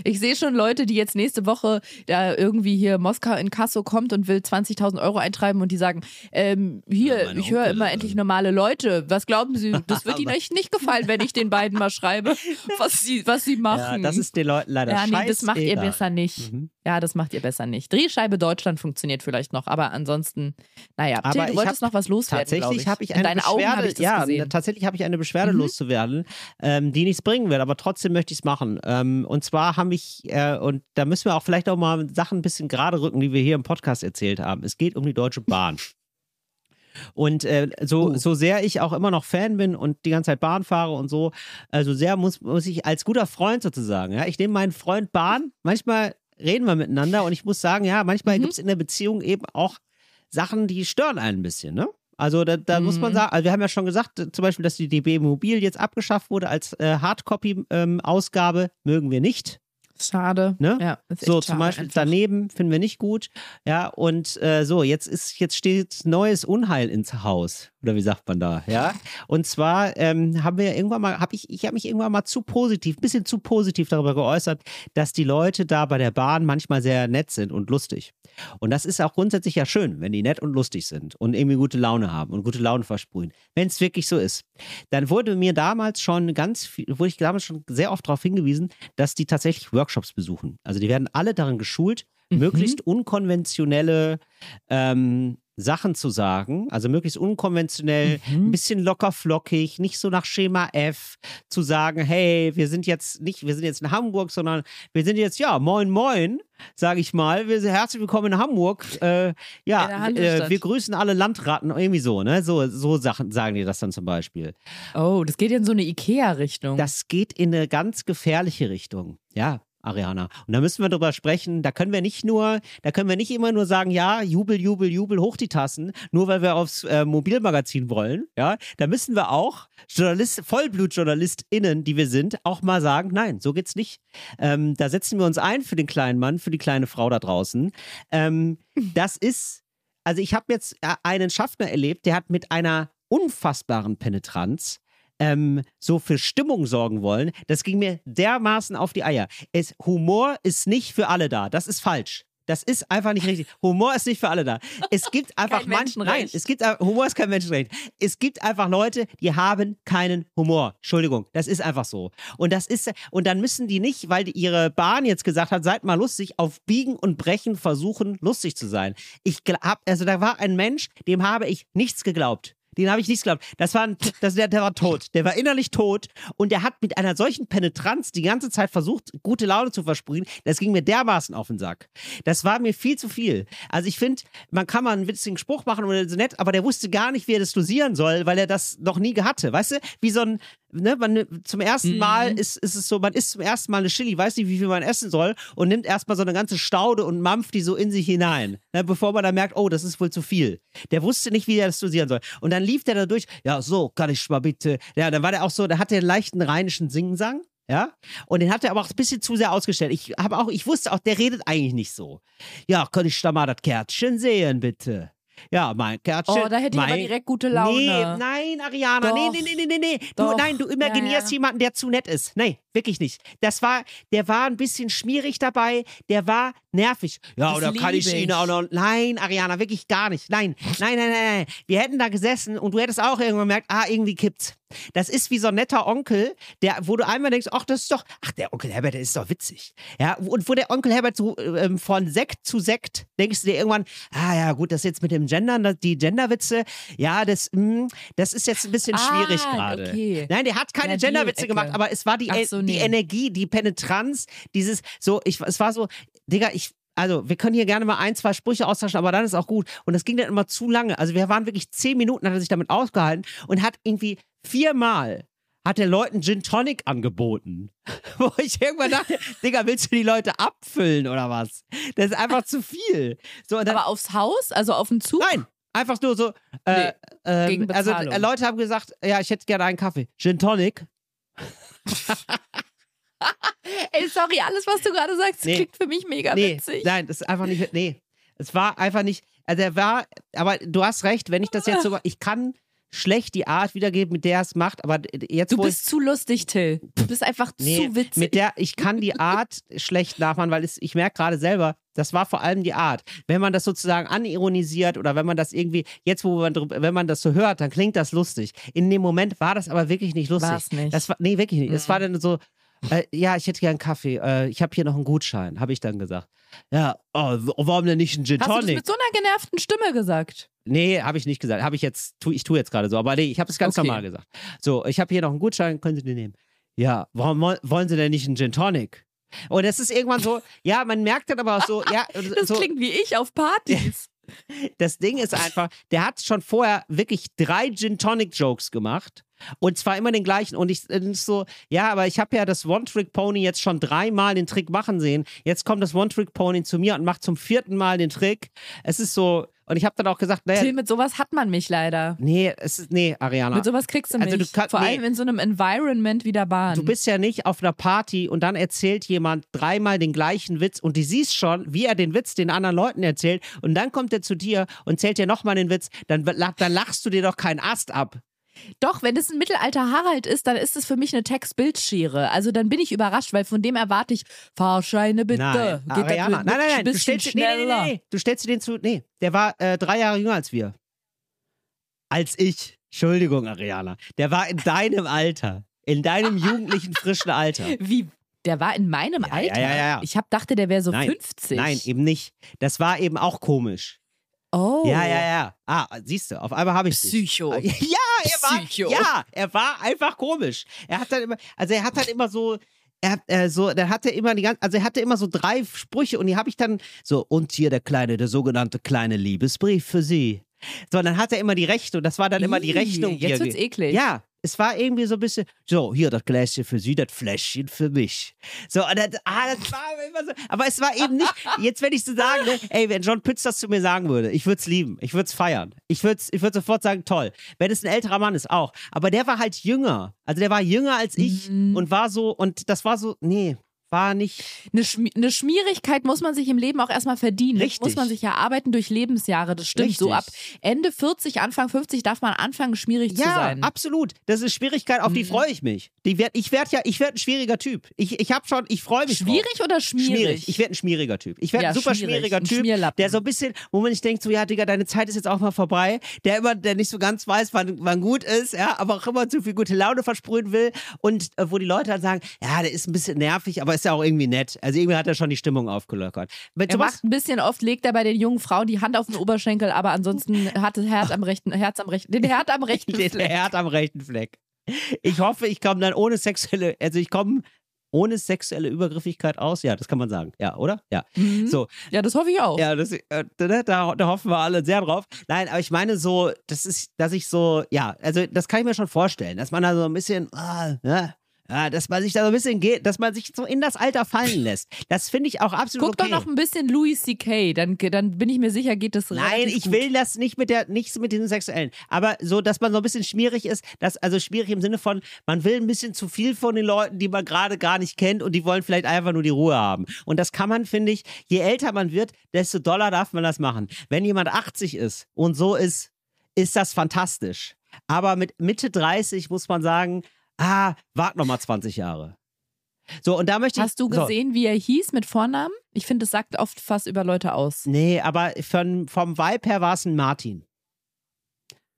[0.03, 4.11] Ich sehe schon Leute, die jetzt nächste Woche da irgendwie hier Moskau in Kasso kommt
[4.11, 6.01] und will 20.000 Euro eintreiben und die sagen,
[6.31, 7.93] ähm, hier, Ja, ich höre immer äh.
[7.93, 9.05] endlich normale Leute.
[9.09, 9.75] Was glauben Sie?
[9.87, 12.35] Das wird Ihnen echt nicht gefallen, wenn ich den beiden mal schreibe,
[12.79, 14.03] was sie, was sie Ja, machen.
[14.03, 16.51] das ist den Leuten leider ja, nee, das macht ihr besser nicht.
[16.51, 16.69] Mhm.
[16.85, 17.91] Ja, das macht ihr besser nicht.
[17.91, 20.55] Drehscheibe Deutschland funktioniert vielleicht noch, aber ansonsten,
[20.95, 22.87] naja, Aber Till, du ich wolltest hab- noch was loswerden, Tatsächlich ich.
[22.87, 24.49] habe ich In eine Beschwerde, Augen habe ich das ja, gesehen.
[24.49, 25.59] tatsächlich habe ich eine Beschwerde Mhm.
[25.59, 26.23] loszuwerden,
[26.61, 28.79] ähm, die nichts bringen wird, aber trotzdem möchte ich es machen.
[28.85, 32.39] Ähm, und zwar habe ich, äh, und da müssen wir auch vielleicht auch mal Sachen
[32.39, 34.63] ein bisschen gerade rücken, die wir hier im Podcast erzählt haben.
[34.63, 35.77] Es geht um die Deutsche Bahn.
[37.13, 38.15] Und äh, so, Oh.
[38.17, 41.09] so sehr ich auch immer noch Fan bin und die ganze Zeit Bahn fahre und
[41.09, 41.31] so,
[41.69, 45.51] also sehr muss, muss ich als guter Freund sozusagen, ja, ich nehme meinen Freund Bahn,
[45.61, 48.41] manchmal reden wir miteinander und ich muss sagen, ja, manchmal Mhm.
[48.41, 49.77] gibt es in der Beziehung eben auch
[50.29, 51.87] Sachen, die stören einen ein bisschen, ne?
[52.17, 53.15] Also da, da muss man Mhm.
[53.15, 55.79] sagen, also wir haben ja schon gesagt, äh, zum Beispiel, dass die DB Mobil jetzt
[55.79, 59.59] abgeschafft wurde als äh, Hardcopy-Ausgabe, mögen wir nicht.
[60.03, 60.55] Schade.
[60.59, 60.77] Ne?
[60.81, 62.01] Ja, So, zum Beispiel einfach.
[62.01, 63.27] daneben finden wir nicht gut.
[63.65, 67.71] Ja, und äh, so, jetzt ist, jetzt steht neues Unheil ins Haus.
[67.83, 68.63] Oder wie sagt man da?
[68.67, 68.93] Ja.
[69.27, 72.41] Und zwar ähm, haben wir irgendwann mal, habe ich, ich habe mich irgendwann mal zu
[72.41, 74.61] positiv, ein bisschen zu positiv darüber geäußert,
[74.93, 78.13] dass die Leute da bei der Bahn manchmal sehr nett sind und lustig.
[78.59, 81.55] Und das ist auch grundsätzlich ja schön, wenn die nett und lustig sind und irgendwie
[81.55, 83.31] gute Laune haben und gute Laune versprühen.
[83.55, 84.41] Wenn es wirklich so ist.
[84.89, 88.69] Dann wurde mir damals schon ganz viel, wurde ich damals schon sehr oft darauf hingewiesen,
[88.95, 90.59] dass die tatsächlich Workshops besuchen.
[90.63, 92.39] Also die werden alle darin geschult, Mhm.
[92.39, 94.19] möglichst unkonventionelle
[94.69, 98.47] ähm, Sachen zu sagen, also möglichst unkonventionell, Mhm.
[98.47, 101.15] ein bisschen locker flockig, nicht so nach Schema F
[101.49, 104.63] zu sagen, hey, wir sind jetzt nicht, wir sind jetzt in Hamburg, sondern
[104.93, 106.39] wir sind jetzt, ja, moin, moin,
[106.75, 108.85] sage ich mal, wir sind herzlich willkommen in Hamburg.
[109.01, 109.33] Äh, In
[109.65, 110.49] ja, äh, Hansestadt.
[110.49, 112.43] wir grüßen alle Landratten, irgendwie so, ne?
[112.43, 114.53] So, so Sachen sagen die das dann zum Beispiel.
[114.93, 116.75] Oh, das geht in so eine Ikea-Richtung.
[116.77, 119.17] Das geht in eine ganz gefährliche Richtung.
[119.33, 119.61] Ja.
[119.87, 120.29] Ariana.
[120.45, 121.61] Und da müssen wir drüber sprechen.
[121.61, 124.89] Da können wir nicht nur, da können wir nicht immer nur sagen, ja, Jubel, Jubel,
[124.89, 128.27] Jubel, hoch die Tassen, nur weil wir aufs äh, Mobilmagazin wollen.
[128.37, 133.53] Ja, da müssen wir auch Journalist, VollblutjournalistInnen, die wir sind, auch mal sagen, nein, so
[133.53, 134.01] geht's nicht.
[134.39, 137.19] Ähm, da setzen wir uns ein für den kleinen Mann, für die kleine Frau da
[137.19, 137.71] draußen.
[138.11, 138.57] Ähm,
[138.93, 139.63] das ist,
[140.03, 144.79] also ich habe jetzt äh, einen Schaffner erlebt, der hat mit einer unfassbaren Penetranz
[145.19, 149.27] ähm, so für Stimmung sorgen wollen, das ging mir dermaßen auf die Eier.
[149.51, 151.49] Es, Humor ist nicht für alle da.
[151.49, 152.27] Das ist falsch.
[152.47, 153.47] Das ist einfach nicht richtig.
[153.61, 154.59] Humor ist nicht für alle da.
[154.89, 155.99] Es gibt einfach manche.
[155.99, 157.71] Nein, es gibt äh, Humor ist kein Menschenrecht.
[157.99, 160.75] Es gibt einfach Leute, die haben keinen Humor.
[160.77, 162.11] Entschuldigung, das ist einfach so.
[162.37, 165.63] Und das ist und dann müssen die nicht, weil die ihre Bahn jetzt gesagt hat,
[165.63, 168.95] seid mal lustig, auf Biegen und Brechen versuchen lustig zu sein.
[169.23, 172.56] Ich hab, also da war ein Mensch, dem habe ich nichts geglaubt.
[172.77, 173.43] Den habe ich nichts geglaubt.
[173.57, 175.07] Das war ein, das, der, der war tot.
[175.13, 179.11] Der war innerlich tot und der hat mit einer solchen Penetranz die ganze Zeit versucht,
[179.23, 180.25] gute Laune zu versprühen.
[180.43, 181.89] Das ging mir dermaßen auf den Sack.
[182.23, 183.45] Das war mir viel zu viel.
[183.69, 186.63] Also ich finde, man kann mal einen witzigen Spruch machen oder so nett, aber der
[186.63, 189.51] wusste gar nicht, wie er das dosieren soll, weil er das noch nie hatte.
[189.51, 190.39] Weißt du, wie so ein,
[190.71, 193.87] ne, man zum ersten Mal ist, ist es so, man isst zum ersten Mal eine
[193.89, 197.05] Chili, weiß nicht, wie viel man essen soll und nimmt erstmal so eine ganze Staude
[197.05, 199.99] und mampft die so in sich hinein, ne, bevor man dann merkt, oh, das ist
[199.99, 200.59] wohl zu viel.
[200.91, 202.19] Der wusste nicht, wie er das dosieren soll.
[202.41, 204.77] Und dann lief der da durch, ja, so, kann ich mal bitte.
[204.95, 207.41] Ja, dann war der auch so, da hat der einen leichten rheinischen Singsang.
[207.69, 207.91] Ja,
[208.27, 209.91] und den hat er aber auch ein bisschen zu sehr ausgestellt.
[209.91, 212.21] Ich habe auch, ich wusste auch, der redet eigentlich nicht so.
[212.69, 215.11] Ja, kann ich da mal das Kärtchen sehen, bitte?
[215.51, 216.35] Ja, mein Kärtchen.
[216.43, 217.77] Oh, da hätte ich mein, aber direkt gute Laune.
[217.77, 219.15] Nee, nein, Ariana, Doch.
[219.15, 219.99] nee, nee, nee, nee, nee.
[220.15, 221.31] Du, nein, du imaginierst Ja, ja.
[221.33, 222.35] jemanden, der zu nett ist.
[222.35, 223.21] Nee, wirklich nicht.
[223.41, 227.19] Das war, der war ein bisschen schmierig dabei, der war nervig.
[227.35, 228.33] Ja, Das oder kann ich lieb ihn ich.
[228.33, 228.63] auch noch.
[228.71, 230.29] Nein, Ariana, wirklich gar nicht.
[230.29, 231.45] Nein, nein, nein, nein, nein.
[231.67, 234.53] Wir hätten da gesessen und du hättest auch irgendwann gemerkt, ah, irgendwie kippt's.
[234.93, 237.91] Das ist wie so ein netter Onkel, der, wo du einmal denkst, ach, das ist
[237.91, 239.73] doch, ach, der Onkel Herbert, der ist doch witzig.
[239.99, 243.55] Ja, und wo der Onkel Herbert so ähm, von Sekt zu Sekt, denkst du dir
[243.55, 246.63] irgendwann, ah ja, gut, das jetzt mit dem Gendern, das- die Genderwitze,
[246.97, 249.89] ja, das, mh, das ist jetzt ein bisschen Ah, schwierig gerade.
[249.89, 250.27] okay.
[250.29, 252.79] Nein, der hat keine Ja, Genderwitze gemacht, aber es war die, E- so, die nee.
[252.79, 255.87] Energie, die Penetranz, dieses, so, ich, es war so,
[256.27, 259.35] Digga, ich, also, wir können hier gerne mal ein, zwei Sprüche austauschen, aber dann ist
[259.35, 259.67] auch gut.
[259.85, 260.97] Und das ging dann immer zu lange.
[260.97, 265.27] Also, wir waren wirklich zehn Minuten, hat er sich damit ausgehalten und hat irgendwie viermal
[265.65, 267.71] hat der Leuten Gin Tonic angeboten.
[268.17, 271.65] Wo ich irgendwann dachte, Digga, willst du die Leute abfüllen oder was?
[271.95, 273.17] Das ist einfach zu viel.
[273.47, 275.21] So, dann, Aber aufs Haus, also auf den Zug?
[275.29, 276.31] nein, einfach nur so.
[276.63, 276.93] Äh,
[277.25, 280.07] ähm, gegen also äh, Leute haben gesagt, ja, ich hätte gerne einen Kaffee.
[280.17, 280.85] Gin Tonic.
[283.91, 285.55] Ey, sorry, alles, was du gerade sagst, Nee.
[285.55, 286.83] klingt für mich mega Nee, witzig.
[286.85, 287.73] nein, das ist einfach nicht.
[287.73, 288.01] Nee,
[288.35, 289.25] es war einfach nicht.
[289.45, 292.53] Also er war, aber du hast recht, wenn ich das jetzt so, ich kann
[292.91, 296.45] schlecht die Art wiedergeben, mit der er es macht, aber jetzt Du bist zu lustig,
[296.45, 296.79] Till.
[296.95, 298.17] Du bist einfach nee, zu witzig.
[298.17, 302.13] mit der ich kann die Art schlecht nachmachen, weil es, ich merke gerade selber, das
[302.13, 303.01] war vor allem die Art.
[303.25, 307.07] Wenn man das sozusagen anironisiert oder wenn man das irgendwie jetzt, wo man wenn man
[307.07, 308.51] das so hört, dann klingt das lustig.
[308.73, 310.51] In dem Moment war das aber wirklich nicht lustig.
[310.51, 310.93] War's nicht.
[310.93, 311.73] Das war nee wirklich nicht.
[311.73, 312.37] Es war dann so.
[312.89, 314.17] Äh, ja, ich hätte gern einen Kaffee.
[314.17, 316.27] Äh, ich habe hier noch einen Gutschein, habe ich dann gesagt.
[316.71, 318.75] Ja, oh, warum denn nicht einen Gin Hast du das Tonic?
[318.77, 320.49] mit so einer genervten Stimme gesagt?
[320.65, 321.61] Nee, habe ich nicht gesagt.
[321.63, 322.97] Habe ich jetzt, tu, ich tue jetzt gerade so.
[322.97, 323.87] Aber nee, ich habe es ganz Okay.
[323.87, 324.27] normal gesagt.
[324.61, 326.33] So, ich habe hier noch einen Gutschein, können Sie den nehmen?
[326.75, 329.05] Ja, warum woll- wollen Sie denn nicht einen Gin Tonic?
[329.49, 332.55] Und das ist irgendwann so, ja, man merkt dann aber auch so, ja, Das so,
[332.55, 334.07] klingt wie ich auf Partys.
[334.77, 339.23] das Ding ist einfach, der hat schon vorher wirklich drei Gin Tonic Jokes gemacht.
[339.59, 340.55] Und zwar immer den gleichen.
[340.55, 344.47] Und ich äh, so, ja, aber ich habe ja das One-Trick-Pony jetzt schon dreimal den
[344.47, 345.25] Trick machen sehen.
[345.43, 348.49] Jetzt kommt das One-Trick-Pony zu mir und macht zum vierten Mal den Trick.
[348.83, 351.49] Es ist so, und ich habe dann auch gesagt, naja, Till, mit sowas hat man
[351.49, 352.15] mich leider.
[352.19, 353.57] nee, es ist, nee, Ariana.
[353.57, 354.27] Mit sowas kriegst du mich.
[354.27, 354.87] Also du kannst- Vor nee.
[354.87, 356.75] allem in so einem Environment wie der Bahn.
[356.75, 360.79] Du bist ja nicht auf einer Party und dann erzählt jemand dreimal den gleichen Witz
[360.79, 364.13] und du siehst schon, wie er den Witz den anderen Leuten erzählt und dann kommt
[364.13, 367.35] er zu dir und zählt dir nochmal den Witz, dann, dann lachst du dir doch
[367.35, 368.19] keinen Ast ab.
[368.79, 372.31] Doch, wenn es ein Mittelalter Harald ist, dann ist es für mich eine Textbildschere.
[372.31, 374.23] Also dann bin ich überrascht, weil von dem erwarte ich
[374.55, 375.41] Fahrscheine bitte.
[375.41, 378.49] Nein, Geht Ariana, ein nein, nein, nein, du stellst, nee, nee, nee, du stellst dir
[378.49, 380.73] den zu, nee, der war äh, drei Jahre jünger als wir.
[382.09, 382.77] Als ich.
[382.91, 383.97] Entschuldigung, Ariana.
[384.17, 385.63] Der war in deinem Alter.
[385.85, 387.65] In deinem jugendlichen, frischen Alter.
[387.79, 388.07] Wie?
[388.45, 389.59] Der war in meinem Ja, Alter?
[389.59, 389.99] ja, ja, ja.
[390.03, 391.57] Ich hab, dachte, der wäre so Nein, 50.
[391.57, 392.33] Nein, eben nicht.
[392.59, 393.99] Das war eben auch komisch.
[394.53, 394.83] Oh.
[394.85, 395.55] Ja, ja, ja.
[395.65, 397.09] Ah, siehst du, auf einmal habe ich dich.
[397.11, 397.53] Psycho.
[397.57, 397.71] Ja, er
[398.41, 398.91] war, Psycho.
[398.91, 400.65] ja, er war einfach komisch.
[400.87, 402.57] Er hat dann immer, also er hat dann immer so,
[403.01, 405.27] er hat äh, so, dann hat er immer die ganze, also er hatte immer so
[405.27, 409.17] drei Sprüche und die habe ich dann so und hier der kleine, der sogenannte kleine
[409.17, 410.41] Liebesbrief für Sie.
[410.91, 413.17] So, dann hat er immer die Rechnung, das war dann immer die Rechnung.
[413.17, 413.93] jetzt wird's eklig.
[413.93, 417.67] Ja, es war irgendwie so ein bisschen, so, hier das Gläschen für Sie, das Fläschchen
[417.67, 418.33] für mich.
[418.69, 422.03] So, das, ah, das war immer so, aber es war eben nicht, jetzt wenn ich
[422.05, 424.65] so sagen, ne, ey, wenn John Pütz das zu mir sagen würde, ich würde es
[424.67, 427.31] lieben, ich würde es feiern, ich würde ich würd sofort sagen, toll.
[427.59, 428.71] Wenn es ein älterer Mann ist, auch.
[428.91, 431.75] Aber der war halt jünger, also der war jünger als ich Mhm.
[431.75, 433.57] und war so, und das war so, nee,
[433.97, 434.43] war nicht,
[434.73, 437.59] Eine, Schmi eine Schmierigkeit muss man sich im Leben auch erstmal verdienen.
[437.59, 437.81] Richtig.
[437.81, 439.55] Muss man sich erarbeiten durch Lebensjahre.
[439.55, 439.97] Das stimmt.
[439.97, 440.59] So ab Richtig.
[440.61, 443.63] Ende 40, Anfang 50 darf man anfangen, schmierig zu Ja, sein.
[443.63, 444.13] absolut.
[444.27, 445.27] Das ist Schwierigkeit, auf die Mhm.
[445.27, 445.91] freue ich mich.
[446.05, 447.87] Die werd, ich werde ja, ich werde ein schwieriger Typ.
[447.97, 449.19] Ich, ich habe schon, ich freue mich.
[449.19, 449.27] drauf.
[449.27, 450.07] Schwierig oder schmierig?
[450.15, 450.47] Schmierig.
[450.49, 451.37] Ich werde ein schmieriger Typ.
[451.39, 452.15] Ich werde Ja, ein super schmierig.
[452.27, 455.09] schmieriger Typ, der so ein bisschen, wo man nicht denkt, so, ja, Digga, deine Zeit
[455.09, 455.99] ist jetzt auch mal vorbei.
[456.23, 459.27] Der immer, der nicht so ganz weiß, wann, wann gut ist, ja, aber auch immer
[459.29, 460.71] zu viel gute Laune versprühen will.
[461.01, 463.86] Und äh, wo die Leute dann sagen, ja, der ist ein bisschen nervig, aber ist
[463.87, 464.57] ja auch irgendwie nett.
[464.61, 466.31] Also irgendwie hat er schon die Stimmung aufgelockert.
[466.55, 469.07] Mit Er macht ein bisschen oft, legt er bei den jungen Frauen die Hand auf
[469.07, 472.63] den Oberschenkel, aber ansonsten hat das Herz am rechten, Herz am rechten, den Herd am
[472.63, 473.29] rechten den Fleck.
[473.29, 474.37] Herd am rechten Fleck.
[475.01, 477.41] Ich hoffe, ich komme dann ohne sexuelle, also ich komme
[477.91, 479.63] ohne sexuelle Übergriffigkeit aus.
[479.63, 480.33] Ja, das kann man sagen.
[480.39, 480.81] Ja, oder?
[480.91, 481.03] Ja.
[481.15, 481.47] Mhm.
[481.47, 482.59] So, Ja, das hoffe ich auch.
[482.59, 485.05] Ja, das, äh, da, da, hoffen wir alle sehr drauf.
[485.27, 488.65] Nein, aber ich meine so, das ist, dass ich so, ja, also das kann ich
[488.65, 491.15] mir schon vorstellen, dass man da so ein bisschen, ah, ja,
[491.49, 493.75] ja, dass man sich da so ein bisschen geht, dass man sich so in das
[493.75, 494.69] Alter fallen lässt.
[494.89, 496.11] Das finde ich auch absolut Guck okay.
[496.11, 499.23] doch noch ein bisschen Louis C.K., dann, dann bin ich mir sicher, geht das Nein,
[499.23, 499.73] relativ ich gut.
[499.73, 501.71] will das nicht mit der, nichts mit diesem Sexuellen.
[501.87, 505.01] Aber so, dass man so ein bisschen schmierig ist, dass, also schwierig im Sinne von,
[505.25, 508.21] man will ein bisschen zu viel von den Leuten, die man gerade gar nicht kennt
[508.21, 509.85] und die wollen vielleicht einfach nur die Ruhe haben.
[510.05, 513.39] Und das kann man, finde ich, je älter man wird, desto doller darf man das
[513.39, 513.67] machen.
[513.89, 515.91] Wenn jemand 80 ist und so ist,
[516.35, 517.55] ist das fantastisch.
[517.87, 520.03] Aber mit Mitte 30 muss man sagen,
[520.37, 522.17] ah, wart noch mal 20 Jahre.
[523.01, 523.63] So, und da möchte ich.
[523.63, 524.01] Hast du so.
[524.01, 525.53] gesehen, wie er hieß mit Vornamen?
[525.73, 527.65] Ich finde, das sagt oft fast über Leute aus.
[527.65, 530.47] Nee, aber von, vom Vibe her war es ein Martin.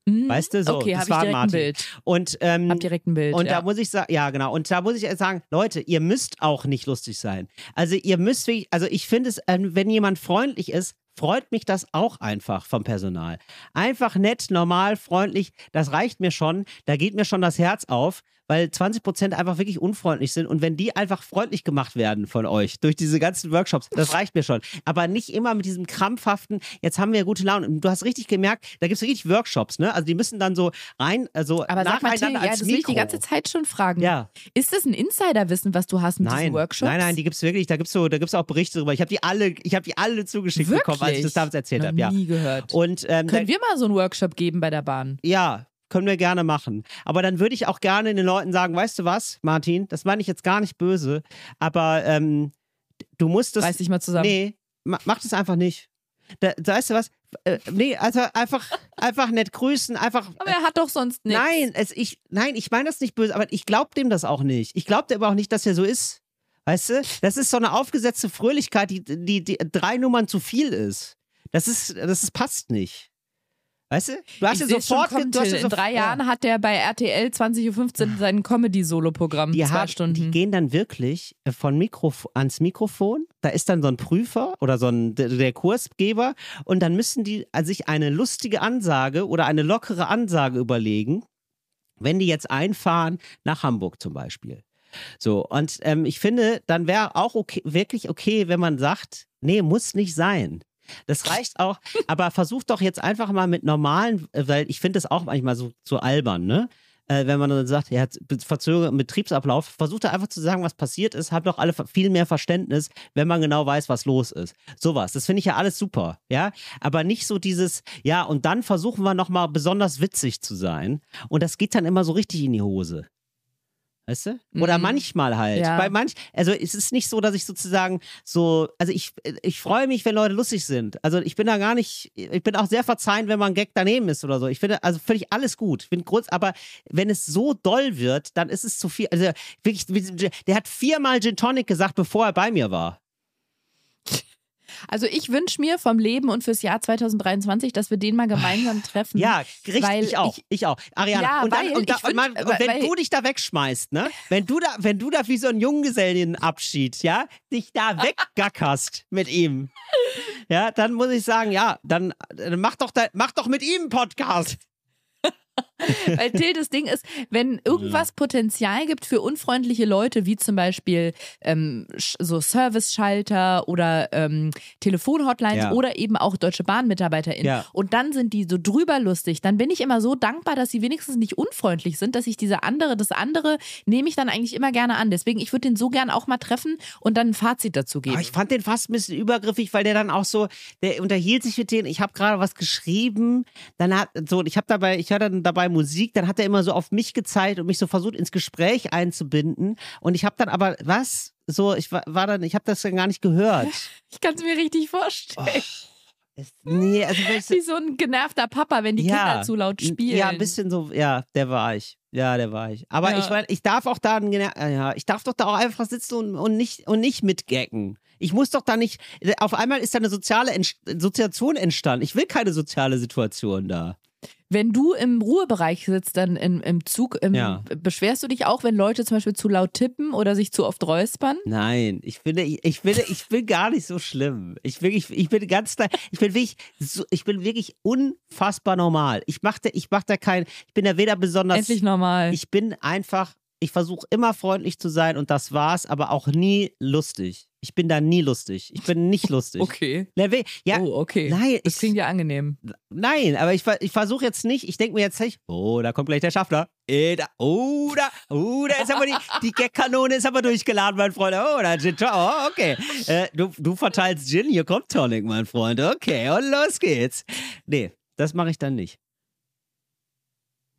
[0.09, 0.29] Mhm.
[0.29, 1.51] Weißt du, so, Okay, das habe ich war direkt ein Martin.
[1.51, 2.01] Bild.
[2.03, 3.33] Und, ähm, Hab direkt ein Bild.
[3.35, 3.53] und ja.
[3.53, 4.53] da muss ich sagen, ja, genau.
[4.53, 7.47] Und da muss ich sagen, Leute, ihr müsst auch nicht lustig sein.
[7.75, 11.65] Also ihr müsst wirklich, also ich finde es, ähm, wenn jemand freundlich ist, freut mich
[11.65, 13.39] das auch einfach vom Personal.
[13.73, 16.65] Einfach nett, normal, freundlich, das reicht mir schon.
[16.85, 20.47] Da geht mir schon das Herz auf, weil 20 Prozent einfach wirklich unfreundlich sind.
[20.47, 24.35] Und wenn die einfach freundlich gemacht werden von euch durch diese ganzen Workshops, das reicht
[24.35, 24.59] mir schon.
[24.85, 27.67] Aber nicht immer mit diesem krampfhaften, jetzt haben wir gute Laune.
[27.67, 29.93] Und Du hast richtig gemerkt, da gibt es richtig Workshops, ne?
[29.93, 32.85] Also die müssen dann so rein, also aber sag mal, Till, ja, das will ich
[32.85, 34.01] die ganze Zeit schon fragen.
[34.01, 34.29] Ja.
[34.53, 36.89] Ist das ein Insiderwissen, was du hast mit Nein, diesen Workshops?
[36.89, 38.93] nein, nein, die gibt's wirklich, da gibt's so, da gibt's auch Berichte drüber.
[38.93, 40.85] Ich habe die alle, ich habe die alle zugeschickt Wirklich?
[40.85, 42.11] bekommen, als ich das damals erzählt habe, ja.
[42.11, 42.73] nie gehört.
[42.73, 45.19] Und ähm, Können wir mal so einen Workshop geben bei der Bahn?
[45.23, 46.83] ja, können wir gerne machen.
[47.05, 50.21] Aber dann würde ich auch gerne den Leuten sagen, weißt du was, Martin, das meine
[50.21, 51.23] ich jetzt gar nicht böse,
[51.59, 52.51] aber ähm,
[53.17, 53.63] du musst das.
[53.63, 54.27] Reiß dich mal zusammen.
[54.27, 55.89] Nee, ma, mach das einfach nicht.
[56.39, 57.09] Da, weißt du was?
[57.43, 60.29] Äh, nee, also einfach, einfach nett grüßen, einfach.
[60.37, 61.41] Aber er hat doch sonst nichts.
[61.41, 64.43] Nein, es, ich, nein, ich meine das nicht böse, aber ich glaube dem das auch
[64.43, 64.75] nicht.
[64.75, 66.21] Ich glaube aber auch nicht, dass er so ist.
[66.65, 67.01] Weißt du?
[67.21, 71.17] Das ist so eine aufgesetzte Fröhlichkeit, die, die, die drei Nummern zu viel ist.
[71.51, 73.09] Das ist, das ist, passt nicht.
[73.91, 74.13] Weißt du?
[74.39, 75.09] Du hast ja sofort.
[75.09, 76.01] schon du hast In drei ja.
[76.01, 79.51] Jahren hat der bei RTL 20.15 Uhr sein Comedy-Solo-Programm.
[79.51, 80.13] Die, Zwei hat, Stunden.
[80.13, 83.25] die gehen dann wirklich äh, von Mikrof ans Mikrofon.
[83.41, 86.35] Da ist dann so ein Prüfer oder so ein der, der Kursgeber
[86.65, 91.23] und dann müssen die äh, sich eine lustige Ansage oder eine lockere Ansage überlegen,
[91.99, 94.61] wenn die jetzt einfahren nach Hamburg zum Beispiel.
[95.17, 99.61] So, und ähm, ich finde, dann wäre auch okay, wirklich okay, wenn man sagt, nee,
[99.61, 100.63] muss nicht sein.
[101.07, 104.97] Das reicht auch, aber versucht doch jetzt einfach mal mit normalen, äh, weil ich finde
[104.97, 106.69] das auch manchmal so, so albern, ne?
[107.09, 110.75] Äh, wenn man dann sagt, er hat verzögerten Betriebsablauf, versucht er einfach zu sagen, was
[110.75, 114.53] passiert ist, haben doch alle viel mehr Verständnis, wenn man genau weiß, was los ist.
[114.79, 116.51] Sowas, das finde ich ja alles super, ja?
[116.79, 121.01] Aber nicht so dieses, ja, und dann versuchen wir nochmal besonders witzig zu sein.
[121.29, 123.07] Und das geht dann immer so richtig in die Hose.
[124.09, 124.39] Weißt du?
[124.59, 124.81] Oder Mhm.
[124.81, 125.59] manchmal halt.
[125.61, 125.77] Ja.
[125.77, 129.11] Bei manch, also es ist nicht so, dass ich sozusagen so, also ich,
[129.43, 131.03] ich freue mich, wenn Leute lustig sind.
[131.03, 133.69] Also ich bin da gar nicht, ich bin auch sehr verzeihend, wenn man ein Gag
[133.75, 134.47] daneben ist oder so.
[134.47, 135.83] Ich finde also völlig alles gut.
[135.83, 136.53] Ich bin kurz, aber
[136.89, 139.07] wenn es so doll wird, dann ist es zu viel.
[139.11, 139.29] Also
[139.63, 139.85] wirklich,
[140.47, 142.99] der hat viermal Gin Tonic gesagt, bevor er bei mir war.
[144.87, 148.83] Also ich wünsche mir vom Leben und fürs Jahr 2023, dass wir den mal gemeinsam
[148.83, 149.17] treffen.
[149.17, 150.37] Ja, richtig, ich auch.
[150.49, 150.77] Ich, auch.
[150.95, 153.93] Ariana, Ja, und, dann, und, da, ich man, find- und wenn du dich da wegschmeißt,
[153.93, 154.09] ne?
[154.29, 159.27] Wenn du da, wenn du da wie so ein Junggesellenabschied, ja, dich da weggackerst mit
[159.29, 159.69] ihm,
[160.49, 163.81] ja, dann muss ich sagen, ja, dann, dann mach doch, da, mach doch mit ihm
[163.81, 164.57] einen Podcast.
[166.17, 171.13] Weil Till, das Ding ist, wenn irgendwas Potenzial gibt für unfreundliche Leute, wie zum Beispiel
[171.41, 171.87] ähm,
[172.19, 175.71] so Service-Schalter oder ähm, Telefonhotlines Ja.
[175.71, 177.65] oder eben auch Deutsche Bahn-MitarbeiterInnen Ja.
[177.73, 180.81] und dann sind die so drüber lustig, dann bin ich immer so dankbar, dass sie
[180.81, 184.71] wenigstens nicht unfreundlich sind, dass ich diese andere, das andere nehme ich dann eigentlich immer
[184.71, 185.11] gerne an.
[185.11, 188.15] Deswegen, ich würde den so gern auch mal treffen und dann ein Fazit dazu geben.
[188.15, 190.47] Aber ich fand den fast ein bisschen übergriffig, weil der dann auch so,
[190.81, 191.87] der unterhielt sich mit denen.
[191.87, 193.45] Ich habe gerade was geschrieben,
[193.77, 196.63] dann hat so, ich habe dabei, ich höre dann dabei Musik, dann hat er immer
[196.63, 199.77] so auf mich gezeigt und mich so versucht ins Gespräch einzubinden.
[200.01, 202.95] Und ich habe dann aber was so, ich war, war dann, ich habe das dann
[202.95, 203.67] gar nicht gehört.
[204.11, 205.47] Ich kann es mir richtig vorstellen.
[206.35, 210.17] Es, nee, also Wie so ein genervter Papa, wenn die Kinder zu laut spielen.
[210.17, 211.97] Ja, ein bisschen so, ja, der war ich.
[212.11, 212.85] Ja, der war ich.
[212.89, 213.19] Aber Ja.
[213.19, 216.15] ich meine, ich darf auch da, äh, ja, ich darf doch da auch einfach sitzen
[216.15, 217.99] und, und nicht und nicht mitgecken.
[218.17, 218.99] Ich muss doch da nicht.
[219.39, 222.03] Auf einmal ist da eine soziale Ent Situation entstanden.
[222.03, 223.97] Ich will keine soziale Situation da.
[224.49, 227.63] Wenn du im Ruhebereich sitzt, dann im, im Zug, im, Ja.
[227.77, 230.83] beschwerst du dich auch, wenn Leute zum Beispiel zu laut tippen oder sich zu oft
[230.83, 231.37] räuspern?
[231.45, 234.55] Nein, ich finde, ich, ich finde, ich bin gar nicht so schlimm.
[234.63, 235.75] Ich bin, ich, ich bin ganz,
[236.11, 239.21] ich bin wirklich, so, ich bin wirklich unfassbar normal.
[239.27, 241.59] Ich mache, ich mache da kein, ich bin da weder besonders.
[241.59, 242.33] Endlich normal.
[242.33, 246.71] Ich bin einfach, ich versuche immer freundlich zu sein und das war's, aber auch nie
[246.79, 247.48] lustig.
[247.61, 248.71] Ich bin da nie lustig.
[248.73, 249.61] Ich bin nicht lustig.
[249.61, 250.07] okay.
[250.65, 251.29] Ja, oh, okay.
[251.29, 252.57] nein, Das ich, klingt ja angenehm.
[252.89, 256.07] nein, aber ich, ich versuche jetzt nicht, ich denke mir jetzt nicht, oh, da kommt
[256.07, 256.69] gleich der Schaffner.
[256.87, 259.13] Eh, da, oh, da, oh, da ist aber die,
[259.43, 261.35] die Gag-Kanone ist aber durchgeladen, mein Freund.
[261.35, 262.77] Oh, da Gin oh, okay.
[263.07, 265.79] Äh, du, du verteilst Gin, hier kommt Tonic, mein Freund.
[265.79, 267.23] Okay, und los geht's.
[267.65, 268.99] Nee, das mache ich dann nicht.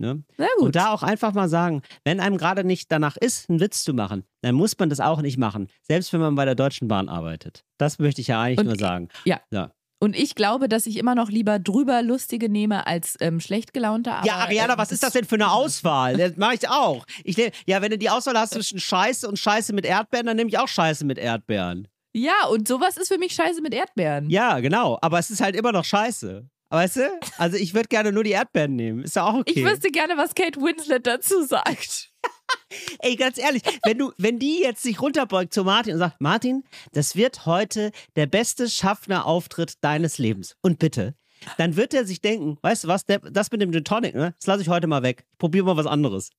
[0.01, 0.24] Ne?
[0.59, 3.94] Und da auch einfach mal sagen, wenn einem gerade nicht danach ist, einen Witz zu
[3.94, 5.68] machen, dann muss man das auch nicht machen.
[5.82, 7.64] Selbst wenn man bei der Deutschen Bahn arbeitet.
[7.78, 9.09] Das möchte ich ja eigentlich Und nur sagen.
[9.24, 9.40] ja.
[9.51, 9.70] ja.
[10.02, 14.12] Und ich glaube, dass ich immer noch lieber drüber lustige nehme als ähm, schlecht gelaunte.
[14.12, 16.16] Aber, Ja, Ariana, äh, was ist das denn für eine Auswahl?
[16.16, 17.05] Das mache ich auch.
[17.22, 20.36] Ich nehm, ja, wenn du die Auswahl hast zwischen Scheiße und Scheiße mit Erdbeeren, dann
[20.36, 21.86] nehme ich auch Scheiße mit Erdbeeren.
[22.14, 24.31] Ja, und sowas ist für mich scheiße mit Erdbeeren.
[24.31, 24.98] Ja, genau.
[25.02, 26.48] Aber es ist halt immer noch Scheiße.
[26.70, 27.20] Weißt du?
[27.36, 29.02] Also ich würde gerne nur die Erdbeeren nehmen.
[29.02, 29.52] Ist ja auch okay.
[29.56, 32.12] Ich wüsste gerne, was Kate Winslet dazu sagt.
[33.01, 36.62] Ey, ganz ehrlich, wenn du, wenn die jetzt sich runterbeugt zu Martin und sagt, Martin,
[36.92, 40.55] das wird heute der beste Schaffner-Auftritt deines Lebens.
[40.62, 41.16] Und bitte,
[41.59, 44.34] dann wird er sich denken, weißt du was, der, das mit dem Gin Tonic, ne?
[44.38, 45.24] Das lasse ich heute mal weg.
[45.32, 46.30] Ich probiere mal was anderes.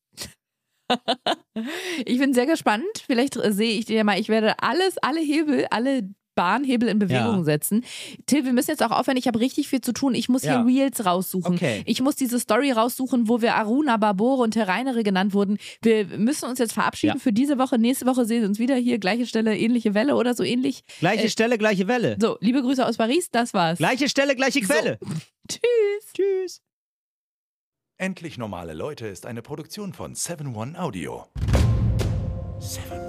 [2.06, 2.86] Ich bin sehr gespannt.
[3.06, 4.20] Vielleicht äh, sehe ich dir ja mal.
[4.20, 6.10] Ich werde alles, alle Hebel, alle
[6.42, 7.44] Bahnhebel in Bewegung Ja.
[7.44, 7.84] setzen.
[8.26, 9.16] Till, wir müssen jetzt auch aufhören.
[9.18, 10.16] Ich habe richtig viel zu tun.
[10.16, 10.64] Ich muss Ja.
[10.66, 11.54] hier Reels raussuchen.
[11.56, 11.84] Okay.
[11.86, 15.58] Ich muss diese Story raussuchen, wo wir Aruna, Barbore und Terreinere genannt wurden.
[15.84, 17.20] Wir müssen uns jetzt verabschieden Ja.
[17.20, 17.78] für diese Woche.
[17.78, 18.98] Nächste Woche sehen wir uns wieder hier.
[18.98, 20.84] Gleiche Stelle, ähnliche Welle oder so ähnlich.
[21.00, 22.18] Gleiche Äh, Stelle, gleiche Welle.
[22.20, 23.30] So, liebe Grüße aus Paris.
[23.32, 23.78] Das war's.
[23.78, 24.98] Gleiche Stelle, gleiche Quelle.
[25.48, 26.14] Tschüss.
[26.16, 26.62] Tschüss.
[27.98, 31.26] Endlich normale Leute ist eine Produktion von 7 One Audio.
[32.60, 33.01] 7